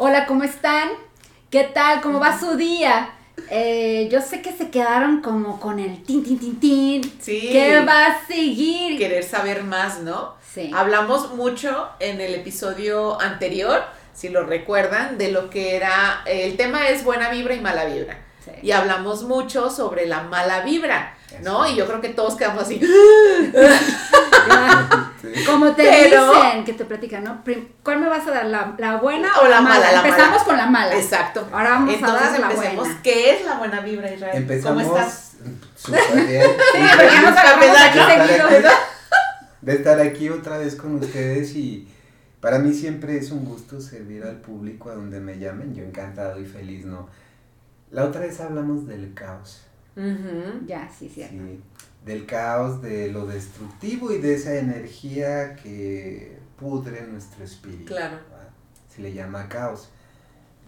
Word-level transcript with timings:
Hola, 0.00 0.26
¿cómo 0.26 0.44
están? 0.44 0.90
¿Qué 1.50 1.64
tal? 1.64 2.00
¿Cómo 2.00 2.20
va 2.20 2.38
su 2.38 2.56
día? 2.56 3.10
Eh, 3.50 4.08
yo 4.12 4.20
sé 4.20 4.42
que 4.42 4.52
se 4.52 4.70
quedaron 4.70 5.22
como 5.22 5.58
con 5.58 5.80
el 5.80 6.04
tin, 6.04 6.22
tin, 6.22 6.38
tin, 6.38 6.60
tin. 6.60 7.02
Sí. 7.20 7.48
¿Qué 7.50 7.84
va 7.84 8.06
a 8.06 8.26
seguir? 8.28 8.96
Querer 8.96 9.24
saber 9.24 9.64
más, 9.64 9.98
¿no? 10.02 10.36
Sí. 10.54 10.70
Hablamos 10.72 11.34
mucho 11.34 11.88
en 11.98 12.20
el 12.20 12.36
episodio 12.36 13.20
anterior, 13.20 13.82
si 14.14 14.28
lo 14.28 14.46
recuerdan, 14.46 15.18
de 15.18 15.32
lo 15.32 15.50
que 15.50 15.74
era, 15.74 16.22
el 16.26 16.56
tema 16.56 16.90
es 16.90 17.02
buena 17.02 17.30
vibra 17.30 17.54
y 17.54 17.60
mala 17.60 17.86
vibra. 17.86 18.20
Sí. 18.44 18.52
Y 18.62 18.70
hablamos 18.70 19.24
mucho 19.24 19.68
sobre 19.68 20.06
la 20.06 20.22
mala 20.22 20.60
vibra, 20.60 21.16
¿no? 21.42 21.68
Y 21.68 21.74
yo 21.74 21.88
creo 21.88 22.00
que 22.00 22.10
todos 22.10 22.36
quedamos 22.36 22.62
así. 22.62 22.80
Sí. 25.20 25.44
Como 25.44 25.72
te 25.74 25.82
Pero- 25.82 26.32
dicen, 26.32 26.64
que 26.64 26.72
te 26.74 26.84
platican, 26.84 27.24
¿no? 27.24 27.42
¿Cuál 27.82 28.00
me 28.00 28.08
vas 28.08 28.26
a 28.26 28.30
dar? 28.30 28.46
¿La, 28.46 28.74
la 28.78 28.96
buena 28.98 29.28
O 29.42 29.48
la 29.48 29.60
mala, 29.60 29.90
la 29.92 29.98
Empezamos 29.98 30.32
mala. 30.38 30.44
con 30.44 30.56
la 30.56 30.66
mala. 30.66 30.96
Exacto. 30.96 31.48
Ahora 31.52 31.70
vamos 31.70 31.90
a 31.90 31.94
Entonces 31.96 32.30
dar 32.30 32.40
la 32.40 32.48
buena. 32.50 33.00
¿Qué 33.02 33.34
es 33.34 33.44
la 33.44 33.58
buena 33.58 33.80
vibra, 33.80 34.12
Israel? 34.12 34.36
Empezamos 34.36 34.84
¿Cómo 34.84 34.96
estás? 34.98 35.32
súper 35.76 36.26
bien. 36.26 36.42
Sí, 36.72 36.78
porque 36.96 37.06
ya 37.12 37.22
nos 37.22 37.38
aquí 37.38 37.60
de, 37.60 37.66
estar 37.66 38.28
seguido. 38.28 38.46
aquí, 38.46 38.64
de 39.62 39.72
estar 39.74 40.00
aquí 40.00 40.28
otra 40.30 40.58
vez 40.58 40.76
con 40.76 40.94
ustedes 40.96 41.54
y 41.56 41.88
para 42.40 42.58
mí 42.60 42.72
siempre 42.72 43.16
es 43.18 43.30
un 43.32 43.44
gusto 43.44 43.80
servir 43.80 44.22
al 44.24 44.36
público 44.36 44.90
a 44.90 44.94
donde 44.94 45.18
me 45.20 45.38
llamen. 45.38 45.74
Yo 45.74 45.82
encantado 45.84 46.40
y 46.40 46.44
feliz, 46.46 46.84
¿no? 46.86 47.08
La 47.90 48.04
otra 48.04 48.20
vez 48.20 48.38
hablamos 48.40 48.86
del 48.86 49.14
caos. 49.14 49.62
Ujú. 49.96 50.64
Ya, 50.66 50.88
sí, 50.96 51.08
cierto. 51.12 51.34
Sí, 51.34 51.60
del 52.04 52.26
caos, 52.26 52.80
de 52.82 53.10
lo 53.10 53.26
destructivo 53.26 54.12
y 54.12 54.18
de 54.18 54.34
esa 54.34 54.56
energía 54.56 55.56
que 55.56 56.38
pudre 56.58 57.06
nuestro 57.06 57.44
espíritu. 57.44 57.86
Claro. 57.86 58.18
Se 58.88 59.02
le 59.02 59.12
llama 59.12 59.48
caos. 59.48 59.90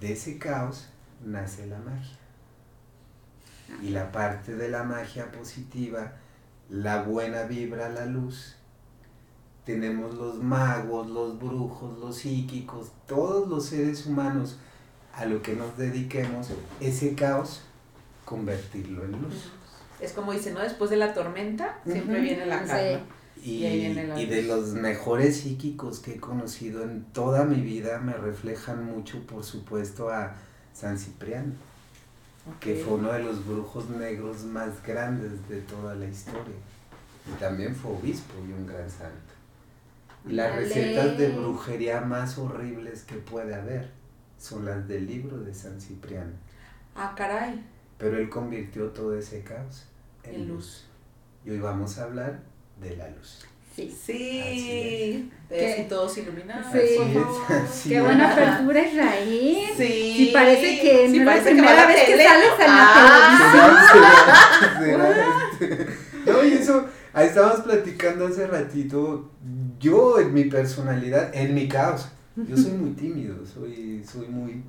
De 0.01 0.13
ese 0.13 0.39
caos 0.39 0.89
nace 1.25 1.67
la 1.67 1.79
magia. 1.79 2.17
Y 3.83 3.91
la 3.91 4.11
parte 4.11 4.57
de 4.57 4.69
la 4.69 4.83
magia 4.83 5.31
positiva, 5.31 6.13
la 6.69 7.03
buena 7.03 7.45
vibra, 7.45 7.89
la 7.89 8.07
luz. 8.07 8.57
Tenemos 9.65 10.15
los 10.15 10.43
magos, 10.43 11.09
los 11.09 11.39
brujos, 11.39 11.99
los 11.99 12.17
psíquicos, 12.17 12.93
todos 13.07 13.49
los 13.49 13.67
seres 13.67 14.07
humanos 14.07 14.59
a 15.15 15.25
lo 15.27 15.43
que 15.43 15.55
nos 15.55 15.77
dediquemos, 15.77 16.49
ese 16.81 17.15
caos, 17.15 17.63
convertirlo 18.25 19.05
en 19.05 19.13
luz. 19.23 19.51
Es 20.01 20.13
como 20.13 20.33
dice, 20.33 20.53
¿no? 20.53 20.61
Después 20.61 20.91
de 20.91 20.97
la 20.97 21.13
tormenta, 21.13 21.79
siempre 21.85 22.21
viene 22.21 22.47
la 22.47 22.63
Sí. 22.63 22.69
calma. 22.69 23.01
Y, 23.43 23.51
Y 23.53 23.67
ahí 23.67 23.79
viene 23.81 24.07
la 24.07 24.21
y 24.21 24.27
luz. 24.27 24.35
de 24.35 24.43
los 24.43 24.69
mejores 24.75 25.37
psíquicos 25.39 26.01
que 26.01 26.15
he 26.15 26.21
conocido 26.21 26.83
en 26.85 27.05
toda 27.13 27.45
mi 27.45 27.61
vida 27.61 27.99
me 27.99 28.13
reflejan 28.13 28.85
mucho, 28.85 29.27
por 29.27 29.45
supuesto, 29.45 30.11
a 30.11 30.35
San 30.75 30.99
Cipriano, 30.99 31.53
que 32.61 32.75
fue 32.77 32.95
uno 32.95 33.13
de 33.13 33.23
los 33.23 33.47
brujos 33.47 33.89
negros 33.91 34.45
más 34.45 34.83
grandes 34.83 35.49
de 35.49 35.61
toda 35.63 35.95
la 35.95 36.07
historia. 36.07 36.55
Y 37.27 37.39
también 37.39 37.75
fue 37.75 37.93
obispo 37.93 38.35
y 38.47 38.53
un 38.53 38.67
gran 38.67 38.91
santo. 38.91 39.33
Y 40.29 40.33
las 40.33 40.55
recetas 40.55 41.17
de 41.17 41.31
brujería 41.31 42.01
más 42.03 42.37
horribles 42.37 43.05
que 43.05 43.15
puede 43.17 43.55
haber 43.55 43.91
son 44.39 44.67
las 44.67 44.87
del 44.87 45.07
libro 45.07 45.39
de 45.39 45.55
San 45.55 45.81
Cipriano. 45.81 46.33
Ah, 46.95 47.15
caray. 47.17 47.63
Pero 47.97 48.19
él 48.19 48.29
convirtió 48.29 48.89
todo 48.89 49.17
ese 49.17 49.43
caos 49.43 49.85
en, 50.25 50.49
luz. 50.49 50.85
Y 51.45 51.51
hoy 51.51 51.59
vamos 51.59 51.99
a 51.99 52.05
hablar 52.05 52.41
de 52.81 52.97
la 52.97 53.09
luz. 53.09 53.45
Sí. 53.77 53.95
Sí. 54.05 55.31
Y 55.51 55.83
todos 55.89 56.17
iluminados. 56.19 56.67
Sí. 56.73 56.79
Así 57.49 57.89
Qué 57.89 57.97
es. 57.97 58.03
buena 58.03 58.33
apertura, 58.33 58.83
Israel. 58.87 59.57
Sí. 59.77 60.15
Sí, 60.17 60.31
parece 60.33 60.81
que 60.81 61.09
no 61.09 61.11
Sí, 61.13 61.19
es 61.21 61.25
la 61.25 61.25
parece 61.25 61.45
que 61.49 61.55
primera 61.55 61.73
a 61.73 61.77
la 61.77 61.87
vez 61.87 62.05
que 62.05 62.13
tele. 62.13 62.25
sales 62.25 62.51
en 62.59 62.67
Ah. 62.69 63.87
la 63.93 64.83
¿Será? 64.83 64.83
¿Será? 64.83 65.13
¿Será? 65.13 65.37
Este, 65.61 65.87
No, 66.31 66.45
y 66.45 66.53
eso, 66.53 66.87
ahí 67.15 67.29
estábamos 67.29 67.61
platicando 67.61 68.27
hace 68.27 68.47
ratito, 68.47 69.31
yo 69.79 70.19
en 70.21 70.35
mi 70.35 70.45
personalidad, 70.45 71.31
en 71.35 71.55
mi 71.55 71.67
caos, 71.69 72.09
yo 72.37 72.57
soy 72.57 72.73
muy 72.73 72.91
tímido, 72.91 73.37
soy, 73.47 74.05
soy 74.05 74.27
muy... 74.29 74.63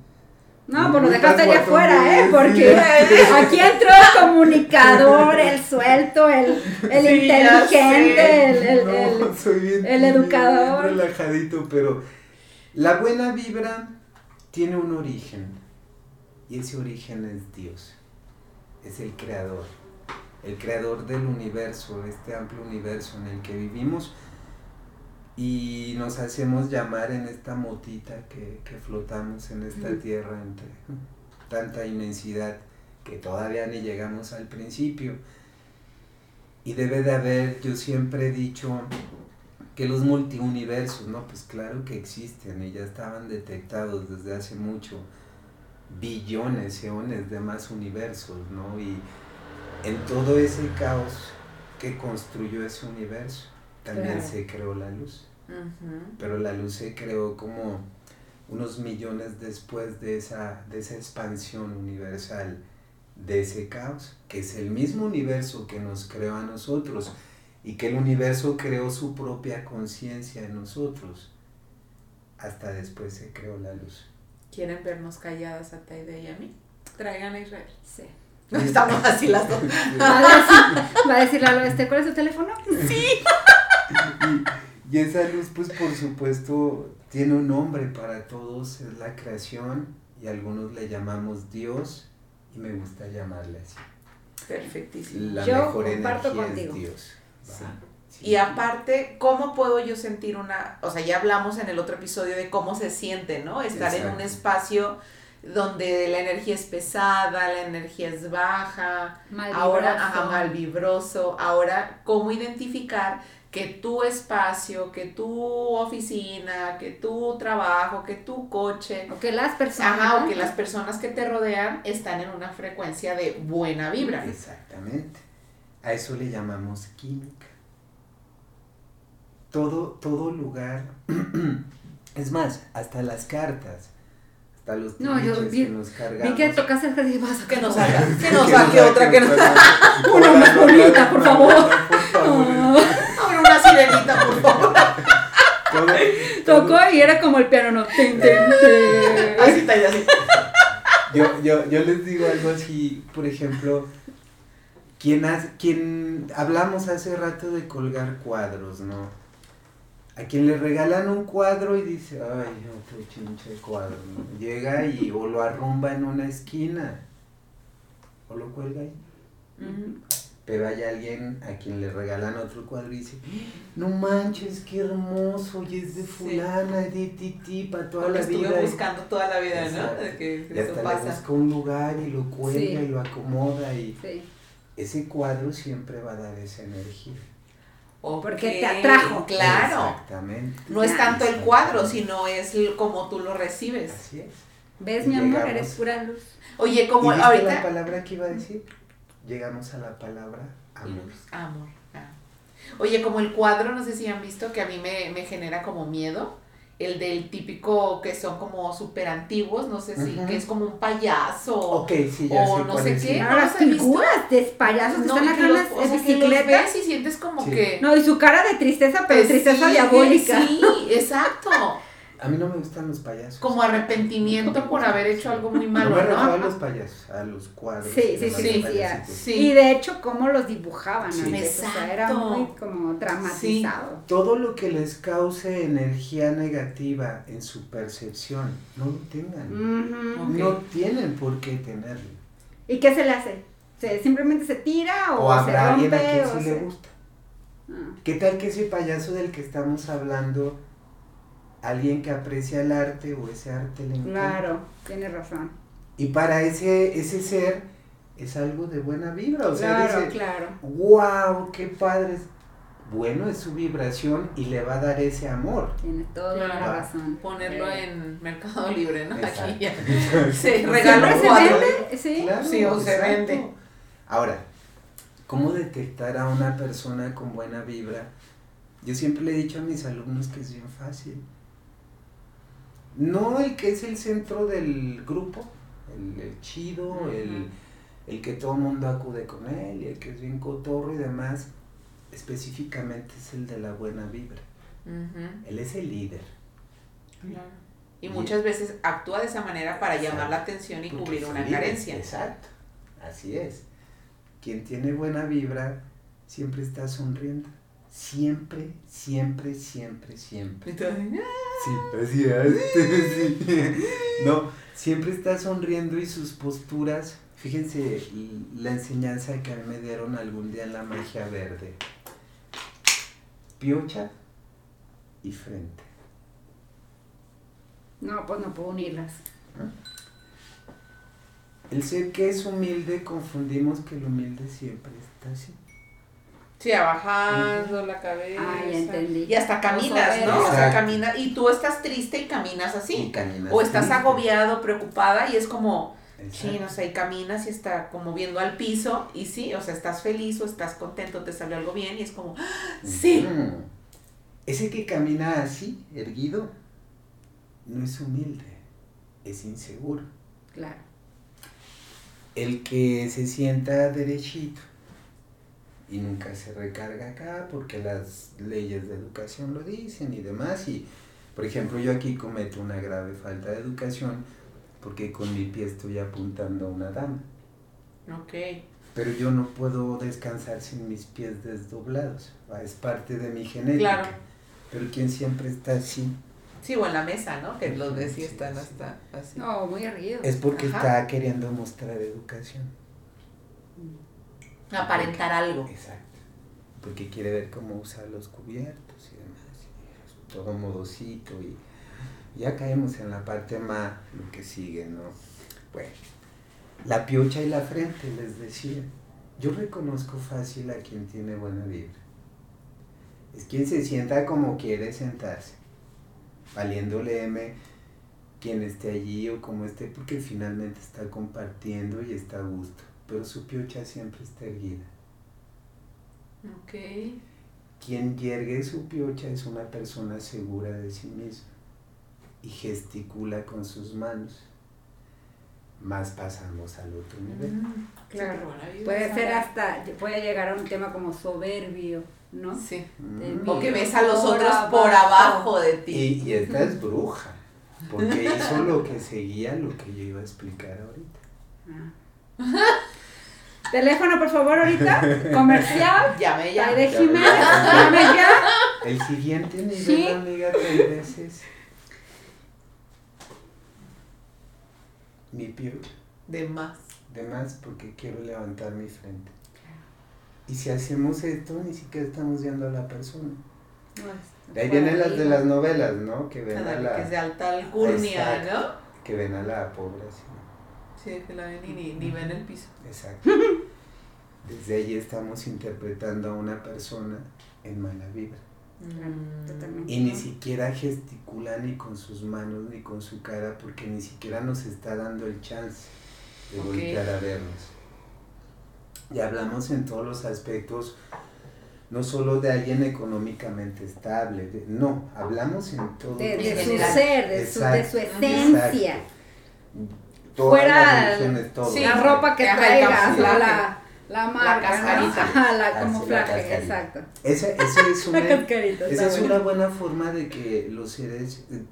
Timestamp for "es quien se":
413.36-413.84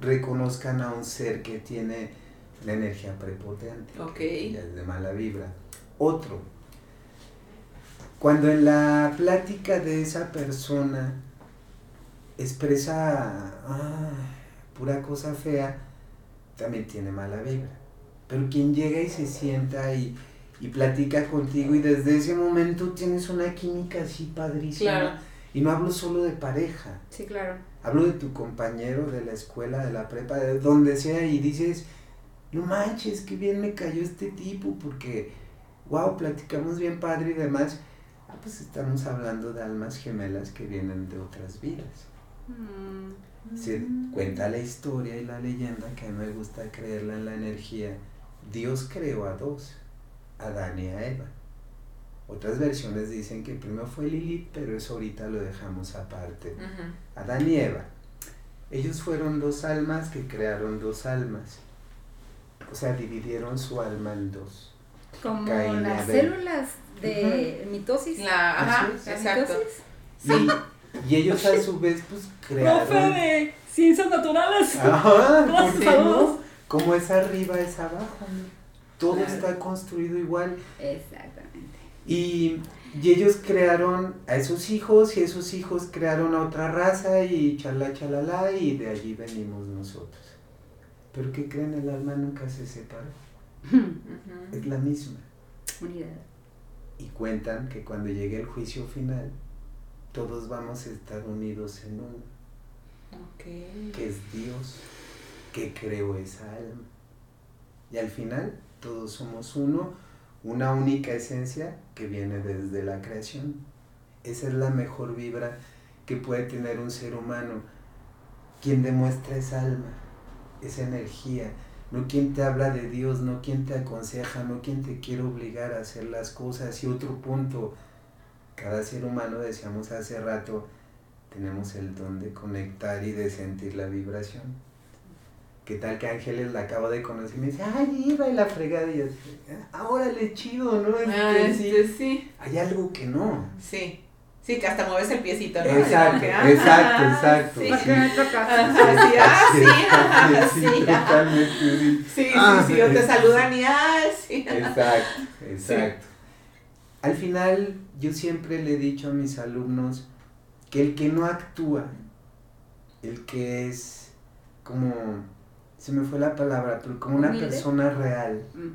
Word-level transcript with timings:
reconozcan 0.00 0.80
a 0.82 0.92
un 0.92 1.04
ser 1.04 1.42
que 1.42 1.58
tiene 1.58 2.10
la 2.64 2.72
energía 2.74 3.18
prepotente, 3.18 3.98
Ok. 4.00 4.14
que 4.14 4.52
ya 4.52 4.60
es 4.60 4.74
de 4.74 4.82
mala 4.82 5.12
vibra. 5.12 5.46
Otro, 5.98 6.40
cuando 8.18 8.50
en 8.50 8.64
la 8.64 9.12
plática 9.16 9.80
de 9.80 10.02
esa 10.02 10.30
persona 10.30 11.14
expresa 12.38 13.52
ah, 13.66 14.10
pura 14.78 15.02
cosa 15.02 15.34
fea, 15.34 15.76
también 16.56 16.86
tiene 16.86 17.10
mala 17.10 17.36
vibra. 17.42 17.70
Pero 18.28 18.48
quien 18.50 18.74
llega 18.74 19.00
y 19.00 19.08
se 19.08 19.26
sienta 19.26 19.92
y, 19.94 20.14
y 20.60 20.68
platica 20.68 21.24
contigo 21.30 21.74
y 21.74 21.80
desde 21.80 22.16
ese 22.18 22.34
momento 22.34 22.90
tienes 22.90 23.28
una 23.30 23.54
química 23.54 24.02
así 24.02 24.32
padrísima. 24.34 24.90
Claro. 24.90 25.20
Y 25.52 25.60
no 25.62 25.70
hablo 25.70 25.90
solo 25.90 26.22
de 26.22 26.30
pareja, 26.32 27.00
Sí, 27.10 27.24
claro. 27.24 27.56
hablo 27.82 28.04
de 28.06 28.12
tu 28.12 28.32
compañero 28.32 29.10
de 29.10 29.24
la 29.24 29.32
escuela, 29.32 29.84
de 29.84 29.92
la 29.92 30.08
prepa, 30.08 30.36
de 30.36 30.60
donde 30.60 30.96
sea 30.96 31.24
y 31.26 31.38
dices, 31.40 31.86
no 32.52 32.64
manches, 32.66 33.22
qué 33.22 33.36
bien 33.36 33.60
me 33.60 33.74
cayó 33.74 34.02
este 34.02 34.30
tipo 34.30 34.76
porque, 34.78 35.32
wow, 35.88 36.16
platicamos 36.16 36.78
bien 36.78 37.00
padre 37.00 37.30
y 37.30 37.34
demás. 37.34 37.80
Ah, 38.28 38.36
pues 38.40 38.60
estamos 38.60 39.04
hablando 39.06 39.52
de 39.52 39.62
almas 39.62 39.96
gemelas 39.96 40.50
que 40.50 40.66
vienen 40.66 41.08
de 41.08 41.18
otras 41.18 41.60
vidas. 41.60 42.06
Mm, 42.46 43.56
Se 43.56 43.84
cuenta 44.12 44.48
la 44.48 44.58
historia 44.58 45.16
y 45.16 45.24
la 45.24 45.40
leyenda 45.40 45.88
que 45.96 46.06
a 46.06 46.10
mí 46.10 46.18
me 46.26 46.30
gusta 46.32 46.70
creerla 46.70 47.14
en 47.14 47.24
la 47.24 47.34
energía. 47.34 47.96
Dios 48.52 48.88
creó 48.92 49.24
a 49.24 49.32
dos, 49.36 49.74
Adán 50.40 50.78
y 50.78 50.88
a 50.88 51.06
Eva. 51.06 51.24
Otras 52.28 52.58
versiones 52.58 53.10
dicen 53.10 53.42
que 53.42 53.54
primero 53.54 53.86
fue 53.86 54.06
Lilith, 54.06 54.48
pero 54.52 54.76
eso 54.76 54.94
ahorita 54.94 55.26
lo 55.28 55.40
dejamos 55.40 55.96
aparte. 55.96 56.54
Ujú. 56.54 56.82
Adán 57.16 57.48
y 57.48 57.56
Eva. 57.56 57.84
Ellos 58.70 59.02
fueron 59.02 59.40
dos 59.40 59.64
almas 59.64 60.10
que 60.10 60.26
crearon 60.28 60.78
dos 60.78 61.06
almas. 61.06 61.58
O 62.70 62.74
sea, 62.74 62.92
dividieron 62.92 63.58
su 63.58 63.80
alma 63.80 64.12
en 64.12 64.30
dos. 64.30 64.72
Como 65.20 65.44
Caín 65.44 65.82
las 65.82 66.06
células 66.06 66.68
de 67.02 67.66
mitosis. 67.68 68.20
La, 68.20 68.52
ajá, 68.52 68.86
Así 68.86 68.92
es. 68.94 69.06
¿La 69.06 69.12
exacto. 69.14 69.54
mitosis? 70.22 71.08
Y, 71.08 71.12
y 71.12 71.16
ellos 71.16 71.44
a 71.44 71.60
su 71.60 71.80
vez, 71.80 72.00
pues, 72.08 72.28
crearon... 72.46 73.12
de 73.12 73.54
ciencias 73.68 74.08
naturales. 74.08 74.76
Ajá, 74.76 75.46
¿por 75.46 75.80
qué 75.80 75.84
no? 75.86 76.38
Como 76.68 76.94
es 76.94 77.10
arriba, 77.10 77.58
es 77.58 77.76
abajo. 77.80 78.06
¿no? 78.20 78.59
Todo 79.00 79.14
Claro. 79.16 79.32
está 79.32 79.58
construido 79.58 80.16
igual. 80.18 80.56
Exactamente. 80.78 81.78
Y, 82.06 82.60
y 83.02 83.10
ellos 83.10 83.40
crearon 83.44 84.14
a 84.28 84.36
esos 84.36 84.70
hijos 84.70 85.16
y 85.16 85.22
esos 85.22 85.52
hijos 85.54 85.88
crearon 85.90 86.34
a 86.36 86.42
otra 86.42 86.70
raza 86.70 87.24
y 87.24 87.56
chala 87.56 87.92
chalala 87.92 88.52
y 88.52 88.76
de 88.76 88.88
allí 88.90 89.14
venimos 89.14 89.66
nosotros. 89.66 90.22
Pero 91.12 91.32
¿qué 91.32 91.48
creen? 91.48 91.74
El 91.74 91.88
alma 91.90 92.14
nunca 92.14 92.48
se 92.48 92.64
separó. 92.66 93.08
Es 94.52 94.66
la 94.66 94.78
misma. 94.78 95.18
Unidad. 95.80 96.06
Y 96.98 97.06
cuentan 97.08 97.68
que 97.68 97.82
cuando 97.84 98.10
llegue 98.10 98.40
el 98.40 98.46
juicio 98.46 98.86
final, 98.86 99.30
todos 100.12 100.48
vamos 100.48 100.86
a 100.86 100.90
estar 100.90 101.26
unidos 101.26 101.82
en 101.84 101.94
uno, 102.00 102.18
Ok. 103.12 103.44
que 103.94 104.08
es 104.08 104.16
Dios, 104.32 104.76
que 105.52 105.72
creó 105.72 106.16
esa 106.16 106.44
alma. 106.54 106.82
Y 107.92 107.98
al 107.98 108.08
final, 108.10 108.58
todos 108.80 109.12
somos 109.12 109.56
uno, 109.56 109.92
una 110.42 110.72
única 110.72 111.12
esencia 111.12 111.78
que 111.94 112.06
viene 112.06 112.38
desde 112.38 112.82
la 112.82 113.00
creación. 113.00 113.56
Esa 114.24 114.48
es 114.48 114.54
la 114.54 114.70
mejor 114.70 115.14
vibra 115.14 115.58
que 116.06 116.16
puede 116.16 116.44
tener 116.44 116.78
un 116.78 116.90
ser 116.90 117.14
humano. 117.14 117.62
Quien 118.62 118.82
demuestra 118.82 119.36
esa 119.36 119.62
alma, 119.62 119.92
esa 120.60 120.82
energía, 120.82 121.52
no 121.90 122.06
quien 122.06 122.34
te 122.34 122.42
habla 122.42 122.70
de 122.70 122.88
Dios, 122.88 123.20
no 123.20 123.42
quien 123.42 123.66
te 123.66 123.74
aconseja, 123.74 124.44
no 124.44 124.62
quien 124.62 124.82
te 124.82 125.00
quiere 125.00 125.22
obligar 125.22 125.72
a 125.72 125.80
hacer 125.80 126.04
las 126.04 126.30
cosas. 126.30 126.82
Y 126.84 126.86
otro 126.86 127.20
punto, 127.20 127.74
cada 128.54 128.82
ser 128.82 129.04
humano, 129.04 129.38
decíamos 129.38 129.90
hace 129.92 130.20
rato, 130.20 130.68
tenemos 131.32 131.74
el 131.74 131.94
don 131.94 132.18
de 132.18 132.32
conectar 132.32 133.02
y 133.02 133.12
de 133.12 133.30
sentir 133.30 133.74
la 133.76 133.86
vibración. 133.86 134.69
¿Qué 135.70 135.76
tal 135.76 135.98
que 135.98 136.08
Ángeles 136.08 136.50
la 136.52 136.62
acabo 136.62 136.90
de 136.90 137.00
conocer 137.00 137.36
y 137.36 137.40
me 137.42 137.46
dice, 137.46 137.62
ay, 137.62 138.02
iba 138.08 138.28
y 138.28 138.32
la 138.32 138.44
fregada 138.44 138.90
y 138.90 138.98
yo, 138.98 139.04
"Ah, 139.72 139.86
órale, 139.88 140.34
chido, 140.34 140.82
¿no? 140.82 140.98
Este, 140.98 141.14
Ah, 141.14 141.32
sí. 141.56 141.68
este, 141.68 141.88
sí. 141.96 142.30
Hay 142.40 142.58
algo 142.58 142.92
que 142.92 143.06
no. 143.06 143.48
Sí. 143.60 144.00
Sí, 144.42 144.58
que 144.58 144.66
hasta 144.66 144.88
mueves 144.88 145.08
el 145.12 145.20
piecito, 145.20 145.60
¿no? 145.62 145.70
Exacto, 145.70 146.26
ah, 146.34 146.50
exacto, 146.50 147.04
exacto. 147.04 147.60
Sí. 147.60 147.70
Ajá, 147.70 147.84
sí, 147.84 149.14
ah, 149.16 149.40
sí, 149.54 149.64
ah, 149.70 150.48
sí, 150.52 150.60
sí, 150.60 150.80
totalmente, 150.80 151.52
sí. 151.60 152.04
Sí, 152.16 152.24
sí, 152.24 152.30
Ah, 152.34 152.64
sí, 152.66 152.80
o 152.80 152.86
te 152.88 153.02
saludan 153.06 153.52
y 153.52 153.62
ah, 153.62 154.00
sí. 154.26 154.44
Exacto, 154.48 155.20
exacto. 155.48 156.06
Al 157.02 157.14
final, 157.14 157.76
yo 158.00 158.12
siempre 158.12 158.60
le 158.60 158.72
he 158.72 158.76
dicho 158.76 159.10
a 159.10 159.12
mis 159.12 159.38
alumnos 159.38 160.08
que 160.68 160.82
el 160.82 160.94
que 160.96 161.10
no 161.10 161.26
actúa, 161.26 161.84
el 163.04 163.24
que 163.24 163.68
es 163.68 164.10
como, 164.64 164.92
se 165.80 165.92
me 165.92 166.04
fue 166.04 166.18
la 166.20 166.34
palabra, 166.36 166.78
pero 166.82 167.00
como 167.00 167.16
una 167.16 167.30
Humilde. 167.30 167.46
persona 167.48 167.90
real, 167.90 168.42
Mm. 168.54 168.68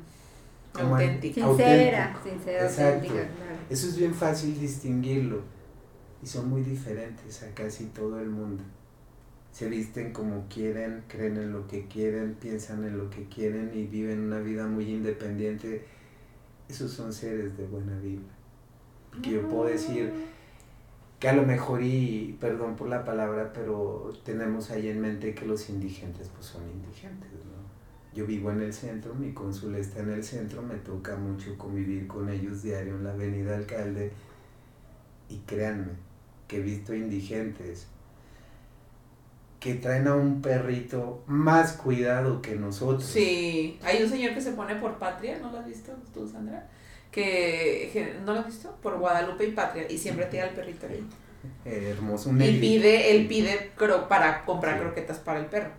como 0.76 0.96
Auténtica. 0.96 1.46
Sincera, 1.46 2.06
auténtico. 2.12 2.34
sincera, 2.36 2.64
Exacto. 2.66 2.94
auténtica, 2.96 3.14
claro. 3.36 3.56
Eso 3.70 3.86
es 3.88 3.96
bien 3.96 4.12
fácil 4.14 4.60
distinguirlo. 4.60 5.40
Y 6.22 6.26
son 6.26 6.48
muy 6.50 6.62
diferentes 6.62 7.42
a 7.44 7.54
casi 7.54 7.86
todo 7.86 8.18
el 8.20 8.28
mundo. 8.28 8.62
Se 9.52 9.68
visten 9.68 10.12
como 10.12 10.46
quieren, 10.52 11.04
creen 11.08 11.36
en 11.36 11.52
lo 11.52 11.66
que 11.68 11.86
quieren, 11.86 12.34
piensan 12.34 12.84
en 12.84 12.98
lo 12.98 13.08
que 13.08 13.24
quieren 13.28 13.70
y 13.72 13.84
viven 13.86 14.20
una 14.20 14.40
vida 14.40 14.66
muy 14.66 14.90
independiente. 14.90 15.84
Esos 16.68 16.90
son 16.90 17.12
seres 17.12 17.56
de 17.56 17.64
buena 17.66 17.96
vibra. 18.00 18.34
Porque 19.12 19.30
yo 19.30 19.48
puedo 19.48 19.66
decir 19.70 20.12
que 21.18 21.28
a 21.28 21.32
lo 21.32 21.42
mejor, 21.42 21.82
y 21.82 22.36
perdón 22.40 22.76
por 22.76 22.88
la 22.88 23.04
palabra, 23.04 23.52
pero 23.54 24.12
tenemos 24.24 24.70
ahí 24.70 24.88
en 24.88 25.00
mente 25.00 25.34
que 25.34 25.46
los 25.46 25.68
indigentes 25.70 26.28
pues 26.28 26.46
son 26.46 26.62
indigentes, 26.68 27.30
¿no? 27.32 27.56
Yo 28.14 28.26
vivo 28.26 28.50
en 28.50 28.62
el 28.62 28.72
centro, 28.72 29.14
mi 29.14 29.32
cónsul 29.32 29.74
está 29.76 30.00
en 30.00 30.10
el 30.10 30.24
centro, 30.24 30.62
me 30.62 30.76
toca 30.76 31.16
mucho 31.16 31.56
convivir 31.58 32.06
con 32.06 32.28
ellos 32.28 32.62
diario 32.62 32.96
en 32.96 33.04
la 33.04 33.12
avenida 33.12 33.56
Alcalde 33.56 34.12
y 35.28 35.38
créanme 35.46 35.92
que 36.48 36.58
he 36.58 36.62
visto 36.62 36.94
indigentes 36.94 37.88
que 39.60 39.74
traen 39.74 40.06
a 40.06 40.14
un 40.14 40.42
perrito 40.42 41.24
más 41.26 41.72
cuidado 41.72 42.40
que 42.40 42.56
nosotros. 42.56 43.04
Sí, 43.04 43.78
hay 43.82 44.02
un 44.02 44.08
señor 44.08 44.34
que 44.34 44.40
se 44.40 44.52
pone 44.52 44.76
por 44.76 44.98
Patria, 44.98 45.38
¿no 45.40 45.50
lo 45.50 45.58
has 45.58 45.66
visto 45.66 45.92
tú, 46.14 46.26
Sandra? 46.26 46.68
Que, 47.20 47.88
que- 47.94 48.14
¿no 48.26 48.34
lo 48.34 48.40
has 48.40 48.46
visto? 48.46 48.76
Por 48.82 48.98
Guadalupe 48.98 49.46
y 49.46 49.52
Patria, 49.52 49.86
y 49.90 49.96
siempre 49.96 50.26
tira 50.26 50.44
al 50.44 50.50
perrito 50.50 50.86
ahí. 50.86 51.02
Eh, 51.64 51.94
hermoso, 51.96 52.28
un 52.28 52.42
Y 52.42 52.58
pide, 52.58 53.10
él 53.16 53.26
pide 53.26 53.70
cro- 53.74 54.06
para 54.06 54.44
comprar 54.44 54.74
Sí. 54.74 54.80
croquetas 54.82 55.18
para 55.20 55.38
el 55.40 55.46
perro. 55.46 55.70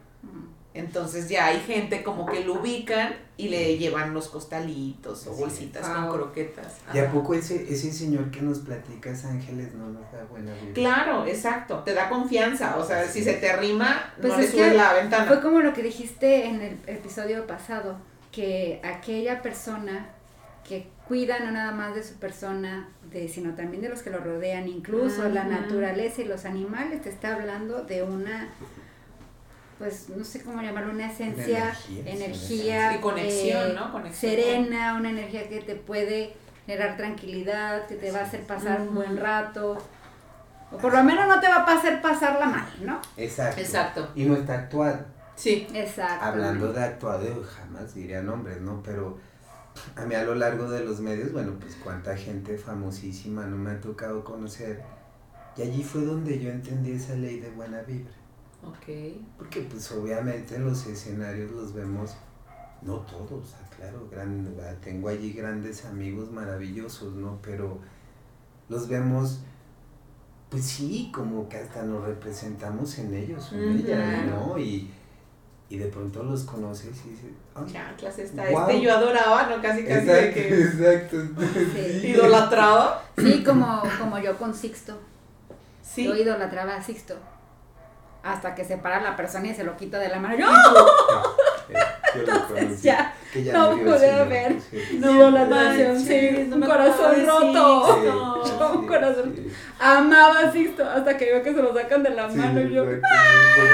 Entonces 0.73 1.27
ya 1.29 1.45
hay 1.47 1.59
gente 1.59 2.01
como 2.03 2.25
que 2.25 2.43
lo 2.43 2.55
ubican 2.59 3.15
y 3.35 3.49
le 3.49 3.77
llevan 3.77 4.13
los 4.13 4.27
costalitos 4.29 5.25
o 5.27 5.33
bolsitas 5.33 5.87
con 5.87 6.05
Wow. 6.05 6.13
croquetas. 6.15 6.77
¿Y 6.93 6.99
a 6.99 7.11
poco 7.11 7.33
ese, 7.35 7.71
ese 7.71 7.91
señor 7.91 8.29
que 8.31 8.41
nos 8.41 8.59
platicas, 8.59 9.25
Ángeles, 9.25 9.73
no 9.73 9.87
nos 9.89 10.11
da 10.11 10.23
buena 10.29 10.53
vida? 10.53 10.73
Claro, 10.73 11.25
exacto. 11.27 11.79
Te 11.83 11.93
da 11.93 12.09
confianza. 12.09 12.77
O 12.77 12.85
sea, 12.85 13.07
si 13.07 13.23
se 13.23 13.33
te 13.33 13.49
arrima, 13.49 14.13
Pues 14.19 14.33
no 14.33 14.39
le 14.39 14.45
es 14.45 14.51
subes 14.51 14.71
que 14.71 14.73
la 14.77 14.93
ventana. 14.93 15.25
Fue 15.25 15.41
como 15.41 15.59
lo 15.61 15.73
que 15.73 15.83
dijiste 15.83 16.45
en 16.45 16.61
el 16.61 16.77
episodio 16.87 17.45
pasado, 17.47 17.97
que 18.31 18.79
aquella 18.83 19.41
persona 19.41 20.09
que 20.67 20.89
cuida 21.07 21.39
no 21.39 21.51
nada 21.51 21.71
más 21.71 21.95
de 21.95 22.03
su 22.03 22.15
persona, 22.15 22.89
de, 23.11 23.29
sino 23.29 23.55
también 23.55 23.81
de 23.81 23.89
los 23.89 24.01
que 24.01 24.09
lo 24.09 24.19
rodean, 24.19 24.67
incluso 24.67 25.27
la 25.29 25.45
naturaleza 25.45 26.21
y 26.21 26.25
los 26.25 26.45
animales, 26.45 27.01
te 27.01 27.09
está 27.09 27.35
hablando 27.35 27.83
de 27.83 28.03
una, 28.03 28.49
pues 29.79 30.09
no 30.09 30.23
sé 30.23 30.43
cómo 30.43 30.61
llamarlo, 30.61 30.91
una 30.91 31.09
esencia, 31.09 31.73
energía, 31.89 32.13
energía, 32.13 32.91
sí, 32.93 32.99
conexión, 32.99 33.71
eh, 33.71 33.73
¿no? 33.73 33.91
Conexión. 33.91 34.31
serena, 34.33 34.95
una 34.95 35.09
energía 35.09 35.47
que 35.47 35.61
te 35.61 35.75
puede 35.75 36.33
generar 36.65 36.97
tranquilidad, 36.97 37.87
que 37.87 37.95
te 37.95 38.11
va 38.11 38.19
a 38.19 38.23
hacer 38.23 38.41
pasar 38.41 38.81
un 38.81 38.93
buen 38.93 39.15
rato, 39.15 39.77
o 40.71 40.77
por 40.77 40.93
lo 40.93 41.01
menos 41.03 41.27
no 41.27 41.39
te 41.39 41.47
va 41.47 41.63
a 41.63 41.77
hacer 41.77 42.01
pasarla 42.01 42.45
mal, 42.45 42.67
¿no? 42.81 42.99
Exacto. 43.15 43.61
Exacto. 43.61 44.11
Y 44.15 44.25
no 44.25 44.35
está 44.35 44.55
actuado. 44.55 45.05
Sí. 45.35 45.65
Exacto. 45.73 46.25
Hablando 46.25 46.73
de 46.73 46.83
actuado, 46.83 47.43
jamás 47.43 47.93
diría 47.93 48.21
nombres, 48.21 48.59
¿no? 48.59 48.81
Pero 48.83 49.17
a 49.95 50.05
mí 50.05 50.15
a 50.15 50.23
lo 50.23 50.35
largo 50.35 50.69
de 50.69 50.83
los 50.83 50.99
medios, 50.99 51.31
bueno, 51.31 51.53
pues 51.59 51.75
cuánta 51.83 52.15
gente 52.15 52.57
famosísima 52.57 53.45
no 53.45 53.57
me 53.57 53.71
ha 53.71 53.81
tocado 53.81 54.23
conocer. 54.23 54.83
Y 55.57 55.61
allí 55.63 55.83
fue 55.83 56.01
donde 56.03 56.39
yo 56.39 56.51
entendí 56.51 56.91
esa 56.91 57.15
ley 57.15 57.39
de 57.39 57.49
buena 57.49 57.81
vibra. 57.81 58.13
Ok. 58.63 59.17
Porque 59.37 59.61
pues 59.61 59.91
obviamente 59.91 60.55
en 60.55 60.65
los 60.65 60.85
escenarios 60.85 61.51
los 61.51 61.73
vemos, 61.73 62.15
no 62.81 62.97
todos, 63.01 63.55
ah, 63.59 63.69
claro, 63.75 64.07
gran, 64.11 64.53
ah, 64.61 64.73
tengo 64.83 65.09
allí 65.09 65.33
grandes 65.33 65.85
amigos 65.85 66.31
maravillosos, 66.31 67.15
¿no? 67.15 67.39
Pero 67.41 67.79
los 68.69 68.87
vemos, 68.87 69.41
pues 70.49 70.63
sí, 70.63 71.11
como 71.13 71.49
que 71.49 71.57
hasta 71.57 71.83
nos 71.83 72.05
representamos 72.05 72.97
en 72.99 73.13
ellos, 73.13 73.51
en 73.51 73.59
Ujú. 73.59 73.77
ellas, 73.79 74.25
¿no? 74.27 74.59
Y, 74.59 74.91
y 75.69 75.77
de 75.77 75.87
pronto 75.87 76.23
los 76.23 76.43
conoces 76.43 76.95
y 77.05 77.09
dices, 77.09 77.31
"Ay, 77.55 77.65
Chanclas 77.71 78.19
está. 78.19 78.45
Guau. 78.49 78.69
Este 78.69 78.81
yo 78.81 78.93
adoraba, 78.93 79.47
¿no? 79.47 79.61
Casi 79.61 79.83
casi 79.83 80.05
de 80.05 80.29
exacto, 80.29 80.33
que 80.33 80.61
exacto. 80.63 81.17
Sí. 81.73 82.07
idolatraba. 82.07 83.03
Sí, 83.17 83.43
como, 83.43 83.83
como 83.99 84.17
yo 84.19 84.37
con 84.37 84.53
Sixto. 84.53 84.97
Sí. 85.81 86.05
Yo 86.05 86.15
idolatraba 86.15 86.75
a 86.75 86.81
Sixto. 86.83 87.15
Hasta 88.23 88.55
que 88.55 88.65
se 88.65 88.77
para 88.77 89.01
la 89.01 89.15
persona 89.15 89.47
y 89.47 89.55
se 89.55 89.63
lo 89.63 89.75
quita 89.77 89.99
de 89.99 90.09
la 90.09 90.19
mano. 90.19 90.37
¡Yo! 90.37 90.47
Eh, 91.69 91.73
yo 92.15 92.21
lo 92.33 92.47
conocí, 92.47 92.81
ya, 92.81 93.13
que 93.33 93.43
ya 93.43 93.53
no 93.53 93.71
pude 93.77 94.59
sí. 94.71 94.97
No, 94.99 95.11
idolatración, 95.11 95.99
sí, 95.99 96.13
manches, 96.13 96.47
no 96.47 96.55
un 96.55 96.59
me 96.61 96.67
corazón 96.67 97.15
roto. 97.25 97.95
Sí, 98.01 98.07
No. 98.07 98.45
sí, 98.45 98.51
un 98.79 98.87
corazón. 98.87 99.33
sí. 99.35 99.47
Amaba 99.79 100.39
a 100.39 100.51
Sixto 100.51 100.83
hasta 100.89 101.17
que 101.17 101.25
veo 101.25 101.43
que 101.43 101.53
se 101.53 101.61
lo 101.61 101.73
sacan 101.73 102.03
de 102.03 102.09
la 102.11 102.29
Sí, 102.31 102.37
mano 102.37 102.61
y 102.61 102.73
yo. 102.73 102.85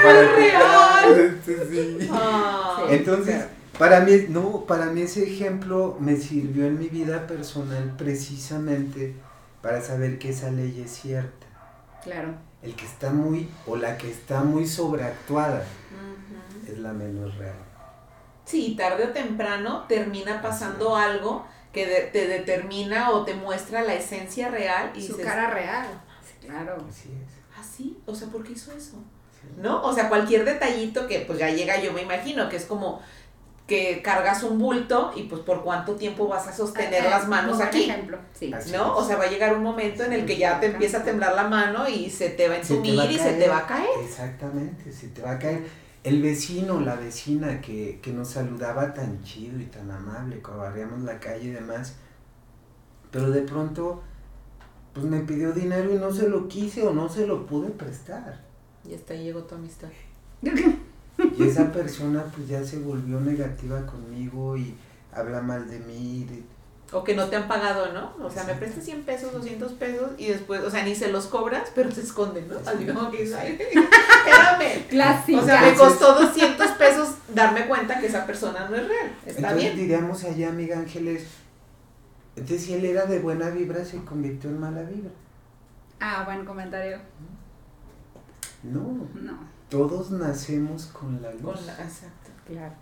para 0.02 0.22
real! 0.36 1.40
Sí, 1.46 1.54
sí. 1.70 2.08
Ah. 2.12 2.84
Sí. 2.88 2.94
Entonces, 2.94 3.44
para 3.78 4.00
mí, 4.00 4.26
no, 4.28 4.64
para 4.66 4.86
mí 4.86 5.02
ese 5.02 5.22
ejemplo 5.24 5.96
me 6.00 6.16
sirvió 6.16 6.66
en 6.66 6.78
mi 6.78 6.88
vida 6.88 7.26
personal 7.26 7.94
precisamente 7.96 9.14
para 9.62 9.80
saber 9.80 10.18
que 10.18 10.30
esa 10.30 10.50
ley 10.50 10.82
es 10.84 10.90
cierta. 10.92 11.46
Claro. 12.02 12.34
El 12.62 12.74
que 12.74 12.84
está 12.84 13.10
muy, 13.10 13.48
o 13.66 13.76
la 13.76 13.96
que 13.98 14.10
está 14.10 14.42
muy 14.42 14.66
sobreactuada, 14.66 15.64
es 16.70 16.78
la 16.78 16.92
menos 16.92 17.36
real. 17.36 17.54
Sí, 18.44 18.74
tarde 18.76 19.04
o 19.04 19.08
temprano 19.10 19.84
termina 19.88 20.40
pasando 20.42 20.96
algo 20.96 21.46
que 21.72 21.86
de- 21.86 22.02
te 22.12 22.26
determina 22.28 23.10
o 23.10 23.24
te 23.24 23.34
muestra 23.34 23.82
la 23.82 23.94
esencia 23.94 24.48
real 24.48 24.92
y 24.94 25.00
Su 25.02 25.16
dices, 25.16 25.26
cara 25.26 25.50
real. 25.50 25.86
Claro. 26.40 26.76
Así 26.88 27.08
es. 27.10 27.32
¿Ah, 27.58 27.62
sí? 27.64 27.98
O 28.06 28.14
sea, 28.14 28.28
¿por 28.28 28.44
qué 28.44 28.52
hizo 28.52 28.70
eso? 28.72 28.96
sí. 29.40 29.48
¿No? 29.58 29.82
O 29.82 29.92
sea, 29.92 30.08
cualquier 30.08 30.44
detallito 30.44 31.06
que 31.06 31.20
pues 31.20 31.38
ya 31.38 31.50
llega, 31.50 31.80
yo 31.80 31.92
me 31.92 32.02
imagino 32.02 32.48
que 32.48 32.56
es 32.56 32.64
como 32.66 33.00
que 33.66 34.02
cargas 34.02 34.42
un 34.42 34.58
bulto 34.58 35.10
y 35.16 35.22
pues 35.22 35.40
por 35.40 35.64
cuánto 35.64 35.94
tiempo 35.96 36.28
vas 36.28 36.46
a 36.46 36.52
sostener 36.52 37.02
Ah, 37.06 37.10
las 37.10 37.24
ah, 37.24 37.28
manos 37.28 37.60
aquí. 37.62 37.84
ejemplo. 37.88 38.18
Sí. 38.34 38.52
Así 38.52 38.72
¿No? 38.72 38.98
es. 38.98 39.02
O 39.02 39.06
sea, 39.06 39.16
va 39.16 39.24
a 39.24 39.30
llegar 39.30 39.54
un 39.56 39.62
momento 39.62 40.04
en 40.04 40.12
el 40.12 40.26
que 40.26 40.36
ya 40.36 40.60
te 40.60 40.66
empieza 40.66 40.98
a 40.98 41.02
temblar 41.02 41.34
la 41.34 41.44
mano 41.44 41.88
y 41.88 42.10
se 42.10 42.28
te 42.30 42.46
va 42.46 42.54
a 42.54 42.58
entumir 42.58 43.10
y 43.10 43.14
se 43.16 43.24
caer. 43.24 43.38
te 43.38 43.48
va 43.48 43.58
a 43.58 43.66
caer. 43.66 43.88
Exactamente, 44.04 44.92
se 44.92 45.08
te 45.08 45.22
va 45.22 45.32
a 45.32 45.38
caer. 45.38 45.62
El 46.04 46.22
vecino, 46.22 46.80
la 46.80 46.94
vecina 46.94 47.60
que, 47.60 47.98
que 48.00 48.12
nos 48.12 48.28
saludaba 48.28 48.94
tan 48.94 49.22
chido 49.24 49.58
y 49.58 49.64
tan 49.64 49.90
amable, 49.90 50.40
cuando 50.40 50.62
barríamos 50.62 51.00
la 51.00 51.18
calle 51.18 51.48
y 51.48 51.50
demás, 51.50 51.94
pero 53.10 53.30
de 53.30 53.42
pronto, 53.42 54.02
pues 54.92 55.06
me 55.06 55.20
pidió 55.20 55.52
dinero 55.52 55.92
y 55.92 55.98
no 55.98 56.12
se 56.12 56.28
lo 56.28 56.46
quise 56.46 56.86
o 56.86 56.92
no 56.92 57.08
se 57.08 57.26
lo 57.26 57.46
pude 57.46 57.70
prestar. 57.70 58.42
Y 58.88 58.94
hasta 58.94 59.14
ahí 59.14 59.24
llegó 59.24 59.44
tu 59.44 59.54
amistad. 59.54 59.88
Y 60.42 61.42
esa 61.44 61.72
persona 61.72 62.24
pues 62.34 62.48
ya 62.48 62.64
se 62.64 62.78
volvió 62.78 63.20
negativa 63.20 63.86
conmigo 63.86 64.56
y 64.56 64.74
habla 65.12 65.40
mal 65.40 65.68
de 65.68 65.78
mí. 65.80 66.26
O 66.94 67.02
que 67.02 67.14
no 67.14 67.26
te 67.28 67.34
han 67.36 67.48
pagado, 67.48 67.92
¿no? 67.92 68.14
O 68.24 68.30
sea, 68.30 68.44
me 68.44 68.54
prestas 68.54 68.84
100 68.84 69.02
pesos, 69.02 69.32
200 69.32 69.72
pesos 69.72 70.12
y 70.16 70.26
después, 70.28 70.62
o 70.62 70.70
sea, 70.70 70.84
ni 70.84 70.94
se 70.94 71.10
los 71.10 71.26
cobras, 71.26 71.70
pero 71.74 71.90
se 71.90 72.02
esconden, 72.02 72.46
¿no? 72.48 72.54
Así 72.64 72.86
como 72.86 73.10
que 73.10 73.22
dices, 73.22 73.34
"Ay, 73.36 73.58
espérame. 73.60 74.86
Clásica. 74.88 75.40
O 75.40 75.44
sea, 75.44 75.60
me 75.60 75.74
costó 75.74 76.14
200 76.14 76.70
pesos 76.72 77.08
darme 77.34 77.66
cuenta 77.66 77.98
que 77.98 78.06
esa 78.06 78.24
persona 78.24 78.68
no 78.70 78.76
es 78.76 78.86
real. 78.88 79.12
Está 79.26 79.40
Entonces 79.40 79.60
bien. 79.60 79.76
diríamos 79.76 80.22
allá, 80.24 80.48
amiga 80.50 80.78
Ángeles, 80.78 81.24
entonces 82.36 82.64
si 82.66 82.74
él 82.74 82.84
era 82.84 83.06
de 83.06 83.18
buena 83.18 83.50
vibra, 83.50 83.84
se 83.84 83.98
convirtió 84.04 84.50
en 84.50 84.60
mala 84.60 84.82
vibra. 84.82 85.10
Ah, 86.00 86.22
buen 86.24 86.44
comentario. 86.44 86.98
No, 88.62 89.08
No, 89.20 89.38
todos 89.68 90.10
nacemos 90.12 90.86
con 90.86 91.20
la 91.20 91.30
luz. 91.32 91.42
Con 91.42 91.66
la- 91.66 91.72
exacto. 91.74 92.30
claro. 92.46 92.74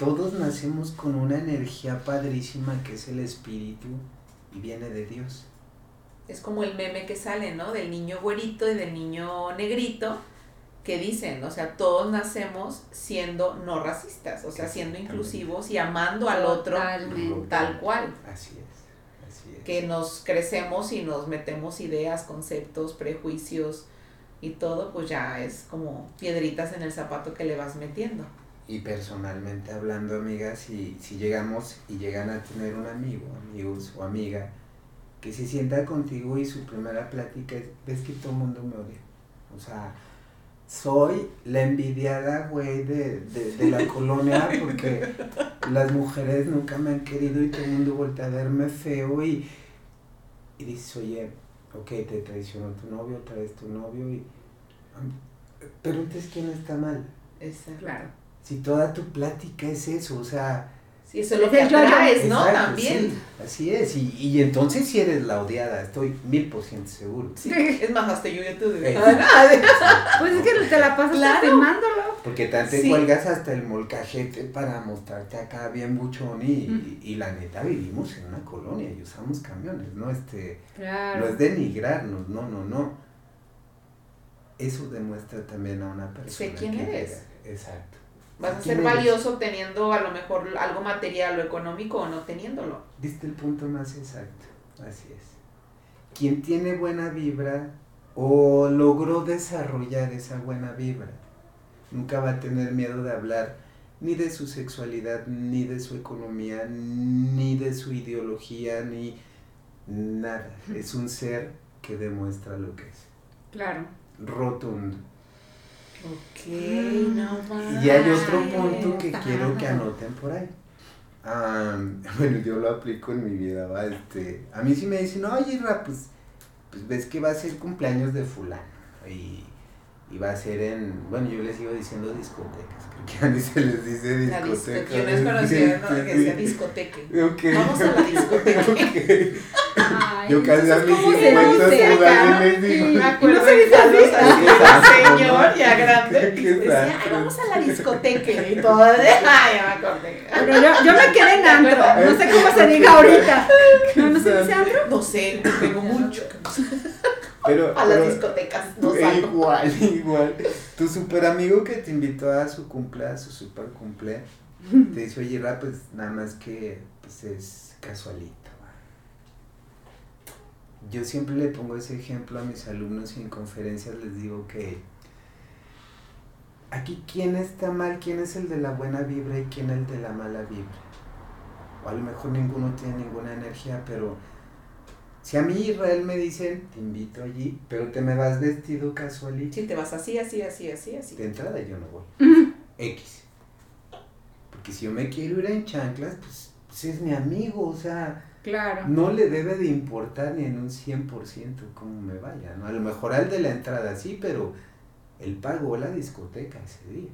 Todos 0.00 0.32
nacemos 0.32 0.92
con 0.92 1.14
una 1.14 1.36
energía 1.36 2.02
padrísima 2.02 2.82
que 2.82 2.94
es 2.94 3.08
el 3.08 3.18
espíritu 3.18 3.88
y 4.56 4.58
viene 4.58 4.88
de 4.88 5.04
Dios. 5.04 5.44
Es 6.26 6.40
como 6.40 6.64
el 6.64 6.74
meme 6.74 7.04
que 7.04 7.14
sale, 7.16 7.54
¿no? 7.54 7.72
Del 7.72 7.90
niño 7.90 8.18
güerito 8.22 8.66
y 8.70 8.74
del 8.74 8.94
niño 8.94 9.54
negrito, 9.56 10.16
que 10.84 10.96
dicen, 10.96 11.44
o 11.44 11.50
sea, 11.50 11.76
todos 11.76 12.10
nacemos 12.10 12.84
siendo 12.92 13.56
no 13.56 13.82
racistas, 13.82 14.42
o 14.46 14.50
sea, 14.50 14.66
siendo 14.68 14.98
inclusivos 14.98 15.70
y 15.70 15.76
amando 15.76 16.30
al 16.30 16.46
otro 16.46 16.78
Totalmente. 16.78 17.48
tal 17.48 17.78
cual. 17.78 18.14
Así 18.26 18.52
es, 18.58 19.28
así 19.28 19.54
es. 19.54 19.64
que 19.64 19.82
nos 19.82 20.22
crecemos 20.24 20.92
y 20.92 21.02
nos 21.02 21.28
metemos 21.28 21.78
ideas, 21.82 22.22
conceptos, 22.22 22.94
prejuicios 22.94 23.84
y 24.40 24.50
todo, 24.50 24.92
pues 24.94 25.10
ya 25.10 25.44
es 25.44 25.66
como 25.70 26.08
piedritas 26.18 26.72
en 26.72 26.80
el 26.80 26.92
zapato 26.92 27.34
que 27.34 27.44
le 27.44 27.56
vas 27.56 27.76
metiendo. 27.76 28.24
Y 28.70 28.78
personalmente 28.78 29.72
hablando, 29.72 30.14
amigas, 30.14 30.60
si, 30.60 30.96
si 31.00 31.16
llegamos 31.16 31.80
y 31.88 31.98
llegan 31.98 32.30
a 32.30 32.40
tener 32.40 32.76
un 32.76 32.86
amigo, 32.86 33.26
amigos 33.50 33.92
o 33.96 34.04
amiga, 34.04 34.48
que 35.20 35.32
se 35.32 35.44
sienta 35.44 35.84
contigo 35.84 36.38
y 36.38 36.44
su 36.44 36.64
primera 36.64 37.10
plática 37.10 37.56
es, 37.56 37.64
ves 37.84 38.00
que 38.02 38.12
todo 38.12 38.30
el 38.30 38.38
mundo 38.38 38.62
me 38.62 38.76
odia. 38.76 39.00
O 39.56 39.58
sea, 39.58 39.92
soy 40.68 41.26
la 41.44 41.62
envidiada, 41.62 42.46
güey, 42.46 42.84
de, 42.84 43.18
de, 43.22 43.56
de 43.56 43.70
la 43.72 43.84
colonia 43.92 44.48
porque 44.60 45.16
las 45.72 45.90
mujeres 45.90 46.46
nunca 46.46 46.78
me 46.78 46.90
han 46.90 47.00
querido 47.00 47.42
y 47.42 47.48
todo 47.48 47.64
el 47.64 47.72
mundo 47.72 47.94
voltea 47.96 48.26
a 48.26 48.28
verme 48.28 48.68
feo 48.68 49.20
y, 49.20 49.50
y 50.58 50.64
dices, 50.64 50.96
oye, 50.98 51.28
ok, 51.74 51.88
te 51.88 52.22
traicionó 52.24 52.68
tu 52.74 52.88
novio, 52.88 53.18
traes 53.24 53.52
tu 53.56 53.66
novio 53.66 54.12
y... 54.12 54.22
Pero 55.82 56.02
entonces, 56.02 56.30
¿quién 56.32 56.50
está 56.50 56.76
mal? 56.76 57.04
Exacto. 57.40 57.80
Claro. 57.80 58.19
Si 58.42 58.56
toda 58.56 58.92
tu 58.92 59.02
plática 59.12 59.66
es 59.68 59.86
eso, 59.88 60.18
o 60.18 60.24
sea... 60.24 60.72
Sí, 61.06 61.18
eso 61.20 61.34
es 61.34 61.40
lo 61.40 61.50
que 61.50 61.60
atraes, 61.62 62.26
¿no? 62.26 62.38
exacto, 62.46 62.66
También. 62.66 63.10
sí, 63.10 63.18
así 63.44 63.74
es, 63.74 63.96
y, 63.96 64.14
y 64.16 64.42
entonces 64.42 64.86
si 64.86 65.00
eres 65.00 65.24
la 65.24 65.42
odiada, 65.42 65.82
estoy 65.82 66.14
mil 66.24 66.48
por 66.48 66.62
ciento 66.62 66.88
seguro. 66.88 67.32
Sí. 67.34 67.50
Es 67.52 67.90
más, 67.90 68.08
hasta 68.12 68.28
yo 68.28 68.42
ya 68.44 68.56
te 68.56 68.64
Eh. 68.66 68.96
Pues 70.20 70.32
es 70.34 70.42
que 70.42 70.66
te 70.68 70.78
la 70.78 70.96
pasas 70.96 71.16
Claro. 71.16 71.60
Porque 72.22 72.46
tanto 72.46 72.70
te 72.70 72.82
Sí. 72.82 72.88
cuelgas 72.88 73.26
hasta 73.26 73.52
el 73.52 73.64
molcajete 73.64 74.44
para 74.44 74.80
mostrarte 74.82 75.36
acá 75.36 75.68
bien 75.70 75.98
buchón 75.98 76.40
y, 76.42 76.68
Mm. 76.68 77.00
y 77.02 77.16
la 77.16 77.32
neta 77.32 77.62
vivimos 77.64 78.16
en 78.16 78.26
una 78.26 78.38
colonia 78.44 78.88
y 78.96 79.02
usamos 79.02 79.40
camiones, 79.40 79.92
¿no? 79.94 80.10
Este, 80.12 80.60
Claro. 80.76 81.20
no 81.20 81.26
es 81.26 81.38
denigrarnos, 81.38 82.28
no, 82.28 82.48
no, 82.48 82.64
no. 82.64 82.92
Eso 84.58 84.88
demuestra 84.90 85.44
también 85.46 85.82
a 85.82 85.86
una 85.88 86.12
persona. 86.14 86.52
quién 86.56 86.72
que 86.76 86.82
eres. 86.82 87.10
llega- 87.10 87.52
Exacto. 87.52 87.98
Vas 88.40 88.52
a 88.52 88.58
¿Quién 88.60 88.76
ser 88.76 88.84
valioso 88.84 89.36
teniendo 89.36 89.92
a 89.92 90.00
lo 90.00 90.10
mejor 90.10 90.48
algo 90.58 90.80
material 90.80 91.38
o 91.38 91.42
económico 91.42 91.98
o 91.98 92.08
no 92.08 92.20
teniéndolo. 92.20 92.82
Diste 92.98 93.26
el 93.26 93.34
punto 93.34 93.66
más 93.66 93.96
exacto, 93.96 94.46
así 94.82 95.08
es. 95.12 95.22
Quien 96.18 96.40
tiene 96.40 96.74
buena 96.74 97.10
vibra 97.10 97.70
o 98.14 98.68
logró 98.68 99.22
desarrollar 99.22 100.12
esa 100.12 100.38
buena 100.38 100.72
vibra, 100.72 101.10
nunca 101.90 102.20
va 102.20 102.30
a 102.30 102.40
tener 102.40 102.72
miedo 102.72 103.02
de 103.02 103.12
hablar 103.12 103.56
ni 104.00 104.14
de 104.14 104.30
su 104.30 104.46
sexualidad, 104.46 105.26
ni 105.26 105.64
de 105.64 105.78
su 105.78 105.96
economía, 105.96 106.64
ni 106.66 107.56
de 107.56 107.74
su 107.74 107.92
ideología, 107.92 108.82
ni 108.82 109.20
nada. 109.86 110.50
Es 110.74 110.94
un 110.94 111.08
ser 111.08 111.52
que 111.82 111.96
demuestra 111.96 112.56
lo 112.56 112.74
que 112.74 112.88
es. 112.88 113.06
Claro. 113.52 113.84
Rotundo. 114.18 114.96
Ok, 116.04 116.46
no 117.14 117.42
más. 117.48 117.84
Y 117.84 117.90
hay 117.90 118.10
otro 118.10 118.42
punto 118.48 118.98
que 118.98 119.12
quiero 119.12 119.56
que 119.56 119.66
anoten 119.66 120.12
por 120.14 120.32
ahí. 120.32 120.48
Ah, 121.24 121.78
bueno, 122.18 122.38
yo 122.38 122.56
lo 122.56 122.70
aplico 122.70 123.12
en 123.12 123.24
mi 123.24 123.36
vida, 123.36 123.66
¿va? 123.66 123.84
Este, 123.84 124.46
a 124.52 124.62
mí 124.62 124.74
sí 124.74 124.86
me 124.86 124.98
dicen, 124.98 125.24
oye, 125.24 125.58
Ra, 125.58 125.84
pues, 125.84 126.06
pues 126.70 126.86
ves 126.88 127.06
que 127.06 127.20
va 127.20 127.30
a 127.30 127.34
ser 127.34 127.58
cumpleaños 127.58 128.14
de 128.14 128.24
fulano. 128.24 128.62
Y, 129.06 129.44
y 130.10 130.18
va 130.18 130.30
a 130.32 130.36
ser 130.36 130.60
en, 130.60 130.92
bueno, 131.08 131.30
yo 131.30 131.42
les 131.42 131.56
sigo 131.56 131.70
diciendo 131.72 132.12
discotecas, 132.12 132.82
creo 133.06 133.20
que 133.20 133.26
a 133.26 133.28
mí 133.28 133.40
se 133.40 133.60
les 133.60 133.84
dice 133.84 134.26
La 134.26 134.40
discoteca. 134.42 134.94
Yo 134.96 135.02
no 135.04 135.08
es 135.10 135.20
conocida, 135.20 135.78
¿no? 135.78 135.88
Que 135.88 136.02
decía 136.14 136.34
discoteque. 136.34 137.22
Ok. 137.22 137.42
Vamos 137.54 137.80
a 137.80 137.84
la 138.00 138.02
discoteca. 138.02 138.60
Ok. 139.70 139.76
Ay, 139.76 140.28
Yo 140.30 140.42
casi 140.42 140.68
a 140.70 140.76
mis 140.78 140.96
¿cómo 140.96 141.12
se 141.12 141.30
50 141.30 141.68
dice 141.68 141.96
todavía 141.96 142.22
acá? 142.36 142.40
les 142.44 142.62
digo. 142.62 142.86
Y- 142.86 142.96
Me 142.96 143.04
acuerdo 143.04 143.38
no 143.38 143.44
se 143.44 143.50
de 143.52 143.64
dice 143.64 143.76
así. 143.76 145.16
Señor, 145.16 145.54
ya 145.56 145.76
grande. 145.76 146.34
Qué 146.34 146.52
Decía. 146.54 146.98
"Ay, 147.02 147.08
vamos 147.12 147.38
a 147.38 147.46
la 147.56 147.62
discoteca. 147.66 148.48
Y 148.48 148.56
todo 148.60 148.84
de, 148.84 149.08
ay, 149.08 149.56
ya 149.56 149.62
me 149.80 149.86
acordé. 149.86 150.26
Pero 150.28 150.52
yo, 150.60 150.84
yo 150.84 150.92
me 150.92 151.12
quedé 151.12 151.34
en 151.40 151.46
antro. 151.46 151.76
No 152.10 152.18
sé 152.18 152.30
cómo 152.30 152.54
se 152.54 152.66
diga 152.66 152.92
ahorita. 152.92 153.48
No, 153.96 154.10
no 154.10 154.20
se 154.20 154.38
dice 154.40 154.52
antro. 154.52 154.86
No 154.88 155.02
sé, 155.02 155.42
tengo 155.60 155.80
mucho. 155.82 156.22
Pero, 157.50 157.78
A 157.78 157.84
las 157.84 158.06
discotecas 158.06 158.78
no 158.78 158.94
salgo. 158.94 159.28
Igual, 159.28 159.82
igual. 159.82 160.36
Tu 160.76 160.88
super 160.88 161.26
amigo 161.26 161.64
que 161.64 161.74
te 161.76 161.90
invitó 161.90 162.30
a 162.32 162.48
su 162.48 162.68
cumple, 162.68 163.06
a 163.06 163.16
su 163.18 163.30
super 163.30 163.66
cumple, 163.66 164.22
te 164.70 165.00
dice, 165.00 165.20
oye, 165.20 165.40
pues 165.60 165.76
nada 165.94 166.10
más 166.10 166.34
que 166.34 166.80
pues, 167.00 167.24
es 167.24 167.76
casualito. 167.80 168.50
va". 168.62 168.70
Yo 170.90 171.04
siempre 171.04 171.34
le 171.34 171.48
pongo 171.48 171.76
ese 171.76 171.96
ejemplo 171.98 172.38
a 172.40 172.44
mis 172.44 172.68
alumnos 172.68 173.16
y 173.16 173.22
en 173.22 173.28
conferencias 173.28 173.94
les 173.96 174.16
digo 174.16 174.46
que 174.46 174.78
aquí 176.70 177.02
quién 177.10 177.36
está 177.36 177.70
mal, 177.70 177.98
quién 177.98 178.20
es 178.20 178.36
el 178.36 178.48
de 178.48 178.58
la 178.58 178.70
buena 178.72 179.00
vibra 179.02 179.38
y 179.38 179.44
quién 179.44 179.70
el 179.70 179.86
de 179.86 179.98
la 179.98 180.12
mala 180.12 180.42
vibra. 180.42 180.80
O 181.84 181.88
a 181.88 181.92
lo 181.92 182.00
mejor 182.00 182.30
ninguno 182.32 182.74
tiene 182.74 182.98
ninguna 182.98 183.32
energía, 183.32 183.82
pero 183.86 184.16
si 185.22 185.36
a 185.36 185.42
mí 185.42 185.54
Israel 185.54 186.04
me 186.04 186.16
dicen, 186.16 186.62
te 186.72 186.80
invito 186.80 187.22
allí, 187.22 187.58
pero 187.68 187.90
te 187.90 188.00
me 188.00 188.14
vas 188.14 188.40
vestido 188.40 188.94
casualito, 188.94 189.54
Si 189.54 189.62
te 189.66 189.74
vas 189.76 189.92
así, 189.92 190.18
así, 190.18 190.42
así, 190.42 190.70
así, 190.70 190.96
así. 190.96 191.14
de 191.16 191.26
entrada 191.26 191.60
yo 191.60 191.76
no 191.78 191.86
voy. 191.88 192.52
X. 192.78 193.22
Porque 194.50 194.72
si 194.72 194.86
yo 194.86 194.90
me 194.92 195.08
quiero 195.08 195.38
ir 195.40 195.46
en 195.50 195.64
chanclas, 195.64 196.16
pues, 196.16 196.52
pues 196.68 196.84
es 196.84 197.00
mi 197.00 197.12
amigo, 197.14 197.68
o 197.68 197.76
sea, 197.76 198.24
Claro. 198.42 198.88
no 198.88 199.12
le 199.12 199.28
debe 199.28 199.54
de 199.56 199.66
importar 199.66 200.34
ni 200.34 200.44
en 200.44 200.58
un 200.58 200.70
100% 200.70 201.62
cómo 201.74 202.00
me 202.00 202.14
vaya, 202.18 202.54
¿no? 202.58 202.66
A 202.66 202.72
lo 202.72 202.80
mejor 202.80 203.12
al 203.12 203.28
de 203.28 203.40
la 203.40 203.50
entrada 203.50 203.94
sí, 203.96 204.18
pero 204.20 204.54
él 205.18 205.36
pagó 205.36 205.76
la 205.76 205.90
discoteca 205.90 206.58
ese 206.64 206.90
día. 206.90 207.10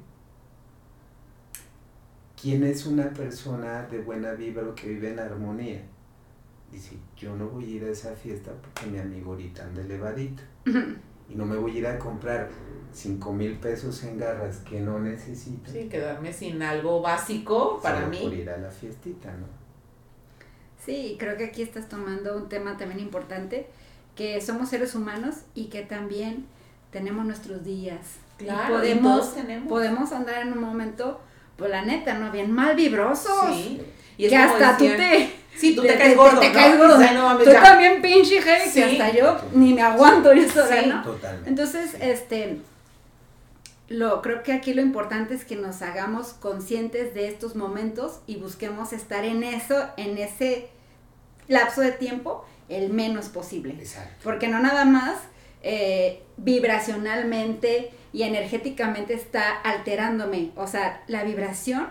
¿Quién 2.41 2.63
es 2.63 2.85
una 2.85 3.09
persona 3.09 3.83
de 3.91 3.99
buena 3.99 4.31
vibra 4.33 4.63
o 4.67 4.75
que 4.75 4.87
vive 4.89 5.11
en 5.11 5.19
armonía? 5.19 5.81
Dice, 6.71 6.97
yo 7.15 7.35
no 7.35 7.47
voy 7.47 7.63
a 7.63 7.67
ir 7.67 7.83
a 7.85 7.89
esa 7.89 8.13
fiesta 8.15 8.51
porque 8.61 8.87
mi 8.91 8.99
amigo 8.99 9.31
ahorita 9.31 9.63
anda 9.63 9.81
elevadito. 9.81 10.43
Y 11.29 11.35
no 11.35 11.45
me 11.45 11.55
voy 11.57 11.75
a 11.75 11.79
ir 11.79 11.87
a 11.87 11.99
comprar 11.99 12.49
5 12.93 13.33
mil 13.33 13.57
pesos 13.57 14.03
en 14.03 14.17
garras 14.17 14.57
que 14.57 14.79
no 14.79 14.99
necesito. 14.99 15.71
Sí, 15.71 15.87
quedarme 15.89 16.33
sin 16.33 16.61
algo 16.61 17.01
básico 17.01 17.79
para 17.81 18.01
solo 18.01 18.17
por 18.17 18.31
mí. 18.31 18.37
ir 18.37 18.49
a 18.49 18.57
la 18.57 18.71
fiestita, 18.71 19.31
¿no? 19.33 19.45
Sí, 20.83 21.17
creo 21.19 21.35
que 21.37 21.45
aquí 21.45 21.61
estás 21.61 21.89
tomando 21.89 22.37
un 22.37 22.47
tema 22.47 22.77
también 22.77 23.01
importante, 23.01 23.67
que 24.15 24.39
somos 24.39 24.69
seres 24.69 24.95
humanos 24.95 25.35
y 25.53 25.65
que 25.65 25.81
también 25.81 26.45
tenemos 26.91 27.25
nuestros 27.25 27.63
días. 27.63 27.99
Claro, 28.37 28.75
y 28.75 28.77
podemos, 28.77 29.35
tenemos. 29.35 29.67
podemos 29.67 30.11
andar 30.11 30.43
en 30.43 30.53
un 30.53 30.59
momento, 30.59 31.19
pues 31.57 31.69
la 31.71 31.83
neta, 31.83 32.17
¿no? 32.17 32.31
Bien 32.31 32.51
mal 32.51 32.75
vibrosos. 32.75 33.53
Sí. 33.53 33.81
Y 34.17 34.25
es 34.25 34.29
que 34.29 34.37
hasta 34.37 34.73
decían, 34.73 34.91
tú 34.91 34.97
te... 34.97 35.29
Sí, 35.57 35.75
tú 35.75 35.81
te, 35.81 35.89
te- 35.89 35.97
caes 35.97 36.15
gordo. 36.15 36.39
te 36.39 36.47
¿no? 36.49 36.53
caes 36.53 36.77
gordo. 36.77 36.95
O 36.95 36.99
sea, 36.99 37.13
no 37.13 37.23
mames, 37.23 37.45
Tú 37.45 37.51
ya. 37.51 37.61
también 37.63 38.01
pinche 38.01 38.41
heavy, 38.41 38.69
Sí. 38.69 38.73
que 38.79 38.83
hasta 38.85 39.11
yo 39.11 39.37
ni 39.53 39.73
me 39.73 39.81
aguanto 39.81 40.33
yo 40.33 40.47
sola, 40.49 40.81
Sí. 40.81 40.89
¿no? 40.89 41.01
Totalmente. 41.03 41.49
Entonces, 41.49 41.95
este, 41.99 42.59
lo, 43.89 44.21
creo 44.21 44.43
que 44.43 44.51
aquí 44.53 44.73
lo 44.73 44.81
importante 44.81 45.33
es 45.33 45.45
que 45.45 45.55
nos 45.55 45.81
hagamos 45.81 46.33
conscientes 46.33 47.13
de 47.13 47.27
estos 47.29 47.55
momentos 47.55 48.19
y 48.27 48.35
busquemos 48.35 48.91
estar 48.93 49.23
en 49.25 49.43
eso, 49.43 49.87
en 49.97 50.17
ese 50.17 50.67
lapso 51.47 51.81
de 51.81 51.91
tiempo, 51.93 52.45
el 52.69 52.89
menos 52.89 53.27
posible. 53.29 53.73
Exacto. 53.79 54.13
Porque 54.23 54.49
no 54.49 54.59
nada 54.59 54.83
más 54.85 55.15
eh, 55.63 56.21
vibracionalmente 56.37 57.91
y 58.13 58.23
energéticamente 58.23 59.13
está 59.13 59.51
alterándome. 59.63 60.51
O 60.55 60.67
sea, 60.67 61.01
la 61.07 61.23
vibración 61.23 61.87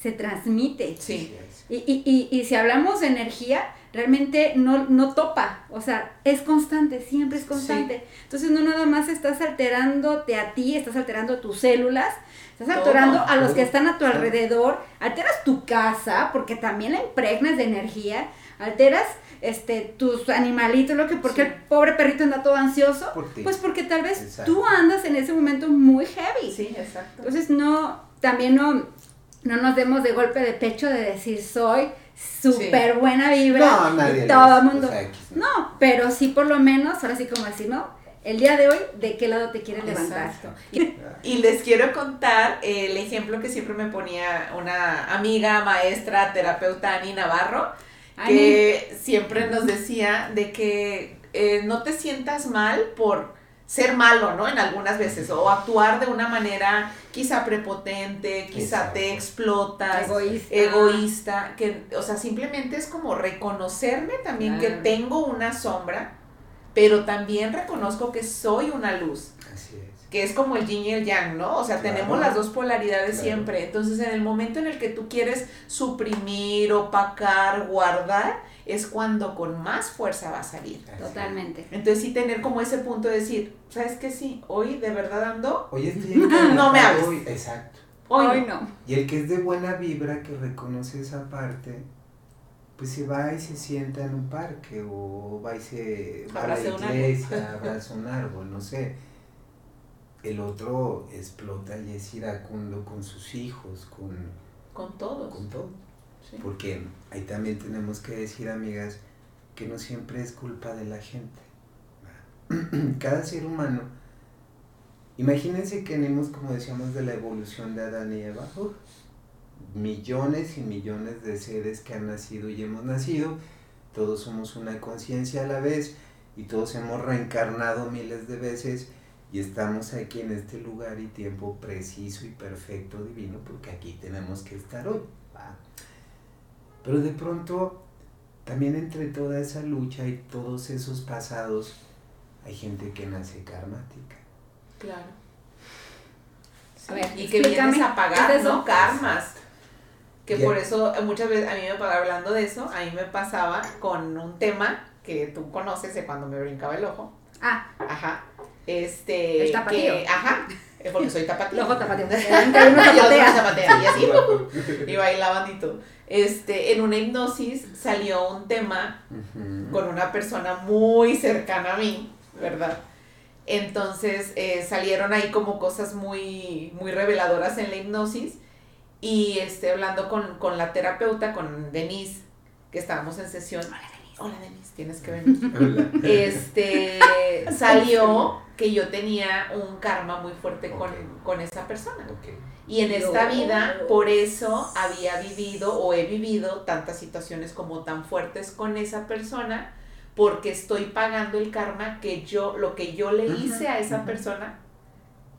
se 0.00 0.12
transmite. 0.12 0.96
Sí. 0.98 1.36
Y, 1.68 1.76
y, 1.76 2.02
y, 2.04 2.28
y 2.40 2.44
si 2.44 2.54
hablamos 2.54 3.00
de 3.00 3.08
energía, 3.08 3.62
realmente 3.92 4.52
no, 4.56 4.86
no 4.88 5.14
topa, 5.14 5.64
o 5.70 5.80
sea, 5.80 6.12
es 6.24 6.40
constante, 6.42 7.00
siempre 7.00 7.38
es 7.38 7.44
constante. 7.44 8.04
Entonces 8.24 8.50
no 8.50 8.60
nada 8.60 8.86
más 8.86 9.08
estás 9.08 9.40
alterándote 9.40 10.36
a 10.36 10.54
ti, 10.54 10.76
estás 10.76 10.96
alterando 10.96 11.38
tus 11.40 11.58
células, 11.60 12.14
estás 12.58 12.76
alterando 12.76 13.20
a 13.20 13.36
los 13.36 13.52
que 13.52 13.62
están 13.62 13.86
a 13.88 13.98
tu 13.98 14.04
alrededor, 14.06 14.78
alteras 15.00 15.44
tu 15.44 15.64
casa, 15.64 16.30
porque 16.32 16.56
también 16.56 16.92
la 16.92 17.02
impregnas 17.02 17.56
de 17.56 17.64
energía, 17.64 18.28
alteras 18.58 19.06
este 19.40 19.80
tus 19.96 20.28
animalitos, 20.28 20.96
lo 20.96 21.08
que 21.08 21.16
porque 21.16 21.42
Sí. 21.44 21.48
el 21.48 21.54
pobre 21.64 21.92
perrito 21.94 22.24
anda 22.24 22.42
todo 22.42 22.56
ansioso, 22.56 23.10
Por 23.14 23.28
pues 23.42 23.56
porque 23.56 23.84
tal 23.84 24.02
vez 24.02 24.20
Exacto. 24.22 24.52
tú 24.52 24.64
andas 24.64 25.04
en 25.04 25.16
ese 25.16 25.32
momento 25.32 25.68
muy 25.68 26.04
heavy. 26.06 26.52
Sí, 26.54 26.74
exacto. 26.76 27.22
Entonces 27.22 27.48
no, 27.48 28.02
también 28.20 28.54
no, 28.54 28.86
no 29.42 29.56
nos 29.56 29.74
demos 29.76 30.02
de 30.02 30.12
golpe 30.12 30.40
de 30.40 30.52
pecho 30.52 30.86
de 30.88 31.00
decir 31.02 31.42
soy 31.42 31.88
súper 32.42 32.98
buena 32.98 33.32
vibra 33.32 33.66
No, 33.66 33.90
nadie 33.94 34.24
y 34.24 34.28
todo 34.28 34.58
el 34.58 34.64
mundo. 34.64 34.86
o 34.88 34.90
sea, 34.90 35.02
X, 35.02 35.18
¿no? 35.34 35.46
Pero 35.78 36.10
sí 36.10 36.28
por 36.28 36.46
lo 36.46 36.58
menos, 36.58 37.02
ahora 37.02 37.16
sí 37.16 37.26
como 37.26 37.46
decir, 37.46 37.68
¿no? 37.68 37.98
El 38.22 38.38
día 38.38 38.58
de 38.58 38.68
hoy, 38.68 38.76
¿de 39.00 39.16
qué 39.16 39.28
lado 39.28 39.48
te 39.50 39.62
quieres 39.62 39.82
levantar? 39.84 40.26
Exacto. 40.26 40.50
Y 41.22 41.38
les 41.38 41.62
quiero 41.62 41.92
contar 41.94 42.58
el 42.62 42.94
ejemplo 42.98 43.40
que 43.40 43.48
siempre 43.48 43.72
me 43.72 43.86
ponía 43.86 44.52
una 44.58 45.14
amiga, 45.14 45.64
maestra, 45.64 46.34
terapeuta, 46.34 46.96
Ani 46.96 47.14
Navarro, 47.14 47.72
Ani. 48.18 48.34
que 48.34 48.96
siempre 49.00 49.48
nos 49.48 49.66
decía 49.66 50.30
de 50.34 50.52
que 50.52 51.16
eh, 51.32 51.62
no 51.64 51.82
te 51.82 51.94
sientas 51.94 52.44
mal 52.46 52.80
por 52.94 53.32
ser 53.70 53.96
malo, 53.96 54.34
¿no? 54.34 54.48
En 54.48 54.58
algunas 54.58 54.98
veces, 54.98 55.30
o 55.30 55.48
actuar 55.48 56.00
de 56.00 56.06
una 56.06 56.26
manera 56.26 56.90
quizá 57.12 57.44
prepotente, 57.44 58.48
quizá 58.52 58.92
te 58.92 59.12
explotas, 59.14 60.06
Egoísta. 60.06 60.54
egoísta, 60.56 61.54
que, 61.56 61.84
o 61.96 62.02
sea, 62.02 62.16
simplemente 62.16 62.74
es 62.76 62.88
como 62.88 63.14
reconocerme 63.14 64.14
también 64.24 64.58
que 64.58 64.70
tengo 64.70 65.24
una 65.24 65.52
sombra, 65.52 66.14
pero 66.74 67.04
también 67.04 67.52
reconozco 67.52 68.10
que 68.10 68.24
soy 68.24 68.70
una 68.70 68.96
luz 68.96 69.34
Así 69.54 69.76
es. 69.76 70.08
que 70.10 70.24
es 70.24 70.32
como 70.32 70.56
el 70.56 70.66
yin 70.66 70.84
y 70.86 70.90
el 70.92 71.04
yang, 71.04 71.38
¿no? 71.38 71.58
O 71.58 71.64
sea, 71.64 71.78
Claro. 71.80 71.96
tenemos 71.96 72.18
las 72.18 72.34
dos 72.34 72.48
polaridades 72.48 73.10
Claro. 73.12 73.22
siempre. 73.22 73.64
Entonces, 73.66 74.00
en 74.00 74.10
el 74.10 74.20
momento 74.20 74.58
en 74.58 74.66
el 74.66 74.80
que 74.80 74.88
tú 74.88 75.08
quieres 75.08 75.46
suprimir, 75.68 76.72
opacar, 76.72 77.68
guardar, 77.68 78.40
es 78.66 78.86
cuando 78.86 79.34
con 79.34 79.62
más 79.62 79.90
fuerza 79.90 80.30
va 80.30 80.40
a 80.40 80.44
salir. 80.44 80.84
Totalmente. 80.98 81.66
Entonces, 81.70 82.02
sí 82.02 82.12
tener 82.12 82.40
como 82.40 82.60
ese 82.60 82.78
punto 82.78 83.08
de 83.08 83.20
decir, 83.20 83.56
¿sabes 83.68 83.98
qué? 83.98 84.10
Sí, 84.10 84.42
hoy 84.48 84.78
de 84.78 84.90
verdad 84.90 85.24
ando, 85.24 85.68
Hoy 85.70 85.88
estoy 85.88 86.14
No 86.54 86.72
me 86.72 86.78
hables. 86.80 87.06
hoy- 87.08 87.22
Exacto. 87.26 87.78
hoy, 88.08 88.26
Hoy 88.26 88.40
no. 88.42 88.60
no. 88.62 88.68
Y 88.86 88.94
el 88.94 89.06
que 89.06 89.20
es 89.20 89.28
de 89.28 89.38
buena 89.38 89.74
vibra, 89.74 90.22
que 90.22 90.36
reconoce 90.36 91.00
esa 91.00 91.28
parte, 91.28 91.82
pues 92.76 92.90
se 92.90 93.06
va 93.06 93.32
y 93.32 93.38
se 93.38 93.56
sienta 93.56 94.02
en 94.04 94.14
un 94.14 94.28
parque 94.28 94.82
o 94.88 95.40
va 95.44 95.54
y 95.56 95.60
se 95.60 96.26
va 96.34 96.44
a 96.44 96.46
la 96.48 96.58
iglesia, 96.60 97.52
abraza 97.60 97.94
un 97.94 98.06
árbol, 98.06 98.50
no 98.50 98.60
sé. 98.60 98.96
El 100.22 100.38
otro 100.40 101.08
explota 101.12 101.76
y 101.78 101.92
es 101.96 102.14
iracundo 102.14 102.84
con 102.84 103.02
sus 103.02 103.34
hijos, 103.34 103.86
con, 103.86 104.14
con 104.74 104.96
todos. 104.98 105.34
con 105.34 105.48
todo. 105.48 105.68
Porque 106.42 106.82
ahí 107.10 107.22
también 107.22 107.58
tenemos 107.58 108.00
que 108.00 108.14
decir, 108.14 108.48
amigas, 108.48 108.98
que 109.54 109.66
no 109.66 109.78
siempre 109.78 110.22
es 110.22 110.32
culpa 110.32 110.74
de 110.74 110.84
la 110.84 110.98
gente. 110.98 111.40
Cada 112.98 113.24
ser 113.24 113.44
humano, 113.44 113.82
imagínense 115.18 115.84
que 115.84 115.98
venimos, 115.98 116.28
como 116.28 116.52
decíamos, 116.52 116.94
de 116.94 117.02
la 117.02 117.14
evolución 117.14 117.74
de 117.74 117.82
Adán 117.82 118.12
y 118.12 118.22
Eva. 118.22 118.48
millones 119.74 120.56
y 120.56 120.62
millones 120.62 121.22
de 121.22 121.38
seres 121.38 121.80
que 121.80 121.94
han 121.94 122.06
nacido 122.06 122.48
y 122.48 122.62
hemos 122.62 122.84
nacido. 122.84 123.38
Todos 123.94 124.22
somos 124.22 124.56
una 124.56 124.80
conciencia 124.80 125.44
a 125.44 125.48
la 125.48 125.60
vez 125.60 125.96
y 126.36 126.44
todos 126.44 126.74
hemos 126.76 127.04
reencarnado 127.04 127.90
miles 127.90 128.28
de 128.28 128.36
veces 128.36 128.88
y 129.32 129.40
estamos 129.40 129.94
aquí 129.94 130.20
en 130.20 130.32
este 130.32 130.60
lugar 130.60 130.98
y 130.98 131.06
tiempo 131.06 131.58
preciso 131.60 132.24
y 132.24 132.30
perfecto 132.30 133.02
divino 133.04 133.38
porque 133.44 133.70
aquí 133.70 133.98
tenemos 134.00 134.42
que 134.42 134.56
estar 134.56 134.86
hoy. 134.88 135.00
¿va? 135.34 135.56
Pero 136.84 136.98
de 137.00 137.10
pronto, 137.10 137.82
también 138.44 138.74
entre 138.74 139.06
toda 139.06 139.38
esa 139.40 139.60
lucha 139.62 140.06
y 140.06 140.16
todos 140.30 140.70
esos 140.70 141.00
pasados, 141.02 141.74
hay 142.44 142.54
gente 142.54 142.90
que 142.92 143.06
nace 143.06 143.44
karmática. 143.44 144.16
Claro. 144.78 145.04
A 146.88 146.94
ver, 146.94 147.06
y 147.18 147.28
que 147.28 147.40
vienes 147.40 147.80
a 147.80 147.90
¿qué 147.90 147.94
pagar, 147.96 148.30
es? 148.32 148.42
¿no? 148.44 148.64
Karmas. 148.64 149.34
Que 150.26 150.36
por 150.36 150.56
eso 150.56 150.94
eh, 150.94 151.00
muchas 151.02 151.28
veces 151.28 151.48
a 151.48 151.54
mí 151.54 151.60
me 151.62 151.74
pasaba 151.74 151.96
hablando 152.02 152.32
de 152.32 152.44
eso, 152.44 152.64
a 152.72 152.84
mí 152.84 152.90
me 152.94 153.02
pasaba 153.04 153.62
con 153.80 154.16
un 154.16 154.38
tema 154.38 154.84
que 155.02 155.26
tú 155.28 155.50
conoces 155.50 155.94
de 155.94 156.06
cuando 156.06 156.26
me 156.26 156.40
brincaba 156.40 156.76
el 156.76 156.84
ojo. 156.84 157.12
Ah, 157.42 157.66
Ajá. 157.78 158.24
Este. 158.66 159.46
El 159.46 159.52
tapatío. 159.52 159.80
que- 159.94 160.06
ajá. 160.08 160.46
Eh, 160.82 160.90
Porque 160.92 161.10
soy 161.10 161.22
Y 161.22 161.56
los 161.56 161.68
zapatean, 163.34 163.82
y 163.82 163.86
así. 163.86 164.08
y 164.86 164.96
bailaban 164.96 165.50
y 165.50 165.58
todo. 165.58 165.78
Este, 166.06 166.72
en 166.72 166.80
una 166.80 166.96
hipnosis 166.96 167.66
salió 167.78 168.30
un 168.30 168.48
tema 168.48 169.04
con 169.70 169.88
una 169.88 170.10
persona 170.10 170.56
muy 170.56 171.16
cercana 171.16 171.74
a 171.74 171.76
mí, 171.76 172.12
¿verdad? 172.40 172.78
Entonces 173.46 174.32
eh, 174.36 174.64
salieron 174.68 175.12
ahí 175.12 175.30
como 175.30 175.58
cosas 175.58 175.94
muy, 175.94 176.72
muy 176.80 176.92
reveladoras 176.92 177.58
en 177.58 177.70
la 177.70 177.76
hipnosis 177.76 178.34
y 179.00 179.38
este, 179.40 179.70
hablando 179.70 180.08
con, 180.08 180.38
con 180.38 180.58
la 180.58 180.72
terapeuta, 180.72 181.32
con 181.32 181.72
Denise, 181.72 182.22
que 182.72 182.78
estábamos 182.78 183.18
en 183.18 183.28
sesión. 183.28 183.62
Hola 183.66 183.80
Denise. 183.92 184.20
Hola 184.20 184.34
Denise, 184.40 184.72
tienes 184.76 185.00
que 185.00 185.10
venir. 185.10 185.52
Hola. 185.56 185.90
Este, 186.02 186.98
salió 187.56 188.40
que 188.60 188.74
yo 188.74 188.88
tenía 188.88 189.52
un 189.54 189.76
karma 189.78 190.20
muy 190.20 190.32
fuerte 190.32 190.70
con, 190.72 190.90
con 191.24 191.40
esa 191.40 191.66
persona. 191.66 192.06
Y 192.68 192.82
en 192.82 192.92
esta 192.92 193.24
vida, 193.24 193.80
por 193.88 194.06
eso 194.10 194.70
había 194.76 195.18
vivido 195.22 195.72
o 195.80 195.94
he 195.94 196.04
vivido 196.04 196.60
tantas 196.66 196.98
situaciones 196.98 197.54
como 197.54 197.84
tan 197.84 198.04
fuertes 198.04 198.50
con 198.50 198.76
esa 198.76 199.06
persona, 199.06 199.72
porque 200.14 200.50
estoy 200.50 200.84
pagando 200.84 201.38
el 201.38 201.50
karma 201.50 202.00
que 202.02 202.22
yo, 202.26 202.58
lo 202.58 202.74
que 202.74 202.94
yo 202.94 203.12
le 203.12 203.28
hice 203.28 203.66
a 203.66 203.78
esa 203.78 204.04
persona 204.04 204.58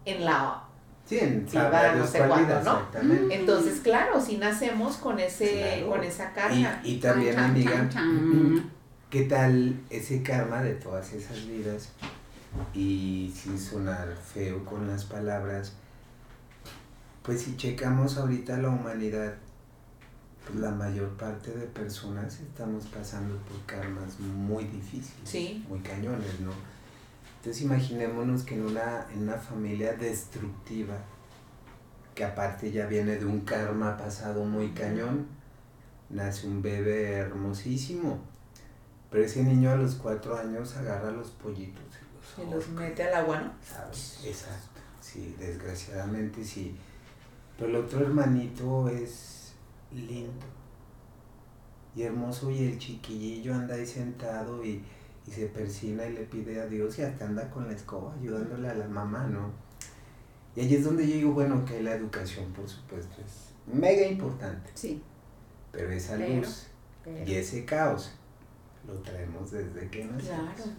en 0.06 0.26
la... 0.26 0.64
Sí, 1.06 1.20
en 1.20 1.46
Sí, 1.48 1.58
sabrá 1.58 1.90
va, 1.90 1.96
no 1.98 2.08
sé 2.08 2.18
cuándo, 2.20 2.38
vida, 2.48 2.62
¿no? 2.64 2.72
exactamente. 2.72 3.36
Entonces, 3.36 3.82
claro, 3.82 4.20
si 4.20 4.38
nacemos 4.38 4.98
con 4.98 5.20
ese, 5.20 5.60
Claro. 5.76 5.90
con 5.92 6.04
esa 6.04 6.32
Y, 6.32 6.34
karma. 6.34 6.82
y 6.84 6.96
también, 6.98 7.36
chan, 7.36 7.44
amiga, 7.52 7.72
chan, 7.72 7.92
chan. 7.92 8.72
¿qué 9.12 9.24
tal 9.26 9.76
ese 9.92 10.24
karma 10.24 10.64
de 10.64 10.74
todas 10.74 11.14
esas 11.14 11.46
vidas? 11.46 11.92
Y 12.74 13.34
sin 13.36 13.58
sonar 13.60 14.16
feo 14.16 14.64
con 14.66 14.88
las 14.88 15.06
palabras, 15.06 15.74
pues 17.24 17.42
si 17.42 17.56
checamos 17.58 18.18
ahorita 18.18 18.58
la 18.58 18.70
humanidad, 18.70 19.36
pues 20.46 20.60
la 20.60 20.72
mayor 20.72 21.10
parte 21.18 21.52
de 21.52 21.68
personas 21.68 22.40
estamos 22.40 22.86
pasando 22.88 23.38
por 23.44 23.64
karmas 23.66 24.20
muy 24.20 24.66
difíciles, 24.66 25.22
Sí. 25.30 25.66
muy 25.70 25.80
cañones, 25.80 26.40
¿no? 26.40 26.52
Entonces 27.38 27.64
imaginémonos 27.64 28.44
que 28.44 28.56
en 28.56 28.66
una, 28.66 29.08
en 29.14 29.24
una 29.24 29.38
familia 29.38 29.94
destructiva, 29.94 30.96
que 32.16 32.24
aparte 32.26 32.72
ya 32.72 32.86
viene 32.86 33.18
de 33.18 33.26
un 33.26 33.42
karma 33.42 33.98
pasado 33.98 34.44
muy 34.44 34.72
cañón, 34.72 35.26
nace 36.10 36.48
un 36.48 36.62
bebé 36.62 37.14
hermosísimo. 37.14 38.20
Pero 39.10 39.24
ese 39.26 39.44
niño 39.44 39.72
a 39.72 39.76
los 39.76 39.96
cuatro 39.96 40.38
años 40.38 40.76
agarra 40.78 41.12
los 41.12 41.30
pollitos 41.32 41.84
y 42.38 42.42
Se 42.42 42.48
los 42.50 42.70
mete 42.70 43.04
al 43.04 43.14
agua, 43.16 43.42
¿no? 43.42 43.52
¿sabes? 43.64 44.22
Exacto, 44.26 44.82
sí, 45.00 45.36
desgraciadamente 45.40 46.44
sí. 46.44 46.76
Pero 47.58 47.70
el 47.70 47.76
otro 47.78 48.00
hermanito 48.02 48.88
es 48.90 49.54
lindo 49.92 50.46
y 51.96 52.04
hermoso 52.04 52.50
y 52.52 52.66
el 52.66 52.78
chiquillillo 52.80 53.54
anda 53.54 53.76
ahí 53.76 53.86
sentado 53.86 54.64
y, 54.64 54.84
y 55.28 55.32
se 55.32 55.48
persina 55.48 56.06
y 56.06 56.14
le 56.14 56.22
pide 56.24 56.62
a 56.62 56.66
Dios 56.66 56.98
y 57.00 57.02
hasta 57.04 57.26
anda 57.26 57.50
con 57.50 57.68
la 57.68 57.74
escoba 57.74 58.14
ayudándole 58.16 58.70
a 58.70 58.74
la 58.76 58.88
mamá, 58.88 59.28
¿no? 59.28 59.52
Y 60.56 60.62
ahí 60.62 60.76
es 60.76 60.84
donde 60.84 61.08
yo 61.08 61.16
digo, 61.16 61.32
bueno, 61.34 61.64
que 61.66 61.82
la 61.82 61.94
educación, 61.94 62.52
por 62.54 62.68
supuesto, 62.68 63.16
es 63.26 63.52
mega 63.74 64.06
importante, 64.08 64.70
Sí. 64.74 65.02
pero 65.72 65.92
esa 65.92 66.16
Pero- 66.18 66.36
luz 66.36 66.68
pero- 67.04 67.26
y 67.30 67.36
ese 67.36 67.66
caos 67.66 68.12
lo 68.88 68.94
traemos 69.00 69.52
desde 69.52 69.90
que 69.90 70.06
nacimos. 70.06 70.24
Claro. 70.24 70.72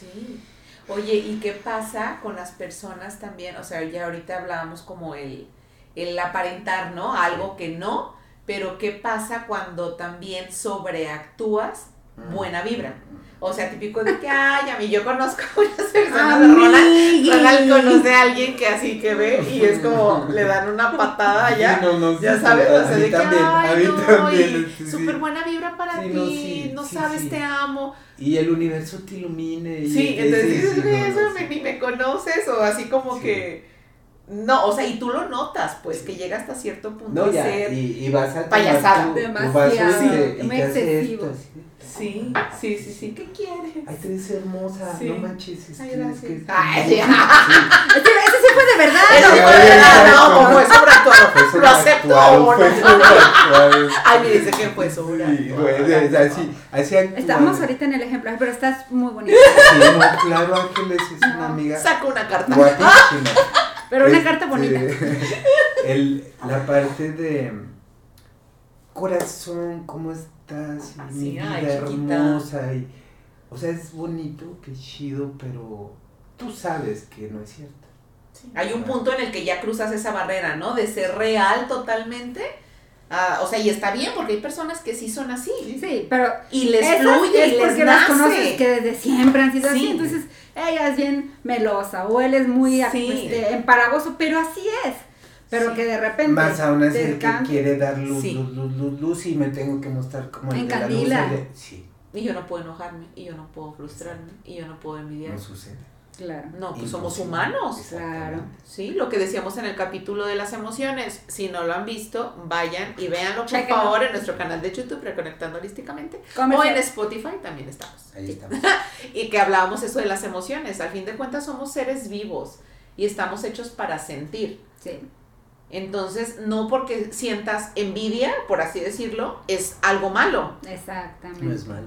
Sí. 0.00 0.40
Oye, 0.88 1.14
¿y 1.14 1.40
qué 1.40 1.52
pasa 1.52 2.20
con 2.22 2.36
las 2.36 2.52
personas 2.52 3.18
también? 3.20 3.56
O 3.56 3.64
sea, 3.64 3.82
ya 3.84 4.06
ahorita 4.06 4.38
hablábamos 4.38 4.82
como 4.82 5.14
el, 5.14 5.48
el 5.94 6.18
aparentar, 6.18 6.94
¿no? 6.94 7.14
Algo 7.14 7.56
que 7.56 7.68
no, 7.68 8.14
pero 8.46 8.78
¿qué 8.78 8.92
pasa 8.92 9.46
cuando 9.46 9.96
también 9.96 10.52
sobreactúas. 10.52 11.90
Buena 12.32 12.62
vibra? 12.62 12.94
O 13.40 13.52
sea, 13.52 13.70
típico 13.70 14.02
de 14.02 14.18
que, 14.18 14.28
ay, 14.28 14.68
a 14.68 14.76
mí 14.78 14.88
yo 14.88 15.04
conozco 15.04 15.42
a 15.42 15.60
muchas 15.60 15.86
personas, 15.92 16.34
Amigui. 16.42 16.54
Ronald, 16.56 17.28
Ronald 17.32 17.70
conoce 17.70 18.12
a 18.12 18.22
alguien 18.22 18.56
que 18.56 18.66
así 18.66 18.98
que 18.98 19.14
ve 19.14 19.40
y 19.48 19.64
es 19.64 19.78
como, 19.78 20.26
le 20.28 20.42
dan 20.42 20.68
una 20.68 20.96
patada 20.96 21.46
allá. 21.46 21.78
Sí, 21.78 21.84
no, 21.86 21.98
no, 22.00 22.20
Ya 22.20 22.34
sí, 22.34 22.42
sabes, 22.42 22.68
a 22.68 22.74
o 22.74 22.88
sea, 22.88 22.96
mí 22.96 23.02
de 23.02 23.10
que, 23.10 23.16
también, 23.16 23.42
a 23.44 23.60
ay, 23.62 23.76
mí 23.76 23.84
no, 23.84 23.94
también, 23.94 24.50
y 24.50 24.54
este, 24.72 24.84
sí. 24.86 24.90
súper 24.90 25.16
buena 25.18 25.44
vibra 25.44 25.76
para 25.76 26.02
Sí, 26.02 26.08
ti, 26.08 26.70
no, 26.74 26.82
no, 26.82 26.82
sí, 26.82 26.88
sí, 26.90 26.96
sabes, 26.96 27.20
sí. 27.20 27.28
te 27.28 27.40
amo. 27.40 27.94
Y 28.18 28.36
el 28.38 28.50
universo 28.50 28.98
te 29.08 29.14
ilumine. 29.14 29.78
Y 29.82 29.88
Sí, 29.88 30.16
entonces 30.18 30.46
dices, 30.50 30.72
sí, 30.74 30.80
"Güey, 30.80 30.98
no, 31.00 31.06
eso 31.06 31.20
no, 31.20 31.30
me- 31.34 31.38
sí. 31.40 31.46
ni 31.48 31.60
me 31.60 31.78
conoces, 31.78 32.48
o 32.48 32.60
así 32.60 32.86
como 32.86 33.14
Sí. 33.18 33.22
que. 33.22 33.68
No, 34.26 34.66
o 34.66 34.74
sea, 34.74 34.84
y 34.84 34.98
tú 34.98 35.10
lo 35.10 35.28
notas, 35.28 35.76
pues, 35.84 36.00
Sí. 36.00 36.06
que 36.06 36.16
llega 36.16 36.38
hasta 36.38 36.56
cierto 36.56 36.90
punto 36.98 37.24
No, 37.24 37.30
a 37.30 37.32
ya, 37.32 37.44
ser. 37.44 37.72
y, 37.72 38.04
y 38.04 38.10
vas 38.10 38.36
a 38.36 38.48
payasada. 38.48 39.04
tu- 39.04 39.10
tu 39.10 39.14
Demasiado, 39.20 39.62
vaso 39.92 40.04
y 40.04 40.60
excesivo. 40.60 41.24
esto, 41.26 41.34
así. 41.34 41.48
Sí, 41.98 42.32
sí, 42.60 42.78
sí, 42.78 42.92
sí. 42.98 43.12
¿Qué 43.14 43.24
quieres? 43.32 43.84
Ay, 43.86 43.96
te 44.00 44.08
ves 44.08 44.30
hermosa, 44.30 44.96
Sí. 44.98 45.08
no 45.10 45.16
manches. 45.16 45.68
Es 45.70 45.80
Ay, 45.80 45.88
que, 45.88 45.94
es 45.94 46.00
gracias. 46.00 46.22
que- 46.22 46.44
Ay, 46.48 46.84
sí. 46.88 46.94
Ese, 46.94 48.00
ese 48.00 48.38
sí 48.38 48.48
fue 48.54 48.64
de 48.64 48.76
verdad. 48.86 49.02
Eso 49.18 49.28
no, 49.28 49.34
fue 49.34 49.42
ya, 49.42 49.58
verdad, 49.58 50.06
no, 50.12 50.60
es 50.60 50.68
sobreactuado. 50.68 51.30
Fue 51.50 51.60
Lo 51.60 51.68
acepto 51.68 52.44
fue 52.44 52.80
sobreactuado. 52.80 53.88
Ay, 54.04 54.20
me 54.20 54.28
dice 54.28 54.50
que 54.50 54.68
fue 54.68 54.90
sobreactuado. 54.90 55.68
es 55.68 56.14
así, 56.14 56.56
así. 56.72 56.96
Estamos 57.16 57.60
ahorita 57.60 57.84
en 57.86 57.94
el 57.94 58.02
ejemplo, 58.02 58.30
pero 58.38 58.50
estás 58.52 58.90
muy 58.90 59.12
bonita. 59.12 59.36
Sí, 59.72 59.78
no, 59.78 60.28
claro, 60.28 60.54
Ángeles 60.54 60.98
es 61.00 61.34
una 61.34 61.46
amiga 61.46 61.78
Saca 61.80 62.04
una 62.06 62.28
carta. 62.28 62.54
guapísima. 62.54 63.30
Pero 63.90 64.04
una 64.04 64.18
Este, 64.18 64.28
carta 64.30 64.44
bonita. 64.46 64.78
El, 65.86 66.22
la 66.46 66.66
parte 66.66 67.10
de 67.12 67.52
corazón, 68.92 69.84
¿cómo 69.86 70.12
estás? 70.48 70.94
Y 70.96 71.14
mi 71.14 71.20
Sí, 71.24 71.30
vida 71.32 71.52
ay, 71.54 71.62
chiquita. 71.62 72.14
hermosa. 72.14 72.74
Y, 72.74 72.86
o 73.50 73.56
sea, 73.56 73.70
es 73.70 73.92
bonito, 73.92 74.58
que 74.62 74.72
chido, 74.72 75.32
pero 75.38 75.92
tú 76.36 76.50
sabes 76.50 77.04
que 77.14 77.28
no 77.28 77.42
es 77.42 77.50
cierto. 77.50 77.74
Hay 78.54 78.72
un 78.72 78.84
punto 78.84 79.12
en 79.12 79.20
el 79.26 79.32
que 79.32 79.44
ya 79.44 79.60
cruzas 79.60 79.90
esa 79.92 80.12
barrera, 80.12 80.56
¿no? 80.56 80.74
De 80.74 80.86
ser 80.86 81.16
real 81.16 81.66
totalmente. 81.66 82.40
Ah, 83.10 83.40
o 83.42 83.46
sea, 83.48 83.58
y 83.58 83.70
está 83.70 83.90
bien, 83.90 84.12
porque 84.14 84.34
hay 84.34 84.40
personas 84.40 84.80
que 84.80 84.94
sí 84.94 85.08
son 85.10 85.30
así. 85.30 85.50
Sí, 85.80 86.06
pero 86.10 86.30
Y 86.50 86.66
les 86.66 86.82
esas 86.86 87.00
fluye, 87.00 87.42
es 87.46 87.52
y 87.52 87.56
les 87.56 87.66
porque 87.66 87.84
las 87.84 88.00
nace. 88.08 88.12
conoces 88.12 88.56
que 88.56 88.68
desde 88.68 88.94
siempre 88.94 89.42
han 89.42 89.50
sido 89.52 89.70
Sí. 89.70 89.76
así. 89.76 89.90
Entonces, 89.92 90.24
ella 90.54 90.88
es 90.88 90.96
bien 90.96 91.34
melosa 91.42 92.06
o 92.06 92.20
él 92.20 92.34
es 92.34 92.46
muy 92.46 92.82
Sí. 92.92 93.10
este, 93.10 93.52
empalagoso, 93.54 94.14
pero 94.18 94.38
así 94.38 94.60
es. 94.84 94.94
Pero 95.50 95.70
Sí. 95.70 95.76
que 95.76 95.84
de 95.86 95.98
repente 96.00 96.32
Más 96.32 96.60
aún 96.60 96.82
el 96.84 97.18
que 97.18 97.30
quiere 97.46 97.76
dar 97.78 97.96
luz, 97.98 98.22
Sí. 98.22 98.34
luz, 98.34 98.50
luz, 98.54 98.72
luz, 98.76 99.00
luz 99.00 99.26
y 99.26 99.34
me 99.34 99.48
tengo 99.48 99.80
que 99.80 99.88
mostrar 99.88 100.30
como 100.30 100.52
el 100.52 100.66
de 100.68 100.74
la 100.74 100.80
luz. 100.80 100.84
Encandila. 100.90 101.24
el 101.24 101.30
de- 101.30 101.48
Sí, 101.54 101.84
Y 102.14 102.22
yo 102.24 102.32
no 102.32 102.46
puedo 102.46 102.64
enojarme, 102.64 103.06
y 103.14 103.24
yo 103.26 103.36
no 103.36 103.46
puedo 103.52 103.72
frustrarme, 103.74 104.32
y 104.44 104.56
yo 104.56 104.66
no 104.66 104.80
puedo 104.80 104.98
envidiar. 104.98 105.34
no 105.34 105.38
sucede. 105.38 105.76
Claro. 106.16 106.48
No, 106.58 106.74
pues 106.74 106.90
somos 106.90 107.16
humanos. 107.20 107.78
Exactamente. 107.78 108.44
Sí, 108.64 108.90
lo 108.90 109.08
que 109.08 109.18
decíamos 109.18 109.56
en 109.58 109.66
el 109.66 109.76
capítulo 109.76 110.26
de 110.26 110.34
las 110.34 110.52
emociones. 110.52 111.22
Si 111.28 111.48
no 111.48 111.62
lo 111.62 111.72
han 111.74 111.84
visto, 111.84 112.34
vayan 112.48 112.94
y 112.98 113.06
véanlo 113.06 113.46
por 113.46 113.66
favor 113.68 114.02
en 114.02 114.10
nuestro 114.10 114.36
canal 114.36 114.60
de 114.60 114.72
YouTube, 114.72 115.00
Reconectando 115.00 115.58
Holísticamente. 115.58 116.20
O 116.36 116.64
en 116.64 116.76
Spotify 116.78 117.36
también 117.40 117.68
estamos. 117.68 118.12
Ahí 118.16 118.30
estamos. 118.32 118.58
Y 119.14 119.28
que 119.30 119.38
hablábamos 119.38 119.82
eso 119.84 120.00
de 120.00 120.06
las 120.06 120.24
emociones. 120.24 120.80
Al 120.80 120.88
fin 120.88 121.04
de 121.04 121.12
cuentas 121.12 121.44
somos 121.44 121.72
seres 121.72 122.08
vivos 122.08 122.58
y 122.96 123.04
estamos 123.06 123.44
hechos 123.44 123.68
para 123.68 123.96
sentir. 124.00 124.60
Sí. 124.82 124.98
Entonces, 125.70 126.36
no 126.46 126.66
porque 126.68 127.12
sientas 127.12 127.72
envidia, 127.74 128.32
por 128.46 128.60
así 128.60 128.80
decirlo, 128.80 129.38
es 129.48 129.76
algo 129.82 130.10
malo. 130.10 130.54
Exactamente. 130.66 131.44
No 131.44 131.52
es 131.52 131.66
malo. 131.66 131.86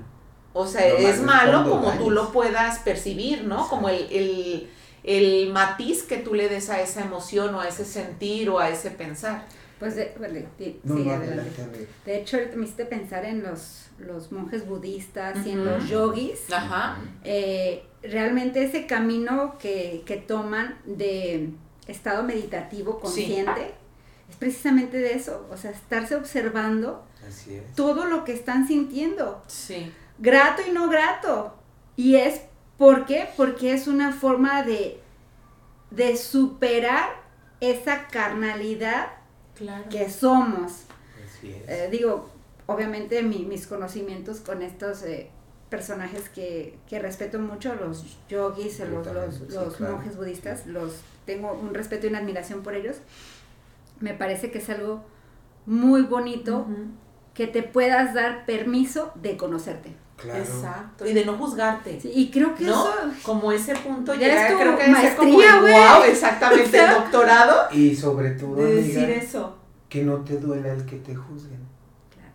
O 0.54 0.67
sea, 0.67 0.86
es 0.86 1.22
malo 1.22 1.70
como 1.70 1.91
tú 1.94 2.12
lo 2.12 2.32
puedas 2.32 2.80
percibir, 2.80 3.46
¿no? 3.46 3.67
Como 3.70 3.88
el, 3.89 4.06
el, 4.12 4.70
el 5.04 5.52
matiz 5.54 6.04
que 6.04 6.17
tú 6.17 6.34
le 6.34 6.50
des 6.50 6.70
a 6.70 6.82
esa 6.82 7.02
emoción 7.02 7.56
o 7.56 7.62
a 7.62 7.67
ese 7.67 7.86
sentir 7.86 8.50
o 8.50 8.60
a 8.60 8.70
ese 8.70 8.91
pensar. 8.91 9.46
Pues, 9.80 9.96
de, 9.96 10.13
vale, 10.20 10.48
di- 10.60 10.80
No, 10.84 10.98
sí, 10.98 11.04
no, 11.06 11.12
adelante. 11.13 11.88
De 12.06 12.17
hecho, 12.20 12.38
ahorita 12.38 12.56
me 12.58 12.65
hiciste 12.65 12.86
pensar 12.86 13.26
en 13.26 13.41
los, 13.41 13.86
los 13.98 14.32
monjes 14.32 14.67
budistas 14.67 15.44
y 15.48 15.52
en 15.52 15.65
los 15.65 15.88
yogis. 15.89 16.52
Ajá. 16.54 17.00
Eh, 17.24 17.84
realmente 18.04 18.63
ese 18.63 18.86
camino 18.86 19.56
que, 19.58 20.04
que 20.06 20.17
toman 20.17 20.78
de 20.86 21.50
estado 21.91 22.23
meditativo 22.23 22.99
consciente 22.99 23.73
es 24.30 24.36
precisamente 24.38 24.97
de 24.97 25.13
eso, 25.13 25.45
o 25.51 25.58
sea, 25.58 25.71
estarse 25.71 26.15
observando 26.15 27.04
Así 27.27 27.56
es. 27.56 27.75
todo 27.75 28.06
lo 28.06 28.23
que 28.23 28.34
están 28.34 28.67
sintiendo, 28.67 29.43
Sí. 29.47 29.91
grato 30.19 30.62
y 30.67 30.71
no 30.71 30.88
grato. 30.89 31.56
Y 31.97 32.15
es, 32.15 32.41
¿por 32.77 33.06
qué? 33.06 33.27
Porque 33.38 33.73
es 33.73 33.88
una 33.88 34.13
forma 34.13 34.63
de, 34.63 34.99
de 35.91 36.15
superar 36.17 37.10
esa 37.60 38.08
carnalidad 38.08 39.08
Claro. 39.56 39.84
que 39.89 40.10
somos. 40.10 40.86
Así 41.27 41.51
es. 41.51 41.69
Eh, 41.69 41.89
digo, 41.91 42.30
obviamente 42.67 43.21
mi- 43.23 43.45
mis 43.45 43.67
conocimientos 43.67 44.39
con 44.39 44.62
estos 44.62 45.04
eh, 45.04 45.30
personajes 45.71 46.29
que, 46.29 46.77
que 46.88 46.99
respeto 46.99 47.39
mucho, 47.39 47.73
los 47.73 48.03
yogis, 48.29 48.77
Yo 48.77 48.86
los, 48.86 49.03
también, 49.03 49.25
los, 49.25 49.36
sí, 49.36 49.45
los 49.49 49.75
claro. 49.77 49.95
monjes 49.95 50.15
budistas, 50.17 50.67
los 50.67 50.93
tengo 51.25 51.53
un 51.53 51.73
respeto 51.73 52.05
y 52.05 52.10
una 52.12 52.19
admiración 52.19 52.62
por 52.62 52.75
ellos. 52.75 52.97
Me 53.99 54.13
parece 54.13 54.51
que 54.51 54.60
es 54.60 54.69
algo 54.69 55.03
muy 55.65 56.03
bonito 56.03 56.67
que 57.34 57.47
te 57.47 57.63
puedas 57.63 58.13
dar 58.13 58.45
permiso 58.45 59.12
de 59.15 59.38
conocerte. 59.38 59.95
claro. 60.17 60.43
Exacto. 60.43 61.07
Y 61.07 61.13
de 61.13 61.23
no 61.25 61.38
juzgarte. 61.38 61.99
Sí, 62.01 62.12
y 62.13 62.29
creo 62.31 62.53
que 62.53 62.65
¿No? 62.65 62.73
eso 62.73 62.93
Como 63.23 63.51
ese 63.51 63.73
punto 63.75 64.13
Ya 64.13 64.27
llegar, 64.27 64.47
es 64.47 64.53
tu 64.53 64.60
creo 64.60 64.77
que 64.77 64.86
ser 64.93 65.15
como 65.15 65.38
maestría, 65.38 65.55
el 65.55 65.62
wow, 65.95 66.03
exactamente, 66.12 66.63
O 66.65 66.69
sea, 66.71 66.89
el 66.97 67.01
doctorado. 67.03 67.67
Y 67.71 67.95
sobre 67.95 68.31
todo, 68.31 68.55
De 68.57 68.75
decir 68.75 69.05
amiga, 69.05 69.21
eso. 69.21 69.55
que 69.88 70.03
no 70.03 70.17
te 70.17 70.38
duela 70.38 70.73
el 70.73 70.86
que 70.86 70.97
te 70.97 71.15
juzguen, 71.15 71.62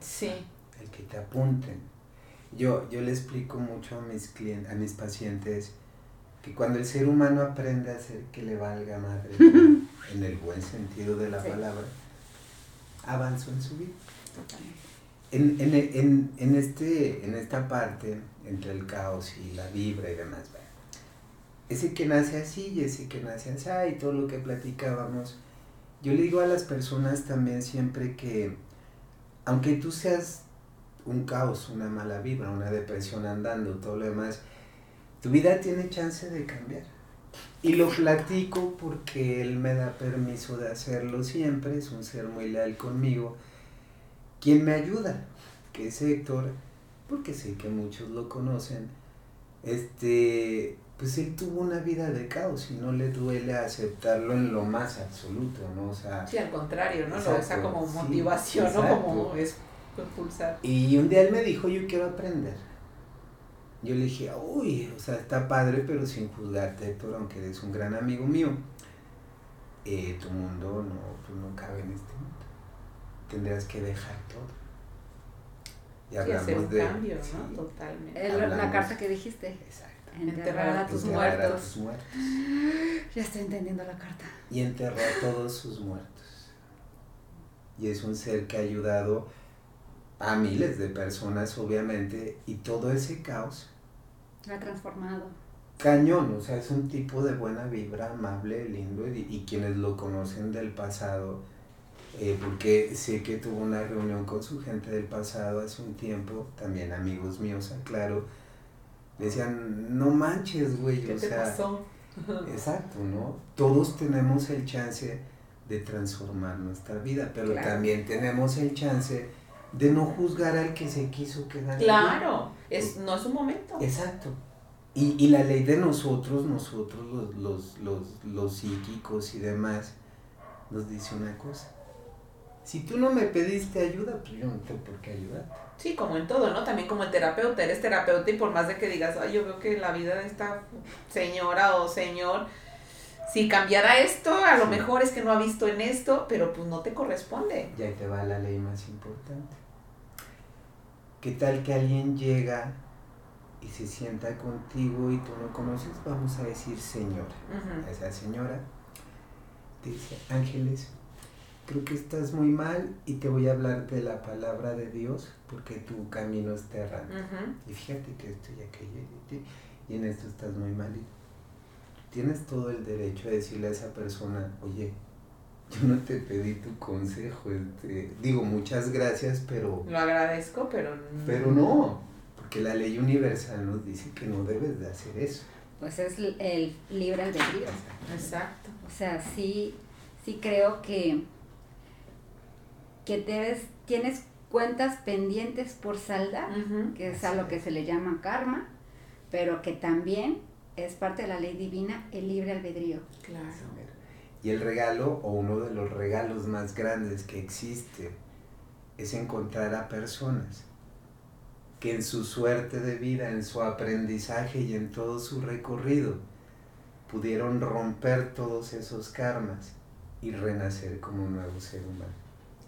Sí. 0.00 0.32
el 0.80 0.88
que 0.90 1.02
te 1.02 1.18
apunten. 1.18 1.78
Yo, 2.56 2.88
yo 2.90 3.00
le 3.02 3.10
explico 3.10 3.58
mucho 3.58 3.98
a 3.98 4.02
mis 4.02 4.28
clientes, 4.28 4.70
a 4.70 4.74
mis 4.74 4.92
pacientes, 4.92 5.72
que 6.42 6.54
cuando 6.54 6.78
el 6.78 6.86
ser 6.86 7.08
humano 7.08 7.42
aprende 7.42 7.90
a 7.90 7.96
hacer 7.96 8.20
que 8.32 8.42
le 8.42 8.56
valga 8.56 8.98
madre, 8.98 9.30
en 9.38 10.22
el 10.22 10.36
buen 10.36 10.62
sentido 10.62 11.16
de 11.16 11.28
la 11.30 11.42
Sí. 11.42 11.48
palabra, 11.50 11.82
avanzó 13.04 13.50
en 13.50 13.62
su 13.62 13.76
vida. 13.76 13.90
En, 15.32 15.60
en, 15.60 15.74
en, 15.74 16.30
en, 16.38 16.54
este, 16.54 17.24
en 17.26 17.34
esta 17.34 17.66
parte, 17.68 18.20
entre 18.46 18.70
el 18.72 18.86
caos 18.86 19.34
y 19.36 19.54
la 19.54 19.66
vibra 19.70 20.10
y 20.10 20.14
demás, 20.14 20.42
bueno, 20.52 20.66
ese 21.68 21.92
que 21.94 22.06
nace 22.06 22.40
así 22.40 22.68
y 22.68 22.84
ese 22.84 23.08
que 23.08 23.20
nace 23.20 23.50
así 23.50 23.68
y 23.94 23.98
todo 23.98 24.12
lo 24.12 24.28
que 24.28 24.38
platicábamos, 24.38 25.36
yo 26.02 26.12
le 26.12 26.22
digo 26.22 26.40
a 26.40 26.46
las 26.46 26.62
personas 26.62 27.24
también 27.24 27.62
siempre 27.62 28.14
que, 28.14 28.56
aunque 29.44 29.74
tú 29.74 29.90
seas 29.90 30.42
un 31.06 31.24
caos, 31.24 31.70
una 31.70 31.88
mala 31.88 32.20
vibra, 32.20 32.50
una 32.50 32.70
depresión 32.70 33.24
andando, 33.26 33.72
todo 33.74 33.96
lo 33.96 34.04
demás, 34.06 34.40
tu 35.22 35.30
vida 35.30 35.60
tiene 35.60 35.88
chance 35.88 36.28
de 36.30 36.44
cambiar. 36.46 36.82
Y 37.62 37.74
lo 37.74 37.88
platico 37.88 38.74
porque 38.80 39.40
él 39.42 39.56
me 39.56 39.74
da 39.74 39.92
permiso 39.98 40.56
de 40.56 40.68
hacerlo 40.70 41.22
siempre, 41.24 41.78
es 41.78 41.90
un 41.90 42.02
ser 42.04 42.24
muy 42.28 42.48
leal 42.50 42.76
conmigo 42.76 43.36
quien 44.40 44.64
me 44.64 44.72
ayuda, 44.74 45.24
que 45.72 45.88
es 45.88 46.00
Héctor, 46.02 46.50
porque 47.08 47.34
sé 47.34 47.54
que 47.54 47.68
muchos 47.68 48.08
lo 48.10 48.28
conocen, 48.28 48.88
este, 49.64 50.76
pues 50.96 51.18
él 51.18 51.34
tuvo 51.36 51.60
una 51.62 51.80
vida 51.80 52.10
de 52.10 52.28
caos 52.28 52.70
y 52.70 52.74
no 52.74 52.92
le 52.92 53.10
duele 53.10 53.54
aceptarlo 53.54 54.32
en 54.34 54.52
lo 54.52 54.64
más 54.64 54.98
absoluto, 54.98 55.60
¿no? 55.74 55.90
O 55.90 55.94
sea, 55.94 56.26
Sí, 56.26 56.38
al 56.38 56.50
contrario, 56.50 57.08
¿no? 57.08 57.16
Lo- 57.16 57.20
Exacto, 57.20 57.40
esa 57.42 57.62
como 57.62 57.86
sí, 57.86 57.94
motivación, 57.94 58.64
¿no? 58.72 58.80
exacto. 58.82 59.04
Como 59.04 59.34
es 59.34 59.56
impulsar. 60.02 60.58
y 60.62 60.96
un 60.96 61.08
día 61.08 61.22
él 61.22 61.32
me 61.32 61.42
dijo, 61.42 61.68
yo 61.68 61.86
quiero 61.86 62.06
aprender. 62.06 62.56
Yo 63.82 63.94
le 63.94 64.04
dije, 64.04 64.32
uy, 64.34 64.92
o 64.96 64.98
sea, 64.98 65.14
está 65.16 65.46
padre, 65.46 65.84
pero 65.86 66.04
sin 66.06 66.28
juzgarte, 66.28 66.90
Héctor, 66.90 67.14
aunque 67.14 67.38
eres 67.38 67.62
un 67.62 67.72
gran 67.72 67.94
amigo 67.94 68.26
mío. 68.26 68.50
Eh, 69.84 70.18
tu 70.20 70.30
mundo 70.30 70.82
no, 70.82 70.94
pues 71.24 71.38
no 71.38 71.54
cabe 71.54 71.80
en 71.80 71.92
este 71.92 72.12
mundo. 72.14 72.36
Tendrás 73.30 73.64
que 73.66 73.80
dejar 73.82 74.16
todo. 74.28 74.46
Y 76.10 76.14
Sí, 76.14 76.18
hacer 76.18 76.36
hablamos 76.36 76.64
un 76.64 76.70
de... 76.70 76.78
cambio, 76.86 77.16
sí, 77.22 77.32
¿no? 77.50 77.54
Totalmente. 77.62 78.26
el- 78.26 78.38
la 78.38 78.44
hablamos- 78.44 78.72
carta 78.72 78.96
que 78.96 79.08
dijiste, 79.08 79.48
Exacto. 79.48 80.10
enterrar 80.20 80.76
a 80.78 80.86
tus 80.86 81.04
Enterrar 81.04 81.22
a 81.22 81.26
Enterrar 81.26 81.46
a 81.46 81.48
muertos. 81.50 81.72
tus 81.72 81.76
muertos. 81.82 82.06
Ya 83.14 83.22
estoy 83.22 83.40
entendiendo 83.42 83.84
la 83.84 83.98
carta. 83.98 84.24
Y 84.50 84.60
enterró 84.62 84.96
a 84.96 85.20
todos 85.20 85.54
sus 85.56 85.80
muertos. 85.80 86.50
Y 87.78 87.88
es 87.88 88.02
un 88.04 88.16
ser 88.16 88.46
que 88.46 88.56
ha 88.56 88.60
ayudado 88.60 89.28
a 90.18 90.36
miles 90.36 90.78
de 90.78 90.88
personas, 90.88 91.56
obviamente, 91.58 92.38
y 92.46 92.56
todo 92.56 92.92
ese 92.92 93.22
caos 93.22 93.68
ha 94.50 94.58
transformado. 94.58 95.24
cañón, 95.78 96.34
o 96.38 96.40
sea, 96.40 96.56
es 96.56 96.70
un 96.70 96.88
tipo 96.88 97.22
de 97.22 97.34
buena 97.34 97.64
vibra, 97.66 98.12
amable, 98.12 98.68
lindo, 98.68 99.06
y, 99.08 99.26
y 99.30 99.44
quienes 99.46 99.76
lo 99.76 99.96
conocen 99.96 100.52
del 100.52 100.70
pasado, 100.72 101.40
eh, 102.18 102.38
porque 102.42 102.94
sé 102.94 103.22
que 103.22 103.38
tuvo 103.38 103.58
una 103.60 103.82
reunión 103.84 104.24
con 104.24 104.42
su 104.42 104.60
gente 104.60 104.90
del 104.90 105.04
pasado 105.04 105.60
hace 105.60 105.82
un 105.82 105.94
tiempo, 105.94 106.48
también 106.56 106.92
amigos 106.92 107.40
míos, 107.40 107.72
aclaro, 107.72 108.26
decían, 109.18 109.98
no 109.98 110.10
manches, 110.10 110.80
güey, 110.80 111.02
¿Qué 111.04 111.14
o 111.14 111.18
te 111.18 111.28
sea, 111.28 111.44
pasó? 111.44 111.84
exacto, 112.48 112.98
¿no? 113.00 113.36
Todos 113.54 113.96
tenemos 113.96 114.48
el 114.50 114.64
chance 114.64 115.20
de 115.68 115.80
transformar 115.80 116.58
nuestra 116.58 116.96
vida, 116.96 117.30
pero 117.34 117.52
Claro. 117.52 117.68
también 117.68 118.04
tenemos 118.06 118.56
el 118.58 118.74
chance 118.74 119.28
de 119.76 119.90
no 119.90 120.04
juzgar 120.06 120.56
al 120.56 120.72
que 120.74 120.88
se 120.88 121.10
quiso 121.10 121.48
quedar. 121.48 121.78
Claro, 121.78 122.50
es, 122.70 122.96
no 122.96 123.14
es 123.14 123.24
un 123.26 123.34
momento. 123.34 123.76
Exacto. 123.80 124.30
Y, 124.94 125.14
y 125.22 125.28
la 125.28 125.44
ley 125.44 125.62
de 125.64 125.76
nosotros, 125.76 126.46
nosotros 126.46 127.04
los, 127.04 127.34
los, 127.36 127.78
los, 127.80 128.24
los 128.24 128.56
psíquicos 128.56 129.34
y 129.34 129.40
demás, 129.40 129.94
nos 130.70 130.88
dice 130.88 131.14
una 131.14 131.36
cosa. 131.36 131.68
Si 132.64 132.80
tú 132.80 132.98
no 132.98 133.10
me 133.10 133.22
pediste 133.22 133.80
ayuda, 133.80 134.18
pues 134.22 134.32
yo 134.32 134.46
no 134.46 134.54
tengo 134.66 134.82
por 134.82 134.96
qué 134.96 135.12
ayudarte. 135.12 135.54
Sí, 135.76 135.94
como 135.94 136.16
en 136.16 136.26
todo, 136.26 136.50
¿no? 136.50 136.64
También 136.64 136.88
como 136.88 137.04
el 137.04 137.10
terapeuta, 137.10 137.62
eres 137.62 137.82
terapeuta 137.82 138.28
y 138.30 138.38
por 138.38 138.50
más 138.50 138.66
de 138.66 138.78
que 138.78 138.88
digas, 138.88 139.16
ay, 139.20 139.34
yo 139.34 139.44
veo 139.44 139.58
que 139.60 139.78
la 139.78 139.92
vida 139.92 140.14
de 140.14 140.26
esta 140.26 140.62
señora 141.12 141.76
o 141.76 141.86
señor, 141.86 142.46
si 143.32 143.48
cambiara 143.48 143.98
esto, 143.98 144.34
a 144.44 144.56
lo 144.56 144.66
mejor 144.66 145.02
es 145.02 145.10
que 145.10 145.22
no 145.22 145.30
ha 145.30 145.38
visto 145.38 145.68
en 145.68 145.82
esto, 145.82 146.24
pero 146.28 146.52
pues 146.54 146.66
no 146.66 146.80
te 146.80 146.94
corresponde. 146.94 147.68
Y 147.78 147.82
ahí 147.82 147.92
te 147.92 148.06
va 148.06 148.24
la 148.24 148.38
ley 148.38 148.58
más 148.58 148.88
importante. 148.88 149.54
¿Qué 151.26 151.32
tal 151.32 151.60
que 151.64 151.74
alguien 151.74 152.16
llega 152.16 152.72
y 153.60 153.66
se 153.66 153.84
sienta 153.84 154.38
contigo 154.38 155.10
y 155.10 155.16
tú 155.16 155.32
no 155.42 155.52
conoces? 155.52 155.90
Vamos 156.04 156.38
a 156.38 156.44
decir 156.44 156.78
señora. 156.78 157.34
Ujú. 157.50 157.90
Esa 157.90 158.12
señora 158.12 158.60
te 159.82 159.90
dice, 159.90 160.16
Ángeles, 160.30 160.86
creo 161.66 161.84
que 161.84 161.94
estás 161.94 162.32
muy 162.32 162.46
mal 162.46 162.94
y 163.06 163.14
te 163.14 163.28
voy 163.28 163.48
a 163.48 163.54
hablar 163.54 163.90
de 163.90 164.02
la 164.04 164.22
palabra 164.22 164.74
de 164.74 164.88
Dios 164.92 165.32
porque 165.48 165.80
tu 165.80 166.08
camino 166.10 166.54
es 166.54 166.72
errante. 166.72 167.16
Y 167.66 167.74
fíjate 167.74 168.14
que 168.14 168.30
esto 168.30 168.50
y 168.56 168.62
aquello 168.62 169.00
y, 169.88 169.94
en 169.96 170.04
esto 170.04 170.28
estás 170.28 170.54
muy 170.54 170.70
mal. 170.70 170.94
Y 170.94 171.04
tienes 172.12 172.46
todo 172.46 172.70
el 172.70 172.84
derecho 172.84 173.26
a 173.26 173.32
decirle 173.32 173.66
a 173.66 173.70
esa 173.70 173.92
persona, 173.92 174.48
oye, 174.62 174.92
yo 175.70 175.88
no 175.88 175.98
te 175.98 176.16
pedí 176.18 176.54
tu 176.54 176.76
consejo. 176.78 177.50
este, 177.50 178.10
digo, 178.22 178.42
muchas 178.42 178.90
gracias, 178.92 179.44
pero, 179.48 179.84
Lo 179.88 179.98
agradezco, 179.98 180.68
pero... 180.70 180.96
pero 181.26 181.50
no, 181.50 182.00
porque 182.36 182.60
la 182.60 182.74
ley 182.74 182.98
universal 182.98 183.66
nos 183.66 183.84
dice 183.84 184.10
que 184.14 184.26
no 184.26 184.44
debes 184.44 184.78
de 184.78 184.88
hacer 184.88 185.18
eso. 185.18 185.44
Pues 185.80 185.98
es 185.98 186.18
el 186.18 186.76
libre 186.88 187.22
albedrío. 187.22 187.68
Exacto. 188.14 188.70
O 188.86 188.90
sea, 188.90 189.20
sí, 189.20 189.74
sí 190.24 190.38
creo 190.40 190.80
que, 190.80 191.24
que 193.04 193.20
debes, 193.20 193.64
tienes 193.84 194.22
cuentas 194.50 194.96
pendientes 195.04 195.74
por 195.74 195.98
saldar, 195.98 196.48
que 196.96 197.10
es 197.10 197.24
a 197.24 197.34
lo 197.34 197.48
que 197.48 197.60
se 197.60 197.70
le 197.70 197.84
llama 197.84 198.20
karma, 198.22 198.68
pero 199.30 199.60
que 199.60 199.72
también 199.72 200.38
es 200.76 200.94
parte 200.94 201.22
de 201.22 201.28
la 201.28 201.40
ley 201.40 201.56
divina 201.56 202.08
el 202.12 202.28
libre 202.28 202.52
albedrío. 202.52 203.00
Claro. 203.22 203.46
Y 204.42 204.50
el 204.50 204.60
regalo, 204.60 205.20
o 205.22 205.32
uno 205.32 205.58
de 205.60 205.72
los 205.74 205.90
regalos 205.92 206.46
más 206.46 206.74
grandes 206.74 207.24
que 207.24 207.38
existe, 207.40 208.12
es 208.98 209.12
encontrar 209.14 209.74
a 209.74 209.88
personas 209.88 210.64
que 211.80 211.94
en 211.94 212.02
su 212.02 212.24
suerte 212.24 212.80
de 212.80 212.96
vida, 212.96 213.28
en 213.30 213.44
su 213.44 213.62
aprendizaje 213.62 214.60
y 214.60 214.74
en 214.74 214.92
todo 214.92 215.18
su 215.18 215.40
recorrido, 215.42 216.14
pudieron 217.10 217.60
romper 217.60 218.34
todos 218.34 218.72
esos 218.72 219.10
karmas 219.10 219.72
y 220.22 220.32
renacer 220.32 220.98
como 221.00 221.24
un 221.24 221.36
nuevo 221.36 221.60
ser 221.60 221.82
humano, 221.86 222.12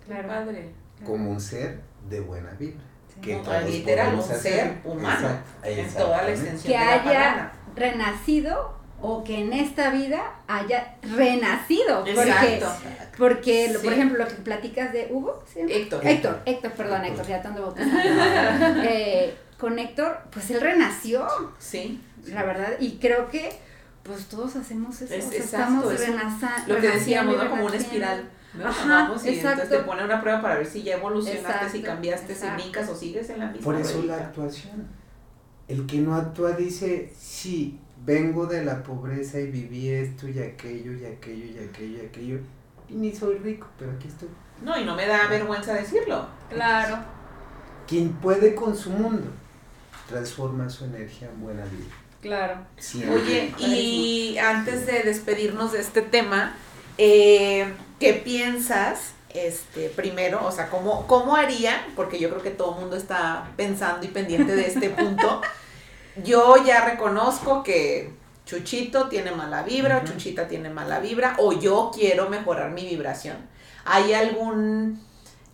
Claro. 0.06 0.28
Padre. 0.28 0.72
como 1.04 1.30
un 1.30 1.40
ser 1.40 1.80
de 2.08 2.20
buena 2.20 2.50
vibra. 2.52 2.82
Sí. 3.14 3.20
Que 3.20 3.36
No, 3.36 3.42
todos 3.42 3.64
literal, 3.70 4.14
un 4.14 4.20
hacer. 4.20 4.38
ser 4.38 4.80
humano, 4.84 5.28
Exacto, 5.64 5.68
En 5.68 5.94
toda 5.94 6.22
la 6.22 6.30
extensión 6.30 6.72
Que 6.72 6.78
de 6.78 6.84
la 6.84 6.92
haya 6.92 7.02
palabra. 7.04 7.52
renacido 7.74 8.77
o 9.00 9.22
que 9.22 9.40
en 9.40 9.52
esta 9.52 9.90
vida 9.90 10.40
haya 10.48 10.96
renacido. 11.02 12.00
Porque, 12.04 12.20
Exacto. 12.22 12.72
porque 13.16 13.68
Sí. 13.72 13.78
por 13.84 13.92
ejemplo, 13.92 14.18
lo 14.18 14.26
que 14.28 14.34
platicas 14.34 14.92
de 14.92 15.08
Hugo, 15.10 15.42
¿sí? 15.52 15.60
Héctor. 15.68 16.06
Héctor, 16.06 16.40
Héctor, 16.44 16.72
perdón, 16.72 17.04
Héctor, 17.04 17.26
ya 17.26 17.40
te 17.42 17.48
ando 17.48 17.62
bautizando. 17.62 17.98
Eh, 18.88 19.36
con 19.58 19.78
Héctor, 19.78 20.18
pues 20.30 20.50
él 20.50 20.60
renació, 20.60 21.26
Sí. 21.58 22.00
la 22.26 22.42
verdad, 22.44 22.72
y 22.80 22.98
creo 22.98 23.28
que 23.28 23.50
pues 24.02 24.24
todos 24.26 24.56
hacemos 24.56 25.00
eso, 25.02 25.12
Es- 25.14 25.26
o 25.26 25.28
sea, 25.30 25.38
exacto, 25.38 25.66
estamos 25.90 26.00
renaza- 26.00 26.66
Lo 26.66 26.76
que 26.80 26.88
decíamos, 26.88 27.34
renaciendo 27.34 27.44
¿no? 27.44 27.50
Como 27.50 27.62
una 27.66 27.72
renaciendo. 27.72 28.06
espiral. 28.06 28.30
¿no? 28.54 28.66
Ajá, 28.68 28.88
Vamos 28.88 29.24
y 29.26 29.28
exacto. 29.28 29.62
entonces 29.62 29.78
te 29.78 29.84
ponen 29.84 30.04
una 30.06 30.20
prueba 30.22 30.40
para 30.40 30.54
ver 30.56 30.66
si 30.66 30.82
ya 30.82 30.94
evolucionaste, 30.96 31.68
si 31.68 31.82
cambiaste, 31.82 32.32
exacto. 32.32 32.56
si 32.56 32.62
brincas 32.62 32.88
o 32.88 32.94
sigues 32.96 33.28
en 33.30 33.38
la 33.40 33.46
misma 33.46 33.64
Por 33.64 33.74
eso 33.76 34.02
la 34.04 34.16
actuación. 34.16 34.86
El 35.68 35.86
que 35.86 35.98
no 35.98 36.14
actúa 36.16 36.52
dice, 36.52 37.12
sí, 37.18 37.78
vengo 38.04 38.46
de 38.46 38.64
la 38.64 38.82
pobreza 38.82 39.38
y 39.38 39.46
viví 39.46 39.90
esto 39.90 40.28
y 40.28 40.38
aquello 40.38 40.92
y 40.92 41.04
aquello 41.04 41.44
y 41.46 41.58
aquello 41.58 42.02
y 42.02 42.06
aquello. 42.06 42.38
Y 42.88 42.94
ni 42.94 43.14
soy 43.14 43.36
rico, 43.38 43.66
pero 43.78 43.92
aquí 43.92 44.08
estoy. 44.08 44.28
No, 44.62 44.78
y 44.78 44.84
no 44.84 44.96
me 44.96 45.06
da 45.06 45.28
vergüenza 45.28 45.74
decirlo. 45.74 46.26
Claro. 46.48 46.98
Quien 47.86 48.12
puede 48.14 48.54
con 48.54 48.76
su 48.76 48.90
mundo, 48.90 49.30
transforma 50.08 50.68
su 50.68 50.84
energía 50.84 51.28
en 51.28 51.40
buena 51.40 51.64
vida. 51.64 51.94
Claro. 52.20 52.58
Siempre. 52.76 53.14
Oye, 53.14 53.54
y 53.58 54.38
antes 54.38 54.86
de 54.86 55.02
despedirnos 55.02 55.72
de 55.72 55.80
este 55.80 56.02
tema, 56.02 56.56
eh, 56.96 57.72
¿qué 58.00 58.14
piensas? 58.14 59.12
Este, 59.32 59.90
primero, 59.90 60.44
o 60.44 60.50
sea, 60.50 60.70
¿cómo, 60.70 61.06
¿cómo 61.06 61.36
haría? 61.36 61.86
Porque 61.94 62.18
yo 62.18 62.30
creo 62.30 62.42
que 62.42 62.50
todo 62.50 62.74
el 62.74 62.80
mundo 62.80 62.96
está 62.96 63.48
pensando 63.56 64.04
y 64.06 64.08
pendiente 64.08 64.56
de 64.56 64.66
este 64.66 64.90
punto. 64.90 65.42
Yo 66.24 66.56
ya 66.64 66.84
reconozco 66.84 67.62
que 67.62 68.10
Chuchito 68.46 69.08
tiene 69.08 69.30
mala 69.32 69.62
vibra, 69.62 69.98
o 69.98 70.02
Ujú. 70.02 70.12
Chuchita 70.12 70.48
tiene 70.48 70.70
mala 70.70 71.00
vibra, 71.00 71.36
o 71.38 71.52
yo 71.52 71.90
quiero 71.94 72.28
mejorar 72.30 72.70
mi 72.70 72.86
vibración. 72.86 73.36
¿Hay 73.84 74.12
algún 74.14 75.00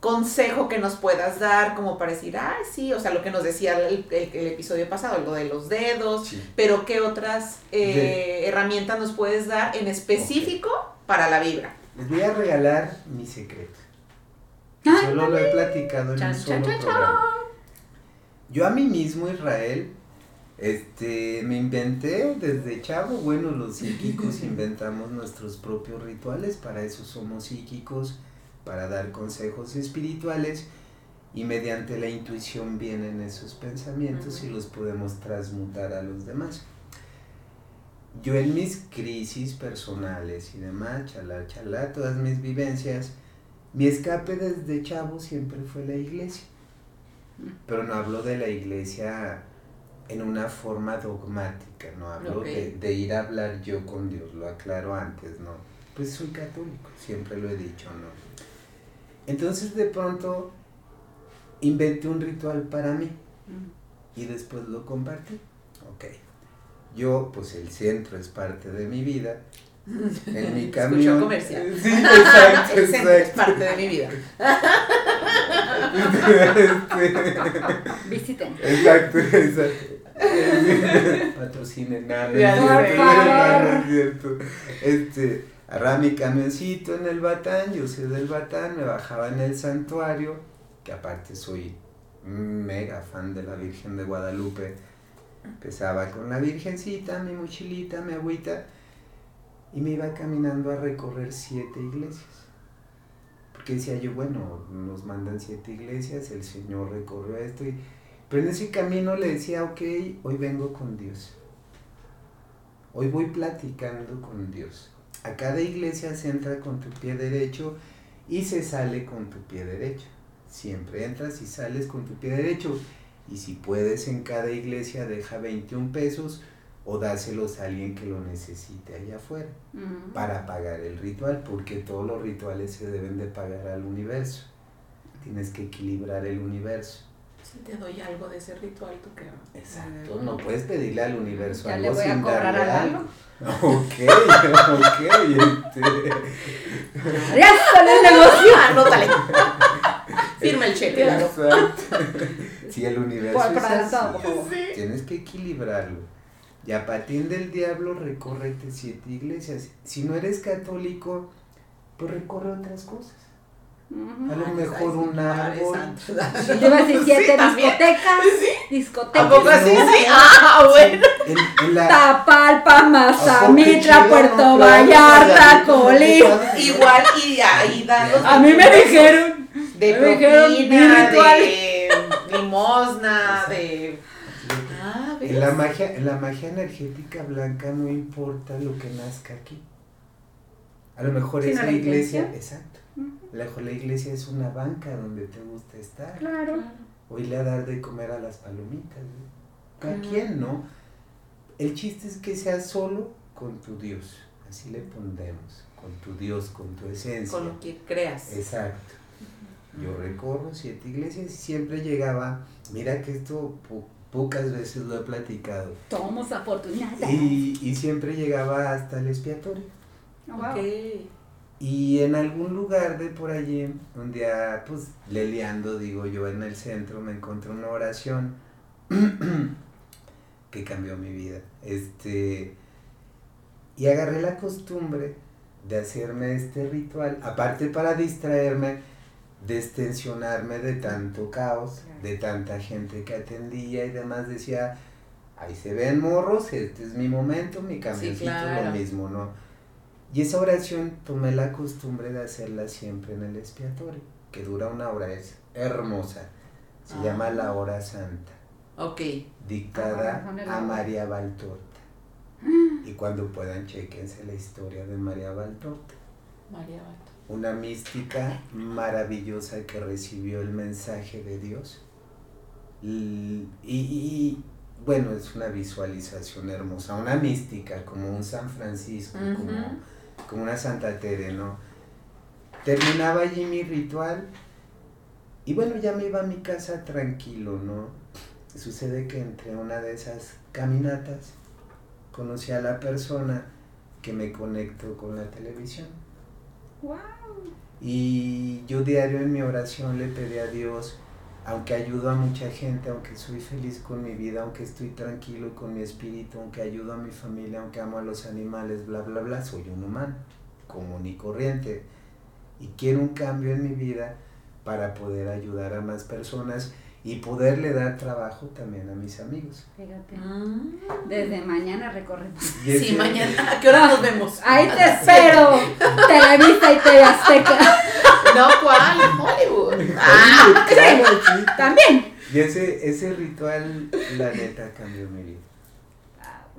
consejo 0.00 0.68
que 0.68 0.78
nos 0.78 0.96
puedas 0.96 1.40
dar 1.40 1.74
como 1.74 1.96
para 1.96 2.12
decir, 2.12 2.36
ay, 2.36 2.62
sí, 2.70 2.92
o 2.92 3.00
sea, 3.00 3.10
lo 3.12 3.22
que 3.22 3.30
nos 3.30 3.42
decía 3.42 3.78
el, 3.88 4.04
el- 4.10 4.30
el 4.34 4.46
episodio 4.48 4.88
pasado, 4.88 5.18
lo 5.24 5.32
de 5.32 5.44
los 5.46 5.68
dedos, 5.70 6.28
Sí. 6.28 6.42
pero 6.54 6.84
¿qué 6.84 7.00
otras 7.00 7.60
eh, 7.72 8.44
herramientas 8.46 8.98
nos 8.98 9.12
puedes 9.12 9.46
dar 9.48 9.74
en 9.76 9.88
específico 9.88 10.68
para 11.06 11.30
la 11.30 11.40
vibra? 11.40 11.74
Les 11.96 12.08
voy 12.08 12.20
a 12.20 12.34
regalar 12.34 12.96
mi 13.06 13.24
secreto. 13.26 13.78
Ay, 14.84 15.06
Solo 15.06 15.28
lo 15.30 15.38
he 15.38 15.44
platicado 15.50 16.12
en 16.12 16.18
Chan, 16.18 16.28
un 16.32 16.34
chan, 16.34 16.44
solo 16.44 16.66
chan, 16.66 16.80
programa. 16.80 17.20
Yo 18.50 18.66
a 18.66 18.70
mí 18.70 18.82
mismo, 18.84 19.28
Israel, 19.30 19.90
este, 20.56 21.42
me 21.42 21.56
inventé 21.58 22.36
desde 22.36 22.80
chavo, 22.80 23.16
bueno, 23.18 23.50
los 23.50 23.76
psíquicos 23.76 24.42
inventamos 24.42 25.10
nuestros 25.10 25.56
propios 25.56 26.02
rituales, 26.02 26.56
para 26.56 26.84
eso 26.84 27.04
somos 27.04 27.44
psíquicos, 27.44 28.20
para 28.64 28.88
dar 28.88 29.10
consejos 29.10 29.74
espirituales 29.76 30.68
y 31.34 31.44
mediante 31.44 31.98
la 31.98 32.08
intuición 32.08 32.78
vienen 32.78 33.20
esos 33.20 33.54
pensamientos 33.54 34.44
y 34.44 34.48
los 34.48 34.66
podemos 34.66 35.18
transmutar 35.18 35.92
a 35.92 36.02
los 36.02 36.24
demás. 36.24 36.62
Yo 38.22 38.34
en 38.34 38.54
mis 38.54 38.86
crisis 38.90 39.54
personales 39.54 40.54
y 40.54 40.58
demás, 40.58 41.12
chalá, 41.12 41.48
chalá, 41.48 41.92
todas 41.92 42.14
mis 42.14 42.40
vivencias, 42.40 43.10
mi 43.72 43.88
escape 43.88 44.36
desde 44.36 44.84
chavo 44.84 45.18
siempre 45.18 45.58
fue 45.64 45.84
la 45.84 45.96
iglesia. 45.96 46.44
Pero 47.66 47.82
no 47.82 47.94
hablo 47.94 48.22
de 48.22 48.38
la 48.38 48.48
iglesia 48.48 49.42
en 50.08 50.22
una 50.22 50.48
forma 50.48 50.96
dogmática, 50.98 51.88
no 51.98 52.08
hablo 52.08 52.40
de, 52.40 52.76
de 52.78 52.92
ir 52.92 53.12
a 53.12 53.20
hablar 53.20 53.62
yo 53.62 53.84
con 53.86 54.10
Dios, 54.10 54.34
lo 54.34 54.48
aclaro 54.48 54.94
antes, 54.94 55.40
no. 55.40 55.52
Pues 55.96 56.10
soy 56.10 56.28
católico, 56.28 56.90
siempre 56.98 57.38
lo 57.38 57.48
he 57.48 57.56
dicho, 57.56 57.88
¿no? 57.90 58.08
Entonces 59.26 59.74
de 59.74 59.86
pronto 59.86 60.50
inventé 61.60 62.08
un 62.08 62.20
ritual 62.20 62.62
para 62.62 62.92
mí 62.92 63.10
y 64.16 64.26
después 64.26 64.68
lo 64.68 64.84
compartí. 64.84 65.34
Ok. 65.94 66.04
Yo, 66.96 67.30
pues 67.32 67.54
el 67.54 67.68
centro 67.70 68.18
es 68.18 68.28
parte 68.28 68.70
de 68.70 68.86
mi 68.86 69.02
vida. 69.02 69.40
En 70.26 70.54
mi 70.54 70.70
camión. 70.70 71.20
comercial. 71.20 71.74
Sí, 71.80 71.90
exacto, 71.90 72.74
El 72.80 72.88
centro 72.88 73.10
es 73.12 73.28
parte 73.30 73.64
de 73.64 73.76
mi 73.76 73.88
vida. 73.88 74.10
Visiten. 78.08 78.54
Exacto, 78.62 79.18
exacto. 79.18 79.93
Patrocinen 81.36 82.06
nada. 82.06 82.28
No 82.28 82.80
es 82.80 83.86
cierto. 83.86 84.38
Este, 84.82 85.44
agarraba 85.68 85.98
mi 85.98 86.14
camioncito 86.14 86.94
en 86.94 87.06
el 87.06 87.20
Batán, 87.20 87.72
yo 87.72 87.86
soy 87.86 88.06
del 88.06 88.26
Batán, 88.26 88.76
me 88.76 88.84
bajaba 88.84 89.28
en 89.28 89.40
el 89.40 89.56
santuario, 89.56 90.36
que 90.82 90.92
aparte 90.92 91.34
soy 91.34 91.74
mega 92.24 93.00
fan 93.00 93.34
de 93.34 93.42
la 93.42 93.54
Virgen 93.54 93.96
de 93.96 94.04
Guadalupe. 94.04 94.74
Empezaba 95.44 96.10
con 96.10 96.30
la 96.30 96.38
Virgencita, 96.38 97.22
mi 97.22 97.32
mochilita, 97.32 98.00
mi 98.00 98.14
agüita, 98.14 98.64
y 99.72 99.80
me 99.80 99.90
iba 99.90 100.14
caminando 100.14 100.70
a 100.70 100.76
recorrer 100.76 101.32
siete 101.32 101.80
iglesias. 101.80 102.46
Porque 103.52 103.74
decía 103.74 103.98
yo, 103.98 104.14
bueno, 104.14 104.64
nos 104.70 105.04
mandan 105.04 105.38
siete 105.40 105.72
iglesias, 105.72 106.30
el 106.30 106.42
Señor 106.42 106.90
recorrió 106.90 107.36
esto, 107.36 107.64
y, 107.64 107.74
pero 108.28 108.42
en 108.42 108.48
ese 108.48 108.70
camino 108.70 109.16
le 109.16 109.34
decía, 109.34 109.64
ok, 109.64 109.80
hoy 110.22 110.36
vengo 110.36 110.72
con 110.72 110.96
Dios. 110.96 111.34
Hoy 112.92 113.08
voy 113.08 113.26
platicando 113.26 114.20
con 114.20 114.50
Dios. 114.50 114.90
A 115.24 115.36
cada 115.36 115.60
iglesia 115.60 116.14
se 116.14 116.30
entra 116.30 116.60
con 116.60 116.80
tu 116.80 116.90
pie 116.90 117.16
derecho 117.16 117.76
y 118.28 118.44
se 118.44 118.62
sale 118.62 119.04
con 119.04 119.30
tu 119.30 119.38
pie 119.42 119.64
derecho. 119.64 120.06
Siempre 120.48 121.04
entras 121.04 121.42
y 121.42 121.46
sales 121.46 121.86
con 121.86 122.04
tu 122.04 122.14
pie 122.14 122.30
derecho. 122.30 122.78
Y 123.28 123.38
si 123.38 123.54
puedes 123.54 124.06
en 124.08 124.22
cada 124.22 124.50
iglesia 124.50 125.06
deja 125.06 125.38
21 125.38 125.92
pesos 125.92 126.42
o 126.84 126.98
dáselos 126.98 127.58
a 127.60 127.64
alguien 127.64 127.94
que 127.94 128.06
lo 128.06 128.20
necesite 128.20 128.94
allá 128.94 129.16
afuera 129.16 129.48
para 130.12 130.44
pagar 130.44 130.80
el 130.80 130.98
ritual, 130.98 131.42
porque 131.42 131.76
todos 131.76 132.06
los 132.06 132.22
rituales 132.22 132.72
se 132.72 132.90
deben 132.90 133.16
de 133.16 133.26
pagar 133.26 133.66
al 133.68 133.84
universo. 133.84 134.44
Tienes 135.22 135.50
que 135.50 135.64
equilibrar 135.64 136.26
el 136.26 136.38
universo. 136.38 137.04
Si 137.44 137.58
te 137.58 137.76
doy 137.76 138.00
algo 138.00 138.26
de 138.28 138.38
ese 138.38 138.54
ritual, 138.54 138.94
¿tú 139.02 139.10
qué? 139.14 139.24
Exacto, 139.58 140.18
no 140.22 140.36
puedes 140.38 140.62
pedirle 140.62 141.02
al 141.02 141.16
universo 141.16 141.68
Ya 141.68 141.74
algo 141.74 141.88
le 141.88 141.94
voy 141.94 142.04
a 142.04 142.12
sin 142.14 142.22
cobrar 142.22 142.54
darle 142.54 142.72
algo. 142.96 143.04
Ok, 143.44 143.60
ok, 143.60 145.00
este, 145.00 145.80
¡Ya 147.36 147.48
sale 147.74 147.96
el 147.96 148.02
negocio! 148.02 148.56
Anótale. 148.70 149.06
Firma 150.40 150.66
el 150.66 150.74
cheque. 150.74 151.02
Exacto. 151.02 151.96
Si 152.70 152.86
el 152.86 152.98
universo 152.98 153.38
Por- 153.38 153.56
es 153.58 153.64
así, 153.64 153.94
favor. 153.94 154.44
tienes 154.74 155.02
que 155.02 155.16
equilibrarlo. 155.16 155.98
Y 156.66 156.72
a 156.72 156.86
patín 156.86 157.28
del 157.28 157.50
diablo 157.50 157.94
recórrete 157.94 158.70
siete 158.70 159.10
iglesias. 159.10 159.68
Si 159.84 160.04
no 160.04 160.14
eres 160.14 160.38
católico, 160.40 161.30
pues 161.98 162.10
recorre 162.10 162.52
otras 162.52 162.84
cosas. 162.84 163.14
A 163.90 164.34
lo 164.36 164.46
Ay, 164.46 164.52
mejor 164.54 164.96
un 164.96 165.18
árbol. 165.18 165.76
santo. 165.76 166.22
Yo 166.60 166.66
iba 166.66 166.76
a 166.78 166.82
decir 166.82 167.00
siete 167.04 167.26
Sí, 167.32 167.36
también. 167.36 167.70
discotecas. 167.70 168.04
¿A 168.06 168.70
Discotecas. 168.70 169.26
poco 169.28 169.48
así? 169.48 169.72
No. 169.74 169.92
Sí. 169.92 170.04
Ah, 170.10 170.66
bueno. 170.68 171.06
En, 171.26 171.38
en 171.66 171.74
la, 171.74 171.88
Tapalpa, 171.88 172.78
¿A 172.78 172.82
Mazamitla, 172.88 173.96
poco 173.98 174.08
Puerto 174.10 174.36
no? 174.36 174.58
Vallarta, 174.58 175.62
Colín. 175.66 176.24
Igual 176.58 177.02
y 177.24 177.40
ahí 177.40 177.84
dan 177.86 178.10
los 178.10 178.24
A 178.24 178.38
mí 178.40 178.52
me 178.54 178.70
dijeron. 178.70 179.48
de 179.78 179.98
me 180.00 180.06
dijeron 180.08 180.50
mi 180.52 180.56
propina, 180.66 181.10
de 181.10 181.88
limosna, 182.32 183.44
de 183.48 183.98
Ah, 184.82 185.16
en 185.20 185.40
la 185.40 185.50
magia, 185.52 185.94
en 185.94 186.04
la 186.06 186.16
magia 186.16 186.48
energética 186.50 187.22
blanca 187.22 187.70
no 187.70 187.88
importa 187.88 188.54
lo 188.58 188.76
que 188.78 188.88
nazca 188.90 189.34
aquí. 189.34 189.62
A 190.96 191.02
lo 191.02 191.12
mejor 191.12 191.44
esa 191.44 191.64
la 191.64 191.72
iglesia, 191.72 192.30
exacto. 192.34 192.73
A 192.96 193.36
mejor 193.36 193.62
la 193.64 193.72
iglesia 193.72 194.12
es 194.12 194.28
una 194.28 194.48
banca 194.50 194.96
donde 194.96 195.26
te 195.26 195.40
gusta 195.40 195.76
estar. 195.76 196.18
Claro. 196.18 196.62
O 197.10 197.18
irle 197.18 197.36
a 197.36 197.42
dar 197.42 197.66
de 197.66 197.80
comer 197.80 198.10
a 198.12 198.18
las 198.20 198.36
palomitas. 198.38 198.98
Ujú. 199.82 200.08
quien, 200.08 200.40
¿no? 200.40 200.64
El 201.58 201.74
chiste 201.74 202.06
es 202.08 202.16
que 202.18 202.34
seas 202.36 202.66
solo 202.66 203.10
con 203.34 203.60
tu 203.60 203.76
Dios. 203.78 204.16
Así 204.48 204.70
le 204.70 204.80
pondremos. 204.80 205.64
Con 205.80 205.90
tu 205.96 206.18
Dios, 206.18 206.50
con 206.50 206.74
tu 206.76 206.86
esencia. 206.88 207.36
Con 207.38 207.48
lo 207.48 207.60
que 207.60 207.78
creas. 207.86 208.32
Exacto. 208.36 208.94
Yo 209.82 209.96
recorro 209.96 210.50
siete 210.54 210.88
iglesias 210.88 211.26
y 211.26 211.36
siempre 211.36 211.82
llegaba, 211.82 212.46
mira 212.72 213.02
que 213.02 213.16
esto 213.16 213.58
po- 213.68 213.88
pocas 214.12 214.52
veces 214.52 214.84
lo 214.84 214.96
he 215.00 215.02
platicado, 215.02 215.72
Somos 215.90 216.30
afortunadas. 216.30 217.10
y, 217.10 217.58
y 217.60 217.74
siempre 217.74 218.14
llegaba 218.14 218.70
hasta 218.72 219.00
el 219.00 219.08
expiatorio. 219.08 219.64
Oh, 220.30 220.36
wow. 220.36 220.50
Ok. 220.52 220.56
Y 221.64 222.02
en 222.02 222.14
algún 222.14 222.54
lugar 222.54 222.98
de 222.98 223.08
por 223.08 223.30
allí, 223.30 223.66
un 223.96 224.12
día, 224.12 224.62
pues, 224.68 224.88
leleando, 225.08 225.78
digo 225.78 226.04
yo, 226.04 226.28
en 226.28 226.42
el 226.42 226.54
centro, 226.54 227.00
me 227.00 227.12
encontré 227.12 227.50
una 227.50 227.68
oración 227.68 228.34
que 230.50 230.62
cambió 230.62 230.98
mi 230.98 231.08
vida. 231.10 231.38
Este, 231.62 232.54
Y 233.78 233.86
agarré 233.86 234.20
la 234.20 234.36
costumbre 234.36 235.14
de 235.66 235.78
hacerme 235.78 236.34
este 236.34 236.68
ritual, 236.68 237.18
aparte 237.22 237.68
para 237.68 237.94
distraerme, 237.94 238.80
destensionarme 239.46 240.58
de 240.58 240.74
tanto 240.74 241.30
caos, 241.30 241.84
de 242.02 242.18
tanta 242.18 242.60
gente 242.60 243.04
que 243.04 243.14
atendía 243.14 243.86
y 243.86 243.90
demás, 243.90 244.28
decía, 244.28 244.76
ahí 245.38 245.54
se 245.54 245.72
ven 245.72 245.98
morros, 245.98 246.52
este 246.52 246.82
es 246.82 246.92
mi 246.92 247.08
momento, 247.08 247.62
mi 247.62 247.80
camioncito, 247.80 248.30
lo 248.62 248.70
mismo, 248.70 249.08
¿no? 249.08 249.30
Y 250.12 250.20
esa 250.22 250.40
oración 250.40 250.98
tomé 251.04 251.32
la 251.32 251.50
costumbre 251.52 252.12
de 252.12 252.22
hacerla 252.22 252.68
siempre 252.68 253.14
en 253.14 253.24
el 253.24 253.36
expiatorio, 253.36 254.00
que 254.30 254.42
dura 254.44 254.68
una 254.68 254.90
hora, 254.90 255.12
es 255.12 255.36
hermosa, 255.54 256.28
se 256.84 256.94
llama 257.02 257.30
la 257.30 257.48
Ah. 257.48 257.52
hora 257.54 257.80
santa, 257.80 258.32
Ok. 258.76 259.00
dictada 259.48 260.24
Ah, 260.46 260.58
a 260.58 260.60
María 260.60 261.06
Valtorta. 261.06 261.80
Y 262.84 262.92
cuando 262.92 263.26
puedan, 263.32 263.66
chequense 263.66 264.24
la 264.24 264.34
historia 264.34 264.84
de 264.86 264.96
María 264.96 265.32
Valtorta 265.32 265.94
María 266.52 266.76
Bato. 266.82 267.10
una 267.28 267.52
mística 267.54 268.40
maravillosa 268.52 269.62
que 269.66 269.80
recibió 269.80 270.42
el 270.42 270.50
mensaje 270.50 271.22
de 271.22 271.38
Dios. 271.38 271.82
Y, 272.82 273.48
y, 273.62 274.44
bueno, 274.84 275.12
es 275.12 275.34
una 275.34 275.46
visualización 275.46 276.50
hermosa, 276.50 276.94
una 276.96 277.16
mística, 277.16 277.82
como 277.86 278.14
un 278.14 278.22
San 278.22 278.50
Francisco, 278.50 279.18
como, 279.18 279.30
Ujú. 279.32 279.38
como 279.46 279.76
una 280.32 280.56
Santa 280.56 280.98
Tere, 280.98 281.32
¿no? 281.32 281.56
Terminaba 282.64 283.22
allí 283.22 283.44
mi 283.44 283.62
ritual 283.62 284.26
y 285.44 285.52
bueno, 285.54 285.76
ya 285.76 285.92
me 285.92 286.06
iba 286.06 286.20
a 286.20 286.24
mi 286.24 286.36
casa 286.36 286.84
tranquilo, 286.84 287.58
¿no? 287.58 287.88
Sucede 288.54 289.06
que 289.06 289.20
entre 289.20 289.54
una 289.54 289.80
de 289.80 289.92
esas 289.92 290.36
caminatas 290.52 291.34
conocí 292.12 292.52
a 292.52 292.60
la 292.60 292.80
persona 292.80 293.44
que 294.00 294.12
me 294.12 294.32
conectó 294.32 294.96
con 294.96 295.16
la 295.16 295.30
televisión. 295.30 295.88
Wow. 296.80 296.96
Y 297.80 298.64
yo 298.66 298.82
diario 298.82 299.18
en 299.18 299.32
mi 299.32 299.42
oración 299.42 299.98
le 299.98 300.06
pedí 300.08 300.38
a 300.38 300.46
Dios, 300.46 300.98
aunque 301.46 301.74
ayudo 301.74 302.10
a 302.10 302.14
mucha 302.14 302.50
gente, 302.50 302.88
aunque 302.88 303.16
soy 303.16 303.40
feliz 303.40 303.80
con 303.86 304.02
mi 304.02 304.14
vida, 304.14 304.42
aunque 304.42 304.62
estoy 304.62 304.88
tranquilo 304.90 305.54
con 305.54 305.74
mi 305.74 305.82
espíritu, 305.82 306.40
aunque 306.40 306.62
ayudo 306.62 306.94
a 306.94 306.96
mi 306.96 307.10
familia, 307.10 307.60
aunque 307.60 307.80
amo 307.80 307.98
a 307.98 308.02
los 308.02 308.26
animales, 308.26 308.86
bla, 308.86 309.00
bla, 309.02 309.20
bla, 309.20 309.44
soy 309.44 309.68
un 309.68 309.84
humano, 309.84 310.14
común 310.66 311.06
y 311.06 311.16
corriente. 311.16 311.82
Y 312.60 312.68
quiero 312.78 313.00
un 313.00 313.08
cambio 313.08 313.52
en 313.52 313.62
mi 313.62 313.74
vida 313.74 314.16
para 314.64 314.94
poder 314.94 315.28
ayudar 315.28 315.74
a 315.74 315.80
más 315.82 316.04
personas 316.04 316.72
y 317.04 317.16
poderle 317.16 317.74
dar 317.74 317.98
trabajo 317.98 318.46
también 318.46 318.88
a 318.88 318.94
mis 318.94 319.20
amigos. 319.20 319.66
Fíjate. 319.76 320.16
Mm. 320.16 320.78
Desde 321.06 321.42
mañana 321.42 321.92
recorremos. 321.92 322.42
Sí, 322.42 322.96
mañana. 322.96 323.52
¿A 323.52 323.60
qué 323.60 323.68
hora 323.68 323.88
nos 323.88 324.00
vemos? 324.00 324.40
Ahí 324.42 324.66
te 324.68 324.84
espero. 324.84 325.50
Televisa 326.08 326.72
y 326.72 326.78
TV 326.78 327.04
Azteca. 327.04 327.58
No, 328.34 328.48
¿cuál? 328.62 328.98
Hollywood. 329.20 329.94
Ah, 329.98 330.66
sí. 330.68 331.44
También. 331.56 332.14
Y 332.32 332.38
ese, 332.40 332.88
ese 332.88 333.12
ritual, 333.14 333.90
la 334.16 334.30
neta, 334.32 334.70
cambió 334.76 335.08
mi 335.08 335.22
vida. 335.22 335.38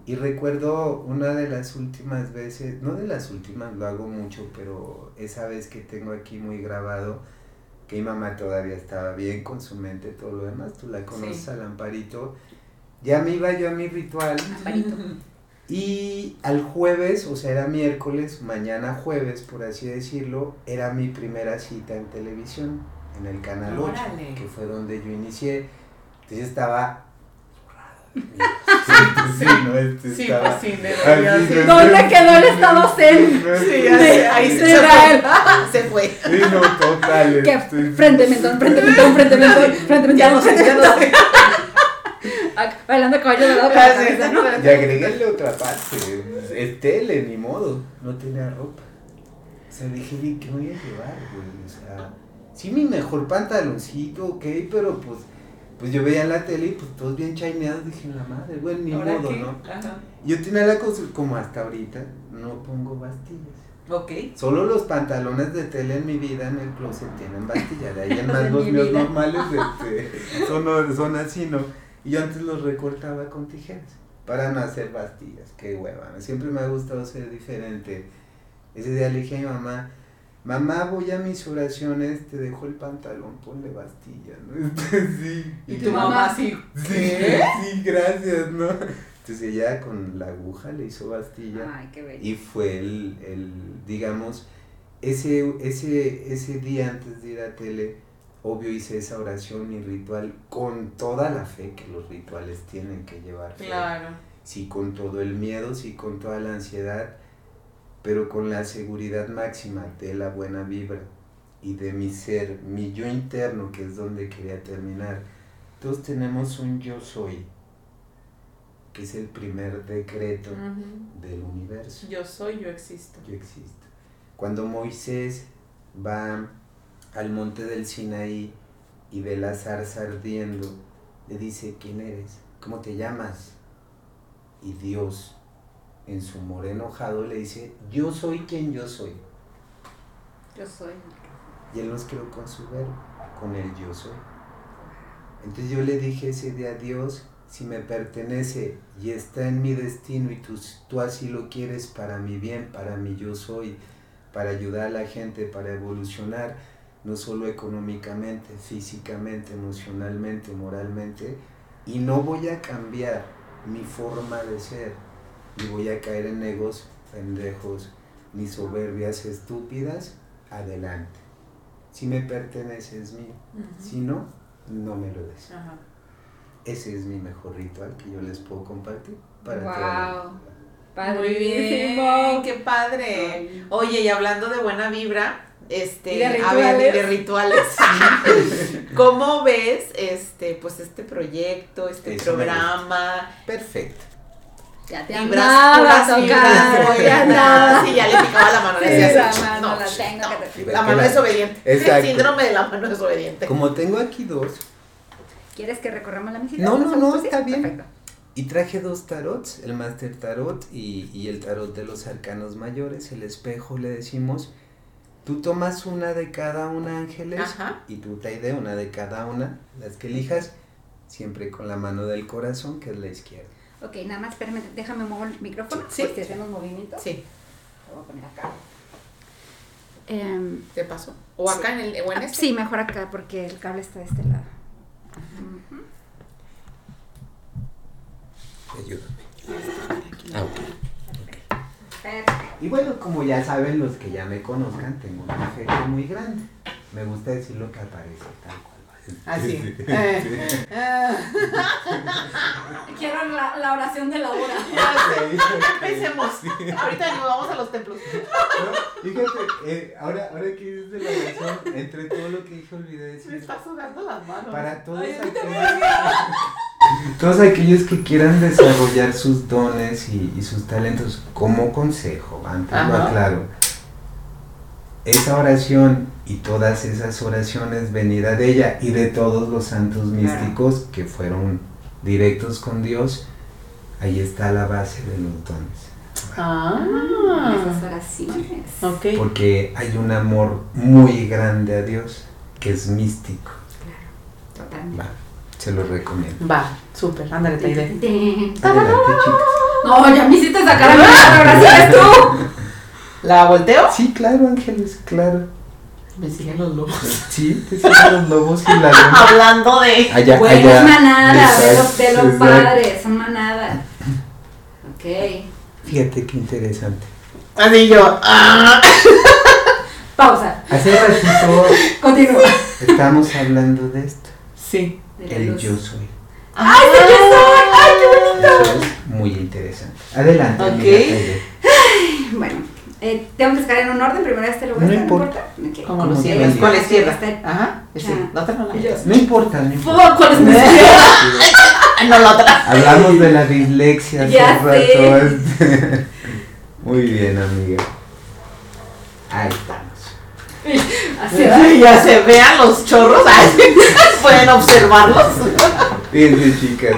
Y 0.08 0.16
recuerdo 0.16 1.00
una 1.02 1.34
de 1.34 1.50
las 1.50 1.76
últimas 1.76 2.32
veces, 2.32 2.82
no 2.82 2.94
de 2.94 3.08
las 3.08 3.32
últimas, 3.32 3.74
lo 3.76 3.88
hago 3.88 4.08
mucho, 4.08 4.48
pero 4.56 5.12
esa 5.18 5.48
vez 5.48 5.68
que 5.68 5.80
tengo 5.82 6.12
aquí 6.12 6.38
muy 6.38 6.60
grabado, 6.62 7.22
que 7.88 7.96
mi 7.98 8.04
mamá 8.04 8.36
todavía 8.36 8.76
estaba 8.76 9.14
bien 9.14 9.44
con 9.44 9.60
su 9.60 9.76
mente, 9.76 10.10
todo 10.10 10.32
lo 10.34 10.46
demás, 10.46 10.74
tú 10.74 10.88
la 10.90 11.04
conoces 11.06 11.38
Sí. 11.46 11.50
al 11.50 11.62
Amparito, 11.64 12.36
ya 13.02 13.20
me 13.24 13.32
iba 13.32 13.52
yo 13.54 13.70
a 13.70 13.72
mi 13.72 13.88
ritual 13.88 14.38
Amparito. 14.58 14.96
y 15.68 16.38
al 16.44 16.62
jueves, 16.62 17.26
o 17.26 17.36
sea, 17.36 17.52
era 17.52 17.68
miércoles, 17.68 18.42
mañana 18.42 18.94
jueves, 19.04 19.42
por 19.42 19.64
así 19.64 19.88
decirlo, 19.88 20.56
era 20.66 20.92
mi 20.92 21.08
primera 21.10 21.58
cita 21.60 21.96
en 21.96 22.06
televisión, 22.06 22.82
en 23.20 23.26
el 23.28 23.42
Canal 23.42 23.78
8, 23.80 23.92
Órale. 23.92 24.36
que 24.36 24.46
fue 24.46 24.66
donde 24.66 24.98
yo 25.04 25.10
inicié. 25.12 25.70
Entonces 26.24 26.48
estaba... 26.50 27.02
Sí, 28.14 28.22
Sí. 29.40 29.46
no, 29.66 29.78
este 29.78 30.16
Sí, 30.16 30.22
estaba- 30.24 30.58
pues 30.58 30.74
sí, 30.74 30.80
no, 31.68 31.76
¿Dónde 31.76 32.08
quedó 32.08 32.38
el 32.38 32.44
estado 32.46 32.96
zen? 32.96 33.44
Sí, 33.60 33.82
sé, 33.82 34.28
ahí 34.28 34.58
se, 34.58 34.78
fue. 34.78 35.22
Se 35.72 35.84
fue. 35.90 36.08
Sí, 36.24 36.42
no, 36.54 36.62
total. 36.78 37.46
Este, 37.46 37.92
frente 37.92 38.28
mentón, 38.28 38.58
frente 38.60 38.82
mentón, 38.82 39.14
frente 39.16 39.36
mentón, 39.38 39.74
frente 39.88 40.08
mentón. 40.08 40.18
Ya 40.18 40.32
no 40.32 40.42
sé, 40.42 40.56
ya 40.56 40.98
sé. 40.98 41.12
Bailando 42.88 43.20
caballo 43.22 43.48
de 43.48 43.56
lado 43.56 43.70
con 43.70 43.78
la 43.78 43.94
cabeza, 43.94 44.32
¿no? 44.32 44.42
Y 44.44 44.68
agreguéle 44.68 45.26
otra 45.26 45.52
parte. 45.58 45.98
Es 46.54 46.80
tele, 46.80 47.24
ni 47.24 47.38
modo. 47.38 47.82
No 48.02 48.16
tenía 48.16 48.50
ropa. 48.50 48.82
O 49.70 49.72
sea, 49.78 49.88
dije, 49.90 50.16
"Oye, 50.22 50.38
¿qué 50.40 50.50
voy 50.52 50.68
a 50.68 50.74
llevar, 50.74 51.18
güey? 51.34 51.66
O 51.66 51.70
sea, 51.70 52.14
sí, 52.54 52.72
mi 52.72 52.86
mejor 52.86 53.28
pantaloncito, 53.28 54.26
ok, 54.26 54.46
pero 54.72 55.02
pues, 55.02 55.20
pues 55.78 55.92
yo 55.92 56.02
veía 56.04 56.24
la 56.26 56.46
tele 56.46 56.68
y 56.68 56.72
pues 56.72 56.96
todos 56.96 57.18
bien 57.18 57.36
chaineados. 57.36 57.86
Dije, 57.86 58.08
la 58.16 58.24
madre, 58.24 58.56
güey, 58.58 58.78
ni 58.78 58.94
¿Ahora 58.94 59.18
modo, 59.18 59.30
qué? 59.30 59.40
¿no? 59.40 59.50
Ajá. 59.70 59.98
Yo 60.26 60.42
tenía 60.42 60.66
la 60.66 60.80
cosa, 60.80 61.02
como 61.14 61.36
hasta 61.36 61.62
ahorita, 61.64 62.06
no 62.32 62.64
pongo 62.64 62.98
bastillas. 62.98 63.66
Ok. 63.90 64.12
Solo 64.36 64.66
los 64.66 64.84
pantalones 64.84 65.54
de 65.54 65.66
tele 65.66 65.98
en 65.98 66.06
mi 66.06 66.18
vida 66.18 66.48
en 66.48 66.60
el 66.60 66.70
closet 66.70 67.10
tienen 67.18 67.46
bastillas. 67.46 67.94
De 67.96 68.02
ahí 68.02 68.12
en 68.18 68.28
más 68.32 68.50
los 68.52 68.66
míos 68.66 68.92
normales 68.92 69.42
este, 69.52 70.46
son, 70.48 70.96
son 70.96 71.16
así, 71.18 71.48
¿no? 71.48 71.60
Y 72.06 72.12
yo 72.12 72.24
antes 72.24 72.42
los 72.44 72.62
recortaba 72.62 73.30
con 73.30 73.48
tijeras 73.48 73.92
para 74.26 74.52
no 74.52 74.60
hacer 74.60 74.92
bastillas. 74.92 75.52
Qué 75.58 75.76
hueva. 75.76 76.14
Siempre 76.20 76.50
me 76.50 76.62
ha 76.62 76.68
gustado 76.68 77.06
ser 77.06 77.30
diferente. 77.30 78.06
Ese 78.74 78.94
día 78.94 79.10
le 79.10 79.22
dije 79.22 79.38
a 79.38 79.40
mi 79.40 79.46
mamá, 79.46 79.92
mamá, 80.44 80.86
voy 80.86 81.10
a 81.12 81.20
mis 81.20 81.48
oraciones, 81.48 82.28
te 82.28 82.38
dejo 82.38 82.68
el 82.68 82.76
pantalón, 82.76 83.38
ponle 83.44 83.72
bastillas, 83.72 84.38
¿no? 84.48 84.70
sí. 85.22 85.54
Y 85.68 85.78
tu 85.78 85.92
mamá. 85.92 86.34
Sí, 86.34 86.58
¿Qué? 86.88 87.42
sí, 87.64 87.82
gracias, 87.84 88.52
¿no? 88.52 88.70
Entonces 88.70 89.42
ella 89.42 89.82
con 89.82 90.20
la 90.20 90.28
aguja 90.28 90.72
le 90.72 90.86
hizo 90.86 91.10
bastilla. 91.10 91.68
Ay, 91.74 91.90
qué 91.92 92.04
bello. 92.04 92.20
Y 92.22 92.36
fue 92.36 92.78
el, 92.78 93.18
el 93.26 93.52
digamos, 93.88 94.48
ese, 95.02 95.56
ese, 95.62 96.32
ese 96.32 96.60
día 96.60 96.90
antes 96.92 97.24
de 97.24 97.30
ir 97.30 97.40
a 97.40 97.56
tele, 97.56 97.96
obvio 98.46 98.70
hice 98.70 99.00
esa 99.00 99.18
oración, 99.18 99.68
mi 99.68 99.82
ritual, 99.82 100.32
con 100.50 100.92
toda 100.92 101.32
la 101.32 101.44
fe 101.44 101.74
que 101.76 101.88
los 101.88 102.08
rituales 102.08 102.62
tienen 102.72 103.04
que 103.04 103.20
llevar. 103.22 103.52
fe. 103.56 103.66
Claro. 103.66 104.10
Sí, 104.44 104.68
con 104.68 104.94
todo 104.94 105.20
el 105.20 105.34
miedo, 105.34 105.74
sí, 105.74 105.96
con 105.96 106.20
toda 106.20 106.40
la 106.40 106.54
ansiedad, 106.54 107.16
pero 108.04 108.30
con 108.30 108.52
la 108.52 108.64
seguridad 108.64 109.28
máxima 109.30 109.88
de 110.00 110.14
la 110.14 110.30
buena 110.30 110.62
vibra 110.62 111.00
y 111.64 111.74
de 111.74 111.92
mi 111.92 112.12
ser, 112.12 112.60
mi 112.62 112.94
yo 112.94 113.08
interno, 113.08 113.72
que 113.72 113.86
es 113.86 113.96
donde 113.96 114.30
quería 114.30 114.62
terminar. 114.64 115.24
Todos 115.82 116.04
tenemos 116.04 116.60
un 116.60 116.80
yo 116.80 117.02
soy, 117.02 117.44
que 118.94 119.02
es 119.02 119.16
el 119.16 119.26
primer 119.26 119.84
decreto 119.86 120.52
del 121.20 121.42
universo 121.42 122.08
Yo 122.08 122.24
soy, 122.24 122.60
yo 122.60 122.70
existo. 122.70 123.20
yo 123.28 123.34
existo. 123.34 123.88
Cuando 124.38 124.68
Moisés 124.68 125.48
va 126.06 126.48
al 127.16 127.30
monte 127.30 127.64
del 127.64 127.86
Sinaí 127.86 128.54
y 129.12 129.22
ve 129.22 129.38
la 129.38 129.56
zarza 129.56 130.02
ardiendo, 130.02 130.68
le 131.28 131.38
dice, 131.38 131.78
¿quién 131.80 132.02
eres? 132.02 132.40
¿Cómo 132.62 132.80
te 132.80 132.96
llamas? 132.96 133.54
Y 134.62 134.74
Dios, 134.74 135.38
en 136.08 136.22
su 136.22 136.40
humor 136.40 136.66
enojado, 136.66 137.26
le 137.26 137.36
dice, 137.36 137.74
yo 137.90 138.12
soy 138.12 138.40
quien 138.40 138.74
yo 138.74 138.88
soy. 138.88 139.14
Yo 140.58 140.66
soy. 140.66 140.94
Y 141.74 141.80
él 141.80 141.90
nos 141.90 142.04
creó 142.04 142.30
con 142.30 142.48
su 142.48 142.68
verbo, 142.70 142.94
con 143.40 143.56
el 143.56 143.74
yo 143.76 143.94
soy. 143.94 144.14
Entonces 145.44 145.70
yo 145.70 145.82
le 145.84 145.98
dije 146.00 146.30
ese 146.30 146.52
día 146.52 146.72
a 146.72 146.76
Dios, 146.76 147.28
si 147.48 147.64
me 147.64 147.80
pertenece 147.80 148.78
y 149.00 149.12
está 149.12 149.48
en 149.48 149.62
mi 149.62 149.74
destino 149.74 150.32
y 150.32 150.38
tú, 150.38 150.60
tú 150.90 151.00
así 151.00 151.30
lo 151.30 151.50
quieres 151.50 151.88
para 151.88 152.18
mi 152.18 152.38
bien, 152.38 152.72
para 152.72 152.98
mi 152.98 153.16
yo 153.16 153.36
soy, 153.36 153.78
para 154.34 154.50
ayudar 154.50 154.88
a 154.88 154.90
la 154.90 155.08
gente, 155.08 155.46
para 155.46 155.74
evolucionar, 155.74 156.58
no 157.06 157.16
solo 157.16 157.48
económicamente, 157.48 158.50
físicamente, 158.58 159.54
emocionalmente, 159.54 160.52
moralmente, 160.52 161.38
y 161.86 162.00
no 162.00 162.22
voy 162.22 162.50
a 162.50 162.62
cambiar 162.62 163.24
mi 163.68 163.84
forma 163.84 164.42
de 164.44 164.60
ser, 164.60 164.94
ni 165.58 165.68
voy 165.68 165.88
a 165.90 166.02
caer 166.02 166.26
en 166.26 166.44
egos 166.44 166.90
pendejos, 167.12 167.94
ni 168.34 168.48
soberbias 168.48 169.26
estúpidas, 169.26 170.18
adelante. 170.50 171.20
Si 171.92 172.08
me 172.08 172.22
pertenece 172.22 173.02
es 173.02 173.14
mío, 173.14 173.34
si 173.80 174.02
no, 174.02 174.26
no 174.68 174.96
me 174.96 175.12
lo 175.14 175.24
des. 175.28 175.52
Ajá. 175.52 175.78
Ese 176.66 176.96
es 176.98 177.06
mi 177.06 177.18
mejor 177.18 177.56
ritual 177.56 177.96
que 177.96 178.12
yo 178.12 178.22
les 178.22 178.40
puedo 178.40 178.64
compartir 178.64 179.16
para 179.44 179.62
bien, 179.62 180.46
Padrísimo. 180.96 182.42
qué 182.44 182.54
padre. 182.66 183.66
Oye, 183.70 184.02
y 184.02 184.08
hablando 184.08 184.50
de 184.50 184.58
buena 184.64 184.90
vibra, 184.90 185.45
este, 185.70 186.14
¿Y 186.16 186.18
de 186.20 186.26
a 186.26 186.54
ver, 186.54 186.80
y 186.80 186.92
de 186.92 187.04
rituales? 187.04 187.60
rituales. 187.78 188.72
¿Cómo 188.96 189.44
ves 189.44 189.86
este, 189.96 190.56
pues 190.62 190.80
este 190.80 191.04
proyecto, 191.04 191.90
este 191.90 192.16
Eso 192.16 192.34
programa? 192.36 193.32
Perfecto. 193.46 194.04
Ya 194.88 195.08
te 195.08 195.16
andaba 195.16 196.18
muy 196.18 196.28
te 196.28 197.12
andaba. 197.12 197.84
Sí, 197.86 197.96
ya 197.96 198.08
le 198.08 198.28
picaba 198.28 198.52
la 198.52 198.62
mano. 198.62 198.80
Sí, 198.80 198.86
decía 198.86 199.14
la 199.32 199.40
mano 199.42 199.62
no, 199.62 199.80
la 199.80 199.86
tengo 199.88 200.30
no. 200.30 200.40
que 200.40 200.64
te- 200.64 200.72
La 200.72 200.82
mano 200.84 201.02
es 201.02 201.18
obediente. 201.18 201.62
Exacto. 201.74 201.96
El 201.96 202.06
síndrome 202.06 202.44
de 202.44 202.54
la 202.54 202.68
mano 202.68 202.88
es 202.92 203.00
obediente. 203.00 203.46
Como 203.48 203.72
tengo 203.74 203.98
aquí 203.98 204.26
dos, 204.26 204.52
¿Quieres 205.56 205.80
que 205.80 205.90
recorramos 205.90 206.34
la 206.34 206.40
mesita? 206.40 206.64
No, 206.64 206.78
no, 206.78 206.88
¿Hacemos 206.90 207.16
no, 207.16 207.24
está 207.24 207.40
bien. 207.42 207.62
Perfecto. 207.62 207.86
y 208.36 208.44
traje 208.44 208.82
dos 208.82 209.08
tarots, 209.08 209.60
el 209.64 209.74
Master 209.74 210.14
Tarot 210.20 210.68
y, 210.72 211.10
y 211.14 211.30
el 211.30 211.40
Tarot 211.40 211.74
de 211.74 211.86
los 211.86 212.06
Arcanos 212.08 212.56
Mayores, 212.58 213.12
el 213.14 213.24
espejo 213.24 213.78
le 213.78 213.90
decimos. 213.90 214.52
Tú 215.26 215.42
tomas 215.42 215.86
una 215.88 216.14
de 216.14 216.30
cada 216.30 216.68
una, 216.70 217.00
Ángeles, 217.00 217.40
Ajá. 217.40 217.82
y 217.88 217.96
tú 217.96 218.18
te 218.18 218.40
de 218.40 218.54
una 218.54 218.76
de 218.76 218.92
cada 218.92 219.26
una, 219.26 219.60
las 219.80 219.98
que 219.98 220.08
elijas, 220.08 220.52
siempre 221.08 221.50
con 221.50 221.68
la 221.68 221.78
mano 221.78 222.06
del 222.06 222.28
corazón, 222.28 222.80
que 222.80 222.92
es 222.92 222.98
la 222.98 223.08
izquierda. 223.08 223.50
Ok, 223.82 223.96
nada 224.06 224.20
más, 224.20 224.34
espérame, 224.34 224.62
déjame 224.76 225.04
mover 225.06 225.32
el 225.32 225.42
micrófono. 225.42 225.84
Sí. 225.90 226.04
Hacemos 226.04 226.50
movimientos. 226.50 227.02
Sí, 227.02 227.24
Lo 227.90 227.96
voy 227.96 228.04
a 228.04 228.08
poner 228.08 228.26
acá. 228.26 228.52
Em, 230.08 230.62
te 230.76 230.84
paso. 230.86 231.16
O 231.38 231.50
acá 231.50 231.74
en 231.74 231.80
el, 231.80 232.02
o 232.04 232.12
en 232.12 232.20
ah, 232.20 232.26
este. 232.26 232.38
sí, 232.38 232.54
mejor 232.54 232.80
acá 232.80 233.10
porque 233.10 233.48
el 233.48 233.58
cable 233.58 233.82
está 233.82 234.00
de 234.00 234.06
este 234.06 234.24
lado. 234.24 234.44
Ayúdame. 238.78 239.16
Ah, 240.34 240.44
ok. 240.44 240.85
Y 242.62 242.70
bueno, 242.70 243.00
como 243.00 243.24
ya 243.24 243.44
saben 243.44 243.80
los 243.80 243.94
que 243.98 244.12
ya 244.12 244.26
me 244.26 244.42
conozcan, 244.42 245.00
tengo 245.00 245.24
un 245.24 245.30
efecto 245.30 245.88
muy 245.88 246.04
grande. 246.04 246.44
Me 246.94 247.04
gusta 247.04 247.32
decir 247.32 247.56
lo 247.58 247.72
que 247.72 247.80
aparece 247.80 248.24
tal 248.46 248.56
cual. 248.62 248.76
Así. 249.26 249.52
Sí. 249.58 249.76
Eh, 249.88 250.66
eh. 250.72 251.10
Quiero 252.98 253.26
la, 253.26 253.56
la 253.58 253.74
oración 253.74 254.10
de 254.10 254.18
la 254.20 254.30
hora. 254.32 254.54
Empecemos. 255.82 256.32
Ahorita 256.78 257.12
nos 257.16 257.24
vamos 257.24 257.50
a 257.52 257.56
los 257.56 257.72
templos. 257.72 257.98
No, 257.98 259.02
Fíjate, 259.04 259.30
eh, 259.68 259.96
ahora, 260.00 260.30
ahora 260.32 260.44
que 260.56 260.64
dices 260.66 260.92
de 260.92 261.00
la 261.00 261.10
oración, 261.10 261.76
entre 261.76 262.06
todo 262.06 262.30
lo 262.30 262.44
que 262.46 262.50
dije 262.56 262.76
olvidé 262.76 263.08
Me 263.08 263.14
decir. 263.14 263.34
está 263.36 263.64
sudando 263.64 264.02
las 264.02 264.26
manos. 264.28 264.52
Para 264.52 264.84
todos 264.84 265.02
Ay, 265.02 265.12
aquellos, 265.14 265.36
todos 267.20 267.40
aquellos 267.40 267.84
que 267.84 268.04
quieran 268.04 268.40
desarrollar 268.42 269.14
sus 269.14 269.48
dones 269.48 270.10
y, 270.10 270.34
y 270.38 270.42
sus 270.42 270.68
talentos, 270.68 271.24
como 271.34 271.72
consejo, 271.72 272.44
antes 272.46 272.72
lo 272.72 272.78
Ajá. 272.78 273.08
aclaro, 273.08 273.44
esa 275.06 275.38
oración 275.38 276.08
y 276.26 276.36
todas 276.38 276.86
esas 276.86 277.22
oraciones 277.22 277.92
venida 277.92 278.36
de 278.36 278.50
ella 278.50 278.80
y 278.82 278.92
de 278.92 279.08
todos 279.08 279.50
los 279.50 279.66
santos 279.66 280.06
místicos 280.06 280.88
que 280.92 281.06
fueron 281.06 281.60
directos 282.02 282.60
con 282.60 282.82
Dios, 282.82 283.28
ahí 284.02 284.20
está 284.20 284.52
la 284.52 284.66
base 284.66 285.04
de 285.04 285.18
los 285.18 285.44
dones. 285.44 285.96
Ah. 286.38 286.86
Esas 287.62 287.84
oraciones. 287.84 289.18
Porque 289.18 289.74
hay 289.76 289.96
un 289.98 290.12
amor 290.12 290.64
muy 290.74 291.28
grande 291.28 291.76
a 291.76 291.82
Dios 291.84 292.26
que 292.60 292.72
es 292.72 292.88
místico. 292.88 293.52
Totalmente. 294.56 294.98
Va, 294.98 295.10
se 295.66 295.72
lo 295.72 295.82
recomiendo. 295.82 296.48
Va, 296.48 296.70
súper, 296.94 297.34
ándale, 297.34 297.58
te 297.58 297.70
iré. 297.72 297.96
No, 299.84 300.16
ya 300.16 300.26
me 300.26 300.36
hiciste 300.36 300.64
sacar 300.64 300.92
a 300.92 300.96
mi 300.96 301.04
ahora 301.04 301.60
sí 301.60 301.66
eres 301.66 301.92
tú. 301.92 302.38
¿La 303.24 303.46
volteo? 303.46 303.90
Sí, 303.92 304.14
claro, 304.14 304.48
Ángeles, 304.48 305.00
claro. 305.06 305.48
Me 306.20 306.30
siguen 306.30 306.60
los 306.60 306.76
lobos. 306.76 306.94
Sí, 307.30 307.66
te 307.68 307.78
siguen 307.78 308.14
los 308.14 308.30
lobos 308.30 308.62
y 308.62 308.72
la 308.80 308.92
luna. 308.92 309.12
Hablando 309.28 309.80
de. 309.82 310.12
Allá, 310.14 310.38
Bueno, 310.38 310.70
allá. 310.70 310.78
es 310.78 310.84
manada 310.84 311.34
de 311.60 311.76
los, 311.78 311.98
de 311.98 312.14
los 312.14 312.24
Exacto. 312.26 312.38
padres, 312.40 313.02
son 313.02 313.18
manada. 313.18 313.82
Ok. 314.94 315.46
Fíjate 315.84 316.26
qué 316.28 316.38
interesante. 316.38 317.08
Así 317.56 317.88
yo. 317.88 318.20
Ah. 318.24 318.82
Pausa. 320.16 320.64
Hace 320.70 320.96
ratito 320.96 321.66
Continúa. 322.02 322.42
estamos 322.88 323.36
hablando 323.36 323.90
de 323.90 324.06
esto. 324.06 324.30
Sí. 324.56 325.02
De 325.30 325.36
El 325.36 325.48
luz. 325.48 325.62
yo 325.62 325.76
soy. 325.78 326.08
¡Ay, 326.56 326.88
sí, 326.92 327.00
yo 327.10 327.18
soy! 327.18 327.62
¡Ay, 327.74 327.92
qué 328.00 328.08
bonito! 328.08 328.64
Eso 328.64 328.82
es 328.82 329.08
muy 329.10 329.30
interesante. 329.32 329.98
Adelante. 330.16 330.64
Ok. 330.64 330.70
amiga 330.70 330.82
Taide. 330.82 331.42
Bueno, 332.34 332.56
eh, 333.02 333.28
tengo 333.38 333.56
que 333.56 333.62
sacar 333.62 333.78
en 333.80 333.90
un 333.92 334.02
orden. 334.02 334.24
Primero 334.24 334.44
este 334.48 334.68
lugar. 334.68 334.84
No 334.84 334.88
¿no 334.88 334.94
importa. 334.94 335.40
Ok. 335.60 335.86
Como 335.86 336.06
lo. 336.06 336.16
Con 336.16 336.72
la 336.72 336.78
izquierda. 336.78 337.12
Está- 337.12 337.50
Ajá. 337.50 337.84
Sí. 337.96 338.08
Ah. 338.10 338.30
La 338.34 338.42
otra 338.44 338.56
no 338.56 338.68
la 338.68 338.74
metas. 338.74 339.06
No 339.06 339.16
importa, 339.16 339.62
no 339.62 339.74
importa. 339.74 340.16
¿Cuál 340.18 340.34
es 340.34 340.40
mi? 340.40 340.54
No, 342.10 342.20
la 342.20 342.32
otra. 342.34 342.66
Hablamos 342.70 343.20
de 343.20 343.32
la 343.32 343.46
dislexia 343.46 344.24
hace 344.24 344.32
Ya 344.32 344.60
rato. 344.60 344.70
sé. 345.58 346.06
Muy 346.84 347.02
bien, 347.02 347.38
amiga. 347.38 347.84
Ahí 349.32 349.50
estamos. 349.50 349.95
Así. 351.22 351.80
Ya 351.80 352.02
se 352.02 352.22
vean 352.22 352.58
los 352.58 352.86
chorros. 352.86 353.24
Pueden 354.22 354.50
observarlos. 354.50 355.26
Fíjense, 356.12 356.60
chicas. 356.60 356.96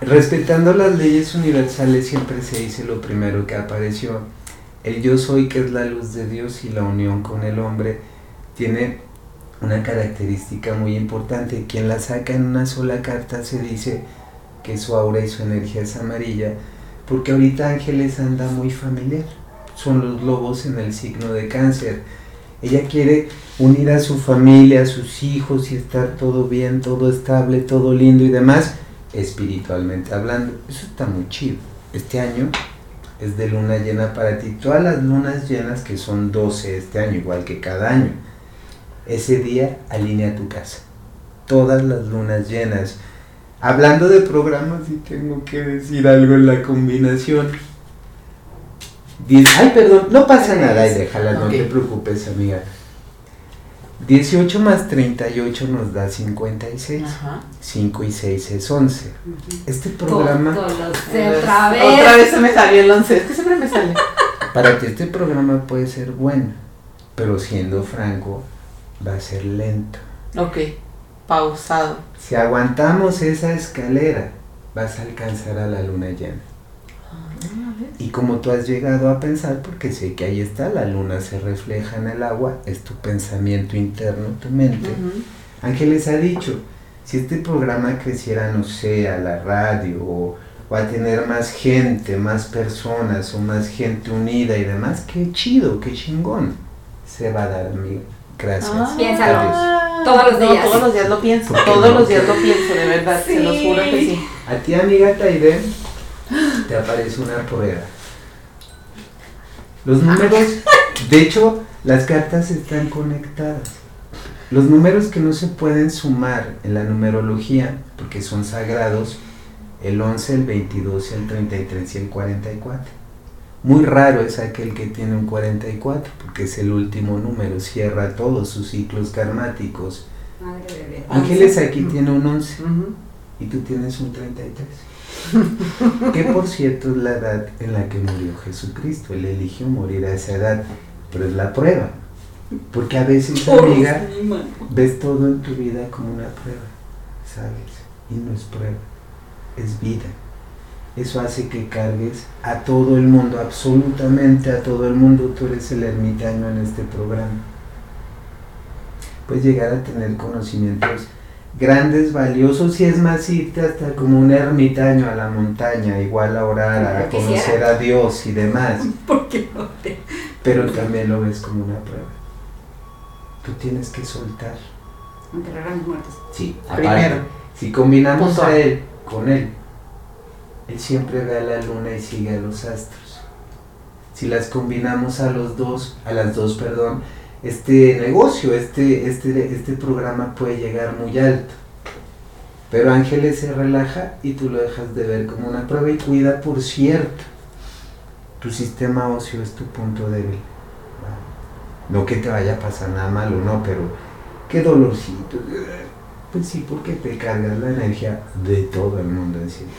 Respetando 0.00 0.72
las 0.74 0.96
leyes 0.96 1.34
universales 1.34 2.06
siempre 2.06 2.40
se 2.42 2.60
dice 2.60 2.84
lo 2.84 3.00
primero 3.00 3.46
que 3.46 3.56
apareció. 3.56 4.20
El 4.84 5.02
yo 5.02 5.18
soy, 5.18 5.48
que 5.48 5.60
es 5.60 5.72
la 5.72 5.84
luz 5.84 6.14
de 6.14 6.28
Dios 6.28 6.64
y 6.64 6.68
la 6.68 6.84
unión 6.84 7.22
con 7.22 7.42
el 7.42 7.58
hombre, 7.58 8.00
tiene 8.56 8.98
una 9.60 9.82
característica 9.82 10.74
muy 10.74 10.96
importante. 10.96 11.64
Quien 11.66 11.88
la 11.88 11.98
saca 11.98 12.34
en 12.34 12.44
una 12.44 12.66
sola 12.66 13.02
carta 13.02 13.44
se 13.44 13.58
dice 13.58 14.04
que 14.62 14.78
su 14.78 14.94
aura 14.94 15.24
y 15.24 15.28
su 15.28 15.42
energía 15.42 15.82
es 15.82 15.96
amarilla, 15.96 16.52
porque 17.08 17.32
ahorita 17.32 17.70
Ángeles 17.70 18.20
anda 18.20 18.46
muy 18.46 18.70
familiar. 18.70 19.24
Son 19.74 20.00
los 20.00 20.22
lobos 20.22 20.66
en 20.66 20.78
el 20.78 20.92
signo 20.92 21.32
de 21.32 21.48
cáncer. 21.48 22.02
Ella 22.62 22.88
quiere 22.88 23.28
unir 23.58 23.90
a 23.90 24.00
su 24.00 24.18
familia, 24.18 24.82
a 24.82 24.86
sus 24.86 25.22
hijos 25.22 25.70
y 25.72 25.76
estar 25.76 26.16
todo 26.16 26.48
bien, 26.48 26.80
todo 26.80 27.10
estable, 27.10 27.60
todo 27.60 27.92
lindo 27.92 28.24
y 28.24 28.28
demás, 28.28 28.74
espiritualmente 29.12 30.14
hablando. 30.14 30.54
Eso 30.68 30.86
está 30.86 31.06
muy 31.06 31.28
chido. 31.28 31.56
Este 31.92 32.20
año 32.20 32.50
es 33.20 33.36
de 33.36 33.48
luna 33.48 33.78
llena 33.78 34.12
para 34.12 34.38
ti. 34.38 34.56
Todas 34.60 34.82
las 34.82 35.02
lunas 35.02 35.48
llenas, 35.48 35.82
que 35.82 35.96
son 35.96 36.32
12 36.32 36.78
este 36.78 36.98
año, 36.98 37.18
igual 37.18 37.44
que 37.44 37.60
cada 37.60 37.90
año, 37.90 38.10
ese 39.06 39.38
día 39.38 39.78
alinea 39.88 40.34
tu 40.34 40.48
casa. 40.48 40.78
Todas 41.46 41.82
las 41.84 42.06
lunas 42.06 42.48
llenas. 42.48 42.98
Hablando 43.60 44.08
de 44.08 44.20
programas, 44.20 44.82
y 44.90 44.96
tengo 45.08 45.44
que 45.44 45.60
decir 45.60 46.06
algo 46.08 46.34
en 46.34 46.46
la 46.46 46.62
combinación. 46.62 47.48
Diez- 49.28 49.48
ay, 49.58 49.72
perdón, 49.74 50.08
no 50.10 50.26
pasa 50.26 50.54
nada, 50.54 50.82
déjala, 50.82 51.32
no 51.32 51.46
Ok. 51.46 51.50
te 51.50 51.64
preocupes, 51.64 52.28
amiga. 52.28 52.62
18 54.06 54.60
más 54.60 54.88
38 54.88 55.66
nos 55.68 55.92
da 55.92 56.08
56. 56.08 57.02
Ajá. 57.04 57.40
5 57.60 58.04
y 58.04 58.12
6 58.12 58.50
es 58.52 58.70
11. 58.70 59.10
Este 59.66 59.88
programa, 59.90 60.54
Todo 60.54 60.66
otra 60.66 61.70
vez. 61.70 61.82
Otra 61.82 62.16
vez 62.16 62.30
se 62.30 62.36
me 62.40 62.52
salió 62.52 62.80
el 62.82 62.90
11. 62.90 63.16
Es 63.16 63.22
que 63.24 63.34
siempre 63.34 63.56
me 63.56 63.68
sale. 63.68 63.94
para 64.54 64.78
ti 64.78 64.86
este 64.86 65.06
programa 65.06 65.66
puede 65.66 65.86
ser 65.86 66.12
bueno, 66.12 66.52
pero 67.14 67.38
siendo 67.38 67.82
franco, 67.82 68.42
va 69.06 69.14
a 69.14 69.20
ser 69.20 69.44
lento. 69.44 69.98
Ok. 70.36 70.56
Pausado. 71.26 71.96
Si 72.18 72.34
aguantamos 72.36 73.22
esa 73.22 73.52
escalera, 73.54 74.30
vas 74.74 74.98
a 74.98 75.02
alcanzar 75.02 75.58
a 75.58 75.66
la 75.66 75.82
luna 75.82 76.10
llena. 76.10 76.36
Y 77.98 78.08
como 78.08 78.36
tú 78.36 78.50
has 78.50 78.66
llegado 78.66 79.08
a 79.10 79.20
pensar, 79.20 79.62
porque 79.62 79.92
sé 79.92 80.14
que 80.14 80.24
ahí 80.24 80.40
está, 80.40 80.68
la 80.68 80.84
luna 80.84 81.20
se 81.20 81.38
refleja 81.40 81.96
en 81.96 82.08
el 82.08 82.22
agua, 82.22 82.58
es 82.66 82.80
tu 82.80 82.94
pensamiento 82.94 83.76
interno, 83.76 84.28
tu 84.40 84.48
mente. 84.50 84.88
Ujú. 84.90 85.22
Ángeles 85.62 86.08
ha 86.08 86.16
dicho, 86.16 86.60
si 87.04 87.18
este 87.18 87.36
programa 87.38 87.98
creciera, 88.02 88.52
no 88.52 88.64
sé, 88.64 89.08
a 89.08 89.18
la 89.18 89.42
radio 89.42 90.02
o, 90.04 90.36
o 90.68 90.76
a 90.76 90.88
tener 90.88 91.26
más 91.26 91.50
gente, 91.52 92.16
más 92.16 92.46
personas 92.46 93.34
o 93.34 93.38
más 93.40 93.68
gente 93.68 94.10
unida 94.10 94.56
y 94.56 94.64
demás, 94.64 95.04
qué 95.12 95.30
chido, 95.32 95.80
qué 95.80 95.92
chingón. 95.92 96.54
Se 97.06 97.32
va 97.32 97.44
a 97.44 97.48
dar, 97.48 97.66
amigo. 97.66 98.02
Gracias. 98.38 98.72
Ah, 98.74 98.94
Piénsalo. 98.96 99.38
Adiós. 99.38 100.04
Todos 100.04 100.30
los 100.32 100.40
no, 100.40 100.52
días. 100.52 100.64
todos 100.66 100.82
los 100.82 100.92
días 100.94 101.08
lo 101.08 101.20
pienso. 101.20 101.48
¿Por 101.54 101.64
qué 101.64 101.70
Todos 101.70 101.88
no? 101.90 101.98
los 102.00 102.08
días 102.08 102.28
lo 102.28 102.34
pienso, 102.34 102.74
de 102.74 102.86
verdad. 102.86 103.24
Se 103.24 103.40
los 103.40 103.56
Sí. 103.56 103.66
juro 103.66 103.82
que 103.82 104.00
sí. 104.00 104.20
A 104.46 104.54
ti, 104.56 104.74
amiga 104.74 105.14
Taide, 105.16 105.60
te 106.66 106.76
aparece 106.76 107.20
una 107.20 107.38
prueba. 107.46 107.80
Los 109.84 110.02
números, 110.02 110.42
de 111.10 111.20
hecho, 111.22 111.62
las 111.84 112.04
cartas 112.04 112.50
están 112.50 112.90
conectadas. 112.90 113.70
Los 114.50 114.64
números 114.64 115.06
que 115.06 115.20
no 115.20 115.32
se 115.32 115.48
pueden 115.48 115.90
sumar 115.90 116.54
en 116.62 116.74
la 116.74 116.84
numerología, 116.84 117.78
porque 117.96 118.22
son 118.22 118.44
sagrados, 118.44 119.18
el 119.82 120.00
11, 120.00 120.34
el 120.34 120.44
22, 120.44 121.12
el 121.12 121.26
33 121.26 121.94
y 121.94 121.98
el 121.98 122.08
44. 122.08 122.84
Muy 123.62 123.84
raro 123.84 124.20
es 124.20 124.38
aquel 124.38 124.74
que 124.74 124.86
tiene 124.86 125.16
un 125.16 125.26
44, 125.26 126.12
porque 126.24 126.44
es 126.44 126.58
el 126.58 126.70
último 126.72 127.18
número, 127.18 127.58
cierra 127.58 128.14
todos 128.14 128.48
sus 128.48 128.70
ciclos 128.70 129.10
karmáticos. 129.10 130.06
Madre. 130.40 131.04
Ángeles 131.08 131.58
aquí 131.58 131.82
tiene 131.82 132.10
un 132.10 132.24
11 132.24 132.62
Ujú. 132.62 132.94
y 133.40 133.46
tú 133.46 133.60
tienes 133.60 133.98
un 134.00 134.12
33. 134.12 134.68
que 136.12 136.24
por 136.24 136.46
cierto 136.46 136.90
es 136.90 136.96
la 136.96 137.12
edad 137.12 137.46
en 137.60 137.72
la 137.72 137.88
que 137.88 137.98
murió 137.98 138.36
Jesucristo. 138.44 139.14
Él 139.14 139.24
eligió 139.24 139.66
morir 139.66 140.04
a 140.04 140.12
esa 140.12 140.32
edad, 140.32 140.64
pero 141.12 141.26
es 141.26 141.32
la 141.32 141.52
prueba. 141.52 141.90
Porque 142.72 142.98
a 142.98 143.04
veces, 143.04 143.46
amiga, 143.48 144.06
ves 144.70 145.00
todo 145.00 145.26
en 145.26 145.42
tu 145.42 145.54
vida 145.54 145.88
como 145.90 146.14
una 146.14 146.28
prueba, 146.28 146.62
¿sabes? 147.24 147.50
Y 148.08 148.14
no 148.14 148.32
es 148.32 148.42
prueba, 148.44 148.76
es 149.56 149.80
vida. 149.80 150.06
Eso 150.96 151.20
hace 151.20 151.48
que 151.48 151.68
cargues 151.68 152.24
a 152.42 152.60
todo 152.60 152.96
el 152.96 153.02
mundo, 153.02 153.38
absolutamente 153.40 154.50
a 154.50 154.62
todo 154.62 154.86
el 154.86 154.94
mundo. 154.94 155.34
Tú 155.36 155.46
eres 155.46 155.70
el 155.72 155.82
ermitaño 155.82 156.48
en 156.48 156.58
este 156.58 156.84
programa. 156.84 157.42
Puedes 159.26 159.44
llegar 159.44 159.74
a 159.74 159.82
tener 159.82 160.16
conocimientos 160.16 161.08
grandes, 161.58 162.12
valiosos, 162.12 162.78
y 162.80 162.84
es 162.84 162.98
más 162.98 163.28
irte 163.30 163.60
hasta 163.60 163.94
como 163.94 164.18
un 164.18 164.30
ermitaño 164.30 165.08
a 165.08 165.14
la 165.14 165.28
montaña, 165.28 166.00
igual 166.00 166.36
a 166.36 166.44
orar, 166.44 166.96
a 166.96 167.08
conocer 167.08 167.64
a 167.64 167.78
Dios 167.78 168.26
y 168.26 168.32
demás. 168.32 168.82
¿Por 169.06 169.28
qué 169.28 169.48
no 169.54 169.68
Pero 170.42 170.70
también 170.70 171.08
lo 171.08 171.20
ves 171.20 171.40
como 171.40 171.64
una 171.64 171.78
prueba. 171.80 172.08
Tú 173.44 173.52
tienes 173.52 173.90
que 173.90 174.04
soltar. 174.04 174.56
Enterrar 175.32 175.68
a 175.68 175.74
mis 175.74 175.86
muertos. 175.86 176.14
Sí, 176.32 176.56
primero. 176.74 177.16
Si 177.58 177.72
combinamos 177.72 178.38
a 178.38 178.56
él 178.56 178.82
con 179.04 179.28
él, 179.28 179.48
él 180.68 180.80
siempre 180.80 181.24
ve 181.24 181.38
a 181.38 181.42
la 181.42 181.62
luna 181.62 181.96
y 181.96 182.00
sigue 182.00 182.36
a 182.36 182.40
los 182.40 182.64
astros. 182.64 183.20
Si 184.12 184.26
las 184.28 184.48
combinamos 184.48 185.20
a 185.20 185.30
los 185.30 185.56
dos, 185.56 185.96
a 186.04 186.12
las 186.12 186.34
dos, 186.34 186.56
perdón, 186.56 187.02
este 187.48 188.00
negocio, 188.00 188.52
este, 188.52 189.08
este, 189.08 189.54
este 189.54 189.74
programa 189.74 190.34
puede 190.34 190.58
llegar 190.58 190.96
muy 190.96 191.18
alto. 191.18 191.54
Pero 192.70 192.92
Ángeles 192.92 193.38
se 193.38 193.52
relaja 193.52 194.14
y 194.22 194.32
tú 194.32 194.50
lo 194.50 194.60
dejas 194.60 194.94
de 194.94 195.06
ver 195.06 195.26
como 195.26 195.48
una 195.48 195.66
prueba 195.66 195.88
y 195.90 195.96
cuida, 195.96 196.40
por 196.40 196.60
cierto, 196.60 197.24
tu 198.40 198.50
sistema 198.50 199.08
óseo 199.08 199.42
es 199.42 199.52
tu 199.52 199.64
punto 199.66 200.10
débil. 200.10 200.38
No 201.88 202.04
que 202.04 202.16
te 202.16 202.28
vaya 202.28 202.54
a 202.54 202.58
pasar 202.58 202.88
nada 202.88 203.08
malo, 203.08 203.36
no, 203.36 203.62
pero 203.62 203.80
qué 204.48 204.62
dolorcito. 204.62 205.38
Pues 206.32 206.48
sí, 206.48 206.66
porque 206.68 206.94
te 206.94 207.16
cargas 207.16 207.58
la 207.58 207.70
energía 207.70 208.20
de 208.44 208.62
todo 208.64 208.98
el 208.98 209.06
mundo 209.06 209.40
encima. 209.40 209.70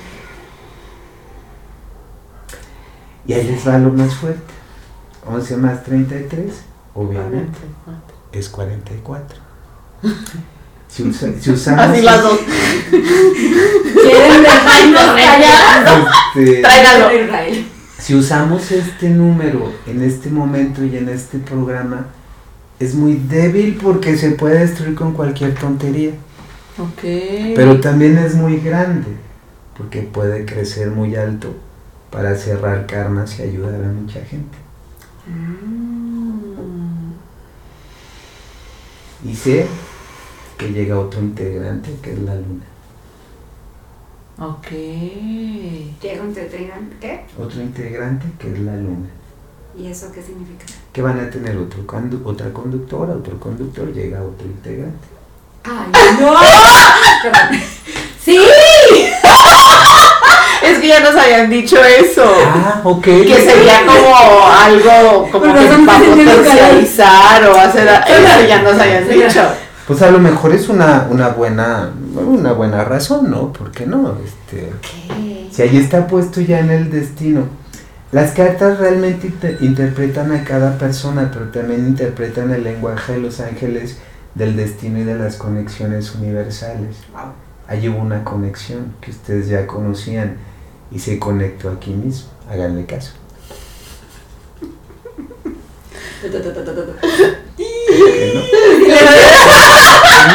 Y 3.26 3.34
ahí 3.34 3.46
les 3.46 3.68
va 3.68 3.78
lo 3.78 3.92
más 3.92 4.16
fuerte. 4.16 4.54
11 5.26 5.58
más 5.58 5.84
33 5.84 6.67
obviamente, 6.98 7.60
es 8.32 8.50
44. 8.50 9.40
Si, 10.90 11.04
si 11.14 11.52
usamos. 11.52 11.86
Así 11.86 12.02
las 12.02 12.24
dos. 12.24 12.40
¿Quieren 12.90 14.42
dejarnos? 14.42 16.08
Este, 16.34 16.62
Tráigalo. 16.62 17.10
Si 18.00 18.16
usamos 18.16 18.72
este 18.72 19.10
número 19.10 19.74
en 19.86 20.02
este 20.02 20.30
momento 20.30 20.86
y 20.86 20.96
en 20.96 21.10
este 21.10 21.40
programa, 21.40 22.08
es 22.80 22.96
muy 22.96 23.16
débil 23.16 23.78
porque 23.84 24.16
se 24.18 24.32
puede 24.32 24.60
destruir 24.60 24.96
con 24.96 25.12
cualquier 25.14 25.56
tontería. 25.56 26.12
Ok. 26.80 27.02
Pero 27.54 27.82
también 27.82 28.18
es 28.18 28.36
muy 28.36 28.58
grande 28.62 29.12
porque 29.78 30.02
puede 30.02 30.46
crecer 30.46 30.90
muy 30.90 31.16
alto 31.16 31.54
para 32.12 32.36
cerrar 32.36 32.88
karmas 32.88 33.38
y 33.40 33.44
ayudar 33.44 33.76
a 33.76 33.88
mucha 33.90 34.22
gente. 34.22 34.58
Mm. 35.28 36.07
Y 39.26 39.34
sé 39.36 39.68
que 40.58 40.72
llega 40.72 41.00
otro 41.00 41.20
integrante 41.20 41.96
que 42.02 42.14
es 42.14 42.20
la 42.20 42.36
luna. 42.36 42.66
Ok. 44.40 44.68
¿Llega 46.02 46.22
un 46.22 46.28
integrante 46.28 46.96
qué? 47.00 47.26
Otro 47.38 47.62
integrante 47.62 48.26
que 48.38 48.54
es 48.54 48.60
la 48.60 48.76
luna. 48.76 49.10
¿Y 49.78 49.88
eso 49.88 50.12
qué 50.12 50.22
significa? 50.22 50.66
Que 50.94 51.02
van 51.02 51.20
a 51.20 51.30
tener 51.30 51.58
otro 51.58 51.84
otra 52.24 52.54
conductora, 52.54 53.14
otro 53.14 53.40
conductor, 53.40 53.92
llega 53.94 54.24
otro 54.24 54.48
integrante. 54.48 55.08
¡Ay, 55.64 55.92
no! 56.20 56.34
¡Sí! 58.24 58.38
Ya 60.88 61.02
nos 61.02 61.16
habían 61.16 61.50
dicho 61.50 61.78
eso. 61.84 62.24
Ah, 62.46 62.82
ok. 62.84 63.04
Que 63.04 63.36
sería 63.36 63.86
como 63.86 64.48
algo 64.48 65.30
como 65.32 65.54
que 65.54 65.86
para 65.86 66.00
potencializar 66.00 67.46
o 67.46 67.56
hacer 67.56 67.88
eso 67.88 68.48
ya 68.48 68.62
nos 68.62 68.80
habían 68.80 69.08
dicho. 69.08 69.42
Pues 69.86 70.02
a 70.02 70.12
lo 70.12 70.20
mejor 70.20 70.54
es 70.54 70.68
una, 70.70 71.08
una 71.10 71.30
buena 71.30 71.92
una 72.16 72.54
buena 72.54 72.84
razón, 72.84 73.30
¿no? 73.30 73.54
¿Por 73.54 73.72
qué 73.72 73.86
no? 73.86 74.18
Este, 74.24 74.72
Si 75.52 75.62
ahí 75.62 75.78
está 75.78 76.08
puesto 76.08 76.42
ya 76.42 76.60
en 76.60 76.72
el 76.72 76.92
destino. 76.92 77.44
Las 78.12 78.32
cartas 78.32 78.80
realmente 78.80 79.32
interpretan 79.60 80.32
a 80.32 80.44
cada 80.46 80.78
persona, 80.78 81.30
pero 81.34 81.50
también 81.50 81.88
interpretan 81.88 82.52
el 82.52 82.64
lenguaje 82.64 83.14
de 83.14 83.20
los 83.20 83.42
ángeles 83.42 83.98
del 84.34 84.56
destino 84.56 85.00
y 85.00 85.04
de 85.04 85.16
las 85.16 85.36
conexiones 85.36 86.16
universales. 86.16 86.96
Wow. 87.12 87.34
Ahí 87.68 87.90
hubo 87.90 88.00
una 88.00 88.24
conexión 88.24 88.94
que 89.02 89.12
ustedes 89.12 89.50
ya 89.50 89.68
conocían 89.68 90.38
y 90.92 91.00
se 91.00 91.20
conectó 91.20 91.70
aquí 91.70 91.92
mismo. 91.92 92.30
Háganle 92.50 92.86
caso. 92.86 93.14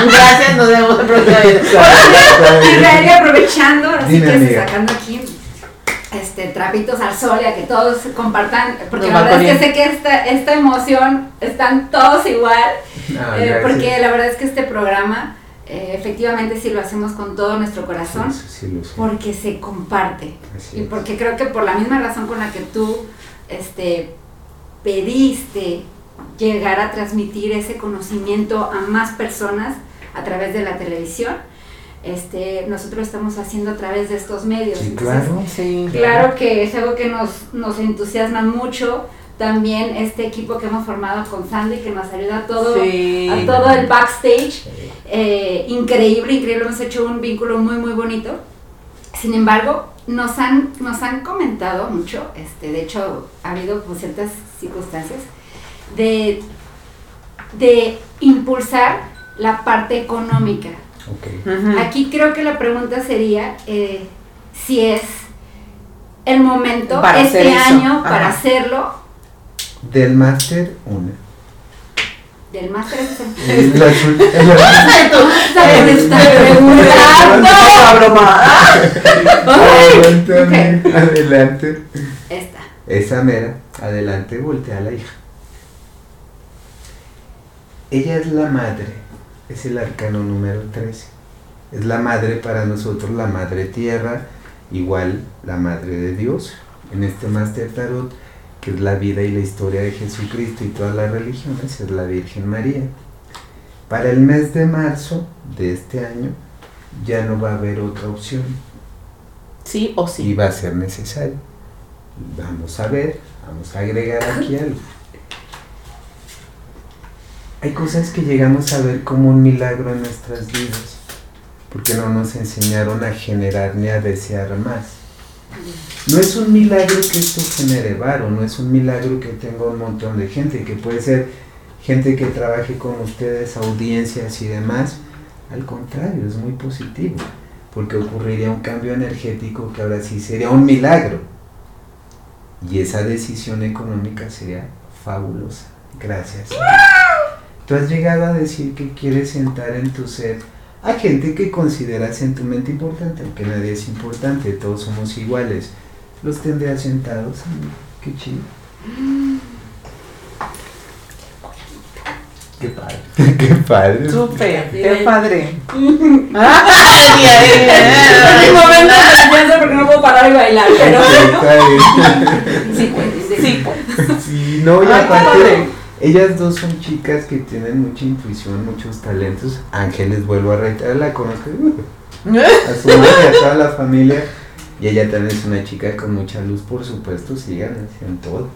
Gracias, 0.05 0.57
nos 0.57 0.69
vemos 0.69 1.01
el 1.01 1.07
próximo 1.07 1.37
Y 3.05 3.09
aprovechando, 3.09 3.91
así 3.91 4.21
que 4.21 4.55
sacando 4.55 4.93
aquí 4.93 5.21
este, 6.13 6.49
trapitos 6.49 7.01
al 7.01 7.17
sol 7.17 7.39
y 7.43 7.47
a 7.47 7.55
que 7.55 7.63
todos 7.63 7.99
compartan, 8.15 8.77
porque 8.91 9.09
la 9.09 9.23
verdad 9.23 9.43
es 9.43 9.59
que 9.59 9.67
sé 9.67 9.73
que 9.73 9.85
esta, 9.85 10.27
esta 10.27 10.55
emoción 10.55 11.31
están 11.41 11.91
todos 11.91 12.27
igual, 12.27 12.73
eh, 13.39 13.61
porque 13.63 13.99
la 13.99 14.11
verdad 14.11 14.27
es 14.27 14.37
que 14.37 14.45
este 14.45 14.63
programa 14.65 15.37
eh, 15.73 15.95
efectivamente 15.95 16.61
sí 16.61 16.69
lo 16.69 16.81
hacemos 16.81 17.13
con 17.13 17.35
todo 17.35 17.57
nuestro 17.57 17.87
corazón, 17.87 18.31
porque 18.95 19.33
se 19.33 19.59
comparte. 19.59 20.35
y 20.75 20.83
porque 20.83 21.17
creo 21.17 21.35
que 21.39 21.47
por 21.47 21.65
la 21.65 21.73
misma 21.73 21.99
razón 21.99 22.27
con 22.27 22.39
la 22.39 22.53
que 22.53 22.61
tú 22.61 22.99
este, 23.49 24.11
pediste 24.85 25.85
llegar 26.37 26.79
a 26.79 26.91
transmitir 26.91 27.53
ese 27.53 27.79
conocimiento 27.79 28.71
a 28.71 28.83
más 28.83 29.13
personas 29.13 29.79
a 30.13 30.23
través 30.25 30.53
de 30.53 30.63
la 30.63 30.77
televisión, 30.77 31.37
este, 32.03 32.67
nosotros 32.69 32.97
lo 32.99 33.03
estamos 33.05 33.39
haciendo 33.39 33.71
a 33.71 33.77
través 33.79 34.11
de 34.11 34.17
estos 34.17 34.45
medios. 34.45 34.79
claro. 34.95 35.43
claro 35.91 36.35
que 36.35 36.65
es 36.65 36.75
algo 36.75 36.95
que 36.97 37.09
nos, 37.09 37.55
nos 37.55 37.79
entusiasma 37.79 38.43
mucho 38.43 39.07
también 39.39 39.97
este 39.97 40.27
equipo 40.27 40.59
que 40.59 40.67
hemos 40.67 40.87
formado 40.87 41.29
con 41.31 41.49
Sandy 41.49 41.79
que 41.79 41.91
nos 41.91 42.13
ayuda 42.13 42.39
a 42.39 42.47
todo, 42.47 42.75
a 42.75 43.47
todo 43.47 43.71
el 43.71 43.87
backstage. 43.87 44.65
Eh, 45.07 45.67
increíble, 45.69 46.35
increíble, 46.35 46.65
hemos 46.65 46.81
hecho 46.81 47.07
un 47.07 47.21
vínculo 47.21 47.59
muy, 47.59 47.77
muy 47.77 47.93
bonito. 47.93 48.31
Sin 49.21 49.35
embargo, 49.35 49.89
nos 50.07 50.39
han, 50.39 50.73
nos 50.81 51.03
han 51.03 51.21
comentado 51.23 51.91
mucho, 51.91 52.31
este, 52.37 52.73
de 52.73 52.83
hecho 52.83 53.29
ha 53.43 53.53
habido 53.53 53.83
pues, 53.83 54.01
ciertas 54.01 54.31
circunstancias, 54.59 55.21
de, 55.97 56.43
de 57.59 57.99
impulsar 58.21 59.01
la 59.39 59.65
parte 59.65 60.01
económica. 60.01 60.71
Aquí 61.81 62.09
creo 62.11 62.33
que 62.33 62.45
la 62.45 62.59
pregunta 62.59 63.03
sería 63.03 63.57
eh, 63.67 64.07
si 64.55 64.81
es 64.81 65.03
el 66.25 66.41
momento 66.41 67.03
este 67.17 67.53
año 67.53 68.03
para 68.05 68.29
hacerlo 68.29 69.02
del 69.91 70.15
máster, 70.15 70.77
una. 70.87 71.11
Del 72.53 72.71
máster 72.71 73.01
es 73.01 73.21
el... 73.49 73.83
Adelante. 80.95 81.83
Esta. 82.29 82.59
Esa 82.87 83.23
mera. 83.23 83.57
Adelante, 83.81 84.39
voltea 84.39 84.79
a 84.79 84.81
la 84.83 84.93
hija. 84.93 85.13
Ella 87.91 88.17
es 88.19 88.27
la 88.27 88.49
madre. 88.51 88.87
Es 89.49 89.67
el 89.67 89.79
arcano 89.79 90.21
número 90.21 90.63
13. 90.73 91.07
Es 91.73 91.85
la 91.85 91.99
madre 91.99 92.37
para 92.37 92.67
nosotros, 92.67 93.11
la 93.11 93.27
madre 93.27 93.65
tierra, 93.65 94.27
igual 94.71 95.23
la 95.45 95.57
madre 95.57 95.97
de 95.97 96.15
Dios. 96.15 96.53
En 96.93 97.03
este 97.03 97.29
máster 97.29 97.71
tarot 97.71 98.13
que 98.63 98.71
es 98.71 98.81
la 98.81 98.95
vida 98.95 99.23
y 99.23 99.33
la 99.33 99.41
historia 99.41 99.83
de 99.83 99.91
Jesucristo 99.91 100.65
y 100.65 100.69
todas 100.69 100.95
las 100.95 101.11
religiones, 101.11 101.81
es 101.81 101.91
la 101.91 102.05
Virgen 102.05 102.49
María. 102.49 102.83
Para 103.89 104.09
el 104.09 104.21
mes 104.21 104.55
de 104.55 104.67
marzo 104.67 105.27
de 105.59 105.73
este 105.73 106.07
año 106.07 106.31
ya 107.05 107.25
no 107.27 107.41
va 107.41 107.51
a 107.51 107.55
haber 107.57 107.81
otra 107.81 108.09
opción. 108.09 108.45
Sí 109.65 109.93
o 109.97 110.07
sí. 110.07 110.29
Y 110.29 110.35
va 110.35 110.47
a 110.47 110.53
ser 110.53 110.77
necesario. 110.77 111.35
Vamos 112.39 112.79
a 112.79 112.87
ver, 112.87 113.19
vamos 113.45 113.75
a 113.75 113.81
agregar 113.81 114.23
aquí 114.23 114.57
algo. 114.59 114.79
Hay 117.63 117.73
cosas 117.73 118.11
que 118.11 118.23
llegamos 118.23 118.73
a 118.73 118.81
ver 118.81 119.03
como 119.03 119.31
un 119.31 119.43
milagro 119.43 119.91
en 119.93 120.03
nuestras 120.03 120.47
vidas, 120.47 120.99
porque 121.73 121.95
no 121.95 122.09
nos 122.11 122.37
enseñaron 122.37 123.03
a 123.03 123.13
generar 123.13 123.75
ni 123.75 123.89
a 123.89 124.01
desear 124.01 124.57
más. 124.57 125.02
No 126.11 126.19
es 126.19 126.37
un 126.37 126.53
milagro 126.53 126.97
que 126.97 127.19
esto 127.19 127.41
genere 127.57 127.95
varo, 127.95 128.31
no 128.31 128.43
es 128.43 128.59
un 128.59 128.73
milagro 128.73 129.21
que 129.21 129.29
tenga 129.29 129.65
un 129.65 129.79
montón 129.79 130.19
de 130.19 130.29
gente, 130.29 130.65
que 130.65 130.75
puede 130.75 131.01
ser 131.01 131.29
gente 131.83 132.17
que 132.17 132.27
trabaje 132.27 132.77
con 132.77 133.01
ustedes, 133.01 133.57
audiencias 133.57 134.43
y 134.43 134.49
demás. 134.49 134.97
Al 135.53 135.65
contrario, 135.65 136.27
es 136.27 136.37
muy 136.37 136.53
positivo, 136.53 137.17
porque 137.73 137.97
ocurriría 137.97 138.51
un 138.51 138.61
cambio 138.61 138.95
energético 138.95 139.73
que 139.73 139.83
ahora 139.83 140.03
sí 140.03 140.21
sería 140.21 140.51
un 140.51 140.65
milagro. 140.65 141.21
Y 142.69 142.81
esa 142.81 143.03
decisión 143.03 143.63
económica 143.63 144.31
sería 144.31 144.67
fabulosa. 145.05 145.67
Gracias. 146.01 146.49
Tú 147.67 147.75
has 147.75 147.89
llegado 147.89 148.25
a 148.25 148.33
decir 148.33 148.75
que 148.75 148.93
quieres 148.93 149.31
sentar 149.31 149.71
en 149.77 149.91
tu 149.93 150.09
ser 150.09 150.39
a 150.83 150.95
gente 150.95 151.35
que 151.35 151.51
consideras 151.51 152.23
en 152.23 152.35
tu 152.35 152.43
mente 152.43 152.73
importante, 152.73 153.23
aunque 153.23 153.45
nadie 153.45 153.73
es 153.73 153.87
importante, 153.89 154.53
todos 154.53 154.83
somos 154.83 155.17
iguales. 155.17 155.71
Los 156.23 156.41
tendrás 156.41 156.83
sentados, 156.83 157.39
qué 158.01 158.15
chido. 158.17 158.43
Qué 162.61 162.69
padre, 162.69 162.97
qué 163.39 163.55
padre. 163.67 164.11
Súper, 164.11 164.71
qué 164.71 165.03
padre. 165.05 165.55
En 165.73 166.33
momento 168.55 168.95
confianza 168.95 169.59
porque 169.59 169.75
no 169.75 169.87
puedo 169.87 170.03
parar 170.03 170.31
y 170.31 170.35
bailar, 170.35 170.67
pero 170.79 171.01
sí 172.77 172.93
pues, 172.95 173.11
Sí, 173.41 173.63
pues. 173.65 173.79
Sí, 174.25 174.63
no, 174.65 174.83
y 174.83 174.87
Ay, 174.87 175.05
aparte. 175.05 175.82
Ellas 176.03 176.37
dos 176.37 176.57
son 176.57 176.81
chicas 176.81 177.27
que 177.27 177.39
tienen 177.39 177.81
mucha 177.81 178.05
intuición, 178.05 178.67
muchos 178.67 179.01
talentos. 179.01 179.61
Ángeles, 179.71 180.27
vuelvo 180.27 180.53
a 180.53 180.57
reiterar, 180.57 180.97
la 180.97 181.13
conozco 181.15 181.49
a 182.25 182.83
su 182.83 182.89
madre, 182.89 183.29
a 183.29 183.33
toda 183.33 183.55
la 183.55 183.69
familia. 183.71 184.25
Y 184.81 184.89
ella 184.89 185.09
también 185.09 185.37
es 185.37 185.45
una 185.45 185.63
chica 185.63 185.97
con 185.97 186.13
mucha 186.13 186.41
luz, 186.41 186.63
por 186.63 186.85
supuesto, 186.85 187.37
sigan 187.37 187.89
en 188.05 188.19
todo. 188.19 188.49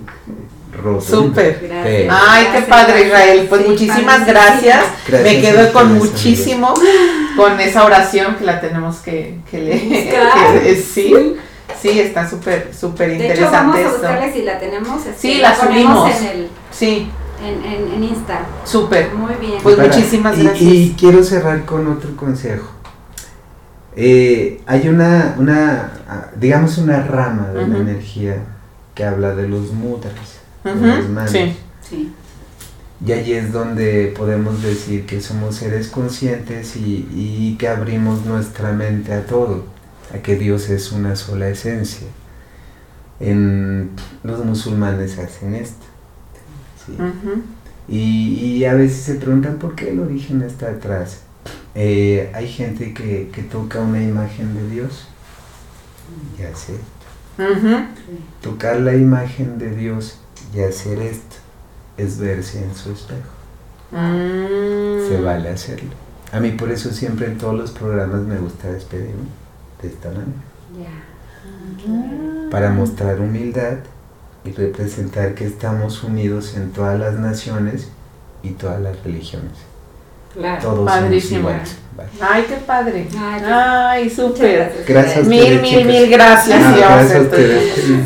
Súper. 1.01 1.61
Sí. 1.61 2.09
Ay, 2.11 2.49
qué 2.53 2.63
padre, 2.63 3.07
Israel. 3.07 3.47
Pues 3.49 3.63
Sí, 3.63 3.69
muchísimas 3.69 4.27
gracias. 4.27 4.85
Gracias 5.07 5.35
Me 5.35 5.41
quedo 5.41 5.73
con 5.73 5.95
muchísimo 5.95 6.75
con 7.37 7.61
esa 7.61 7.85
oración 7.85 8.35
que 8.35 8.45
la 8.45 8.61
tenemos 8.61 8.97
que, 8.97 9.39
que 9.51 9.59
leer. 9.61 10.77
Sí, 10.83 11.37
sí, 11.81 12.01
está 12.01 12.29
súper, 12.29 12.73
súper 12.79 13.17
De 13.17 13.33
hecho, 13.33 13.49
vamos 13.51 13.77
interesante 13.77 13.79
a 13.79 13.81
esto. 13.83 13.99
buscarla 13.99 14.33
si 14.33 14.43
la 14.43 14.59
tenemos. 14.59 15.03
Sí, 15.17 15.39
la 15.39 15.55
subimos. 15.55 16.11
En, 16.21 16.27
el, 16.27 16.49
Sí, 16.73 17.09
en, 17.43 17.65
en, 17.65 17.93
en 17.95 18.05
Insta. 18.05 18.41
súper. 18.65 19.15
Muy 19.15 19.35
bien. 19.35 19.59
Pues 19.63 19.77
Para- 19.77 19.89
muchísimas 19.89 20.39
gracias. 20.39 20.63
Y, 20.63 20.95
quiero 20.99 21.23
cerrar 21.23 21.65
con 21.65 21.87
otro 21.87 22.15
consejo. 22.17 22.69
Eh, 23.95 24.61
hay 24.67 24.89
una, 24.89 25.35
una, 25.39 25.93
digamos, 26.39 26.77
una 26.79 27.03
rama 27.03 27.49
de 27.49 27.67
la 27.67 27.79
energía 27.79 28.37
que 28.95 29.05
habla 29.05 29.35
de 29.35 29.49
los 29.49 29.73
mudras, 29.73 30.13
de 30.65 30.73
Ujú, 30.73 30.85
las 30.87 31.09
manos. 31.09 31.31
sí. 31.31 31.57
Sí. 31.89 32.13
Y 33.07 33.13
allí 33.13 33.35
es 33.35 33.53
donde 33.53 34.13
podemos 34.17 34.63
decir 34.63 35.05
que 35.07 35.21
somos 35.21 35.57
seres 35.57 35.89
conscientes 35.89 36.77
y, 36.77 37.07
y 37.15 37.57
que 37.59 37.69
abrimos 37.69 38.25
nuestra 38.25 38.73
mente 38.73 39.13
a 39.13 39.27
todo, 39.27 39.65
a 40.15 40.19
que 40.19 40.37
Dios 40.37 40.71
es 40.71 40.93
una 40.93 41.15
sola 41.15 41.49
esencia. 41.49 42.07
En, 43.21 43.91
los 44.25 44.45
musulmanes 44.45 45.19
hacen 45.19 45.55
esto. 45.55 45.85
Y, 47.89 47.99
y 48.59 48.65
a 48.65 48.75
veces 48.75 49.03
se 49.03 49.15
preguntan 49.15 49.57
por 49.59 49.75
qué 49.75 49.91
el 49.91 50.01
origen 50.01 50.43
está 50.43 50.71
atrás. 50.71 51.21
Eh, 51.75 52.31
hay 52.35 52.49
gente 52.49 52.93
que, 52.95 53.31
que 53.33 53.43
toca 53.43 53.81
una 53.81 54.03
imagen 54.03 54.55
de 54.55 54.69
Dios 54.71 55.07
y 56.39 56.43
hace 56.43 56.73
Ujú. 57.39 57.77
tocar 58.41 58.81
la 58.81 58.95
imagen 58.97 59.59
de 59.59 59.71
Dios 59.71 60.19
y 60.55 60.61
hacer 60.61 61.01
esto 61.01 61.37
es 61.99 62.19
verse 62.19 62.65
en 62.65 62.75
su 62.75 62.93
espejo. 62.93 63.29
Mm. 63.93 65.09
Se 65.09 65.21
vale 65.21 65.51
hacerlo. 65.51 65.91
A 66.33 66.41
mí 66.41 66.51
por 66.53 66.71
eso 66.73 66.91
siempre 66.93 67.27
en 67.27 67.39
todos 67.39 67.55
los 67.57 67.71
programas 67.71 68.23
me 68.23 68.39
gusta 68.39 68.69
despedirme 68.73 69.29
de 69.83 69.89
esta 69.89 70.09
manera. 70.09 70.27
Ya. 70.77 72.51
Para 72.51 72.71
mostrar 72.71 73.21
humildad 73.21 73.79
y 74.47 74.53
representar 74.53 75.35
que 75.35 75.45
estamos 75.45 76.03
unidos 76.05 76.55
en 76.57 76.71
todas 76.73 76.99
las 76.99 77.15
naciones 77.15 77.89
y 78.43 78.51
todas 78.51 78.81
las 78.81 79.03
religiones. 79.05 79.53
Claro. 80.35 80.61
Todos 80.63 80.87
Padrísimo. 80.87 81.49
somos 81.49 81.53
iguales. 81.55 81.77
Vale. 81.97 82.09
Ay, 82.21 82.45
qué 82.47 82.55
padre. 82.57 83.09
Ay, 83.19 83.43
Ay, 83.49 84.11
súper. 84.11 84.85
Gracias 84.87 85.17
a 85.27 85.29
Mil, 85.29 85.41
ustedes, 85.41 85.63
mil, 85.63 85.87
mil 85.87 86.11
gracias. 86.11 86.61
Ah, 86.63 86.77
gracias. 86.77 87.27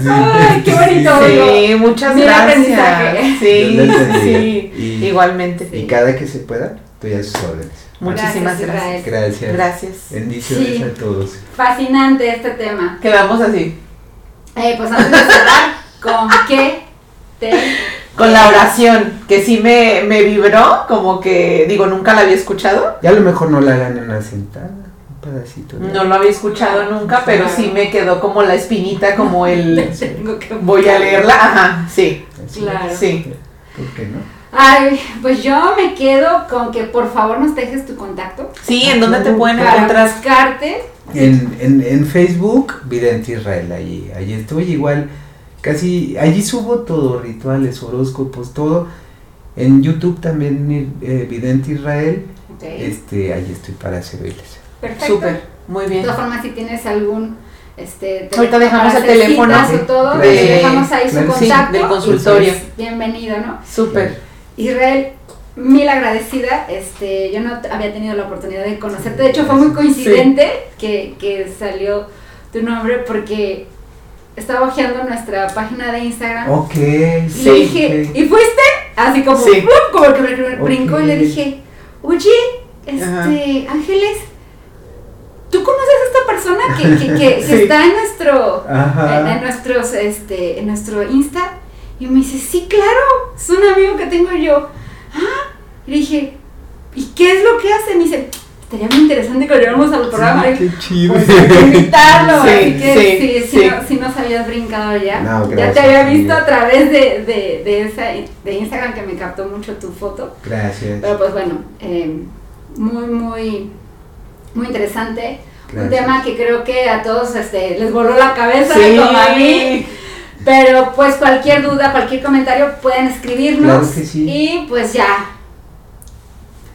Ay, 0.08 0.62
qué 0.64 0.72
bonito. 0.72 1.10
Sí, 1.26 1.74
muchas 1.74 2.14
Mil 2.14 2.24
gracias. 2.24 3.38
Sí, 3.40 3.90
sí, 4.22 4.72
Y- 4.76 5.06
igualmente. 5.06 5.68
Y 5.76 5.86
cada 5.88 6.14
que 6.16 6.26
se 6.26 6.38
pueda, 6.38 6.76
estoy 6.94 7.14
a 7.14 7.22
sus 7.24 7.34
órdenes. 7.42 7.72
Muchísimas 7.98 8.58
Gracias, 8.60 8.68
gracias. 8.70 9.04
Gracias. 9.06 9.52
Gracias. 9.52 9.92
Bendiciones 10.10 10.68
Sí. 10.76 10.82
a 10.84 10.94
todos. 10.94 11.30
Fascinante 11.56 12.28
este 12.30 12.50
tema. 12.50 12.98
Quedamos 13.02 13.40
así. 13.40 13.76
Eh, 14.56 14.74
pues 14.78 14.90
antes 14.90 15.10
de 15.10 15.16
cerrar, 15.18 15.74
¿con 16.00 16.28
qué 16.48 16.82
te 17.38 17.50
Con 18.16 18.32
la 18.32 18.48
oración, 18.48 19.20
que 19.28 19.42
sí 19.42 19.60
me, 19.62 20.02
me 20.06 20.22
vibró, 20.22 20.84
como 20.88 21.20
que, 21.20 21.66
digo, 21.68 21.86
nunca 21.86 22.14
la 22.14 22.22
había 22.22 22.34
escuchado. 22.34 22.98
Ya 23.02 23.10
a 23.10 23.12
lo 23.14 23.20
mejor 23.22 23.50
no 23.50 23.60
la 23.60 23.74
hagan 23.74 23.96
en 23.98 24.04
una 24.04 24.20
sentada, 24.20 24.66
un 24.68 25.16
pedacito. 25.32 25.78
de- 25.78 25.92
No 25.92 26.04
lo 26.04 26.14
había 26.16 26.30
escuchado 26.30 26.90
nunca, 26.90 27.22
pero 27.24 27.48
sí 27.48 27.70
me 27.72 27.90
quedó 27.90 28.20
como 28.20 28.42
la 28.42 28.54
espinita, 28.54 29.16
como 29.16 29.46
el... 29.46 29.90
tengo 29.98 30.38
que 30.38 30.54
Voy 30.54 30.86
a 30.88 30.98
leerla. 30.98 31.34
Ajá, 31.34 31.88
sí. 31.92 32.24
Claro. 32.54 32.94
sí. 32.98 33.32
¿Por 33.76 33.86
qué 33.94 34.06
no? 34.08 34.18
Ay, 34.52 35.00
pues 35.22 35.44
yo 35.44 35.74
me 35.76 35.94
quedo 35.94 36.46
con 36.50 36.72
que 36.72 36.82
por 36.82 37.12
favor 37.12 37.38
nos 37.38 37.54
dejes 37.54 37.86
tu 37.86 37.94
contacto 37.94 38.50
Sí, 38.64 38.82
¿en 38.90 38.98
dónde 39.00 39.20
te 39.20 39.32
pueden 39.32 39.58
para 39.58 39.74
encontrar? 39.76 40.10
buscarte. 40.12 40.82
En, 41.14 41.56
en, 41.60 41.84
en 41.86 42.04
Facebook, 42.06 42.74
Vidente 42.86 43.32
Israel, 43.32 43.70
allí, 43.70 44.10
allí 44.16 44.32
estoy 44.34 44.64
igual, 44.72 45.08
casi, 45.60 46.16
allí 46.18 46.42
subo 46.42 46.80
todo, 46.80 47.20
rituales, 47.20 47.82
horóscopos, 47.82 48.54
todo. 48.54 48.88
En 49.56 49.82
YouTube 49.82 50.20
también, 50.20 50.94
eh, 51.02 51.26
Vidente 51.28 51.72
Israel, 51.72 52.24
Ok, 52.56 52.62
este, 52.62 53.34
allí 53.34 53.52
estoy 53.52 53.74
para 53.74 54.02
servirles. 54.02 54.58
perfecto. 54.80 55.06
Súper, 55.14 55.42
muy 55.68 55.84
De 55.84 55.90
bien. 55.90 56.02
todas 56.02 56.16
formas, 56.18 56.42
si 56.42 56.50
tienes 56.50 56.84
algún 56.86 57.36
este 57.76 58.28
Ahorita 58.36 58.58
teléfono 58.58 58.84
dejamos 58.84 58.94
el 58.94 59.02
teléfono 59.04 59.54
todo, 59.86 60.18
de- 60.18 60.28
dejamos 60.28 60.92
ahí 60.92 61.08
claro, 61.08 61.32
su 61.32 61.38
sí, 61.38 61.38
contacto. 61.48 61.78
del 61.78 61.88
consultorio. 61.88 62.52
pues, 62.52 62.76
bienvenido, 62.76 63.36
¿no? 63.38 63.58
Súper. 63.66 64.18
Israel, 64.56 65.08
mil 65.56 65.88
agradecida. 65.88 66.66
Este, 66.68 67.32
yo 67.32 67.40
no 67.40 67.54
había 67.70 67.92
tenido 67.92 68.14
la 68.14 68.24
oportunidad 68.24 68.64
de 68.64 68.78
conocerte. 68.78 69.22
De 69.22 69.30
hecho, 69.30 69.46
fue 69.46 69.54
muy 69.56 69.72
coincidente 69.72 70.50
que, 70.78 71.14
que 71.18 71.50
salió 71.58 72.06
tu 72.52 72.62
nombre 72.62 72.98
porque 73.06 73.66
estaba 74.40 74.66
hojeando 74.66 75.04
nuestra 75.04 75.46
página 75.48 75.92
de 75.92 76.00
Instagram. 76.00 76.50
Ok, 76.50 76.74
y 76.74 77.30
sí. 77.30 77.44
le 77.44 77.52
dije. 77.54 78.10
¿y 78.14 78.24
fuiste? 78.26 78.62
Así 78.96 79.22
como, 79.22 79.38
Sí. 79.38 79.64
como 79.92 80.12
que 80.12 80.20
me 80.20 80.56
brincó 80.56 81.00
y 81.00 81.06
le 81.06 81.16
dije, 81.16 81.60
oye, 82.02 82.30
este, 82.86 83.04
Ajá. 83.04 83.72
Ángeles, 83.72 84.18
¿tú 85.50 85.62
conoces 85.62 85.88
a 85.88 86.06
esta 86.06 86.26
persona 86.26 86.76
que, 86.76 87.06
que, 87.06 87.14
que- 87.14 87.38
está 87.62 87.84
en 87.84 87.92
nuestro, 87.92 88.66
en, 88.68 89.26
en 89.26 89.40
nuestros, 89.42 89.92
este, 89.94 90.58
en 90.60 90.66
nuestro 90.66 91.02
Insta? 91.02 91.52
Y 91.98 92.06
me 92.06 92.20
dice, 92.20 92.38
sí, 92.38 92.66
claro, 92.68 93.34
es 93.36 93.50
un 93.50 93.62
amigo 93.62 93.96
que 93.96 94.06
tengo 94.06 94.32
yo. 94.32 94.68
Ah, 95.14 95.52
y 95.86 95.90
le 95.90 95.96
dije, 95.98 96.34
¿y 96.94 97.04
qué 97.14 97.32
es 97.38 97.44
lo 97.44 97.58
que 97.58 97.72
hace? 97.72 97.94
Me 97.94 98.04
dice, 98.04 98.28
estaría 98.72 98.86
muy 98.88 98.98
interesante 99.02 99.46
que 99.48 99.54
lo 99.54 99.60
lleváramos 99.60 99.92
al 99.92 100.08
programa. 100.08 100.44
Sí, 100.44 100.58
qué 100.58 100.78
chido. 100.78 101.14
pues 101.14 101.28
hay 101.28 101.48
que 101.48 101.60
invitarlo, 101.60 102.42
Sí, 102.44 102.48
así 102.48 102.72
que 102.78 102.94
sí, 102.94 103.00
sí, 103.00 103.40
sí, 103.50 103.60
sí. 103.62 103.68
no- 103.70 103.88
sí 103.88 103.94
nos 103.96 104.16
habías 104.16 104.46
brincado 104.46 104.96
ya. 104.96 105.20
No, 105.20 105.50
ya 105.54 105.72
te 105.72 105.80
había 105.80 106.04
visto 106.04 106.32
amiga. 106.32 106.38
a 106.38 106.46
través 106.46 106.90
de, 106.92 107.24
de, 107.26 107.62
de, 107.64 107.82
esa, 107.82 108.02
de 108.44 108.52
Instagram 108.54 108.94
que 108.94 109.02
me 109.02 109.14
captó 109.14 109.46
mucho 109.46 109.72
tu 109.74 109.90
foto. 109.90 110.36
Gracias. 110.44 110.98
Pero 111.00 111.18
pues 111.18 111.32
bueno, 111.32 111.58
eh, 111.80 112.16
muy, 112.76 113.06
muy, 113.06 113.70
muy 114.54 114.66
interesante. 114.66 115.40
Un 115.76 115.88
tema 115.88 116.22
que 116.24 116.36
creo 116.36 116.64
que 116.64 116.88
a 116.88 117.02
todos 117.02 117.34
este, 117.36 117.78
les 117.78 117.92
voló 117.92 118.16
la 118.16 118.34
cabeza, 118.34 118.74
Sí. 118.74 118.96
como 118.96 119.16
a 119.18 119.36
mí. 119.36 119.86
Pero 120.44 120.92
pues 120.96 121.16
cualquier 121.16 121.62
duda, 121.62 121.92
cualquier 121.92 122.22
comentario 122.22 122.70
pueden 122.80 123.06
escribirnos. 123.08 123.66
Claro 123.88 123.94
que 123.94 124.04
sí. 124.06 124.24
Y 124.28 124.66
pues 124.68 124.92
ya. 124.92 125.26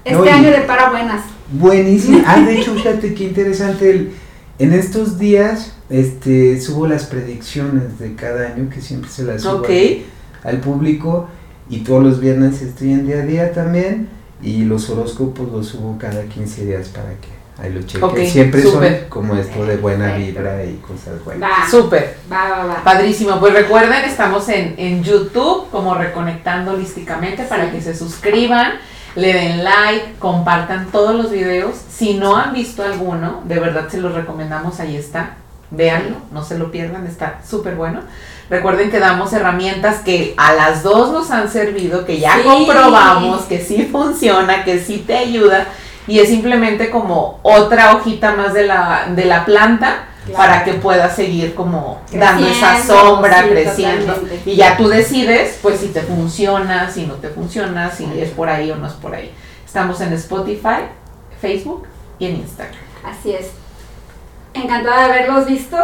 Este 0.06 0.18
No, 0.18 0.32
año 0.32 0.52
de 0.52 0.62
buenas. 0.91 1.35
Buenísimo. 1.52 2.22
Ah, 2.26 2.39
de 2.41 2.60
hecho, 2.60 2.74
fíjate 2.76 3.14
qué 3.14 3.26
interesante. 3.26 3.89
El, 3.89 4.12
en 4.58 4.74
estos 4.74 5.20
días 5.20 5.74
este, 5.89 6.60
subo 6.62 6.88
las 6.88 7.06
predicciones 7.06 8.00
de 8.00 8.16
cada 8.16 8.48
año, 8.48 8.70
que 8.70 8.82
siempre 8.82 9.10
se 9.10 9.24
las 9.24 9.41
subo 9.41 9.66
al 10.43 10.60
público. 10.60 11.28
Y 11.70 11.80
todos 11.80 12.04
los 12.04 12.20
viernes 12.20 12.62
estoy 12.62 12.91
en 12.91 13.08
día 13.08 13.18
a 13.18 13.26
día 13.26 13.52
también. 13.52 14.10
Y 14.41 14.66
los 14.66 14.89
horóscopos 14.89 15.52
los 15.52 15.68
subo 15.68 15.98
cada 15.98 16.24
15 16.24 16.66
días 16.66 16.89
para 16.89 17.10
que 17.10 17.36
Ahí 17.58 17.72
lo 17.72 17.82
chequen. 17.84 18.28
Siempre 18.28 18.62
son 18.62 18.84
como 19.08 19.36
esto 19.36 19.66
de 19.66 19.78
buena 19.78 20.18
vibra 20.18 20.64
y 20.66 20.76
cosas 20.76 21.24
buenas. 21.24 21.50
Va, 21.50 21.70
Súper. 21.70 22.18
va, 22.32 22.50
va, 22.50 22.66
va. 22.66 22.84
Padrísimo, 22.84 23.39
pues 23.39 23.54
recuerden, 23.54 24.04
estamos 24.04 24.50
en, 24.50 24.76
en 24.78 25.04
YouTube 25.04 25.70
como 25.72 25.96
Reconectando 25.96 26.74
Holísticamente 26.74 27.43
para 27.43 27.72
que 27.72 27.80
se 27.80 27.96
suscriban, 27.96 28.74
le 29.16 29.34
den 29.34 29.63
like, 29.63 30.16
compartan 30.20 30.88
todos 30.91 31.16
los 31.16 31.32
videos. 31.32 31.76
Si 31.89 32.16
no 32.16 32.36
han 32.36 32.53
visto 32.53 32.84
alguno, 32.84 33.41
de 33.45 33.59
verdad 33.59 33.88
se 33.89 33.97
los 33.99 34.13
recomendamos, 34.13 34.80
ahí 34.80 34.95
está. 34.95 35.32
Véanlo, 35.72 36.18
no 36.32 36.43
se 36.43 36.57
lo 36.57 36.72
pierdan, 36.72 37.07
está 37.07 37.39
súper 37.47 37.76
bueno. 37.76 38.01
Recuerden 38.49 38.91
que 38.91 38.99
damos 38.99 39.34
herramientas 39.34 39.99
que 39.99 40.36
a 40.38 40.53
las 40.53 40.84
dos 40.84 41.11
nos 41.11 41.32
han 41.32 41.49
servido, 41.49 42.05
que 42.05 42.20
ya 42.20 42.36
Sí. 42.36 42.43
comprobamos, 42.43 43.41
que 43.43 43.59
sí 43.59 43.89
funciona, 43.91 44.63
que 44.63 44.80
sí 44.80 45.03
te 45.05 45.18
ayuda. 45.18 45.66
Y 46.07 46.20
es 46.20 46.30
simplemente 46.30 46.91
como 46.91 47.39
otra 47.41 47.95
hojita 47.95 48.36
más 48.36 48.53
de 48.53 48.68
la, 48.68 49.07
de 49.16 49.26
la 49.26 49.43
planta 49.45 50.03
Claro. 50.26 50.38
para 50.38 50.63
que 50.63 50.73
puedas 50.73 51.15
seguir 51.15 51.53
como 51.53 52.01
dando 52.11 52.47
esa 52.47 52.82
sombra, 52.82 53.43
sí, 53.43 53.49
creciendo. 53.49 54.13
totalmente. 54.13 54.49
Y 54.51 54.55
ya 54.55 54.76
tú 54.76 54.88
decides, 54.88 55.59
pues 55.61 55.80
si 55.80 55.88
te 55.89 56.01
funciona, 56.01 56.89
si 56.89 57.05
no 57.05 57.13
te 57.15 57.30
funciona, 57.30 57.91
si 57.91 58.05
es 58.19 58.32
por 58.32 58.49
ahí 58.49 58.71
o 58.71 58.76
no 58.76 58.88
es 58.88 58.93
por 58.93 59.13
ahí. 59.13 59.32
Estamos 59.65 60.01
en 60.01 60.13
Spotify, 60.13 60.88
Facebook 61.39 61.86
y 62.17 62.26
en 62.26 62.38
Instagram. 62.38 62.76
Así 63.03 63.34
es. 63.34 63.51
Encantada 64.53 65.07
de 65.07 65.13
haberlos 65.13 65.45
visto. 65.45 65.78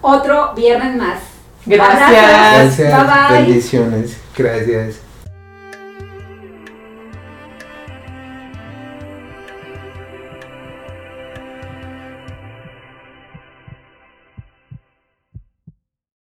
Otro 0.00 0.52
viernes 0.54 0.96
más. 0.96 1.18
Gracias. 1.66 2.00
Abrazos. 2.02 2.78
Gracias, 2.78 3.06
Bye 3.06 3.28
bye. 3.36 3.42
bendiciones. 3.46 4.16
Gracias. 4.36 5.11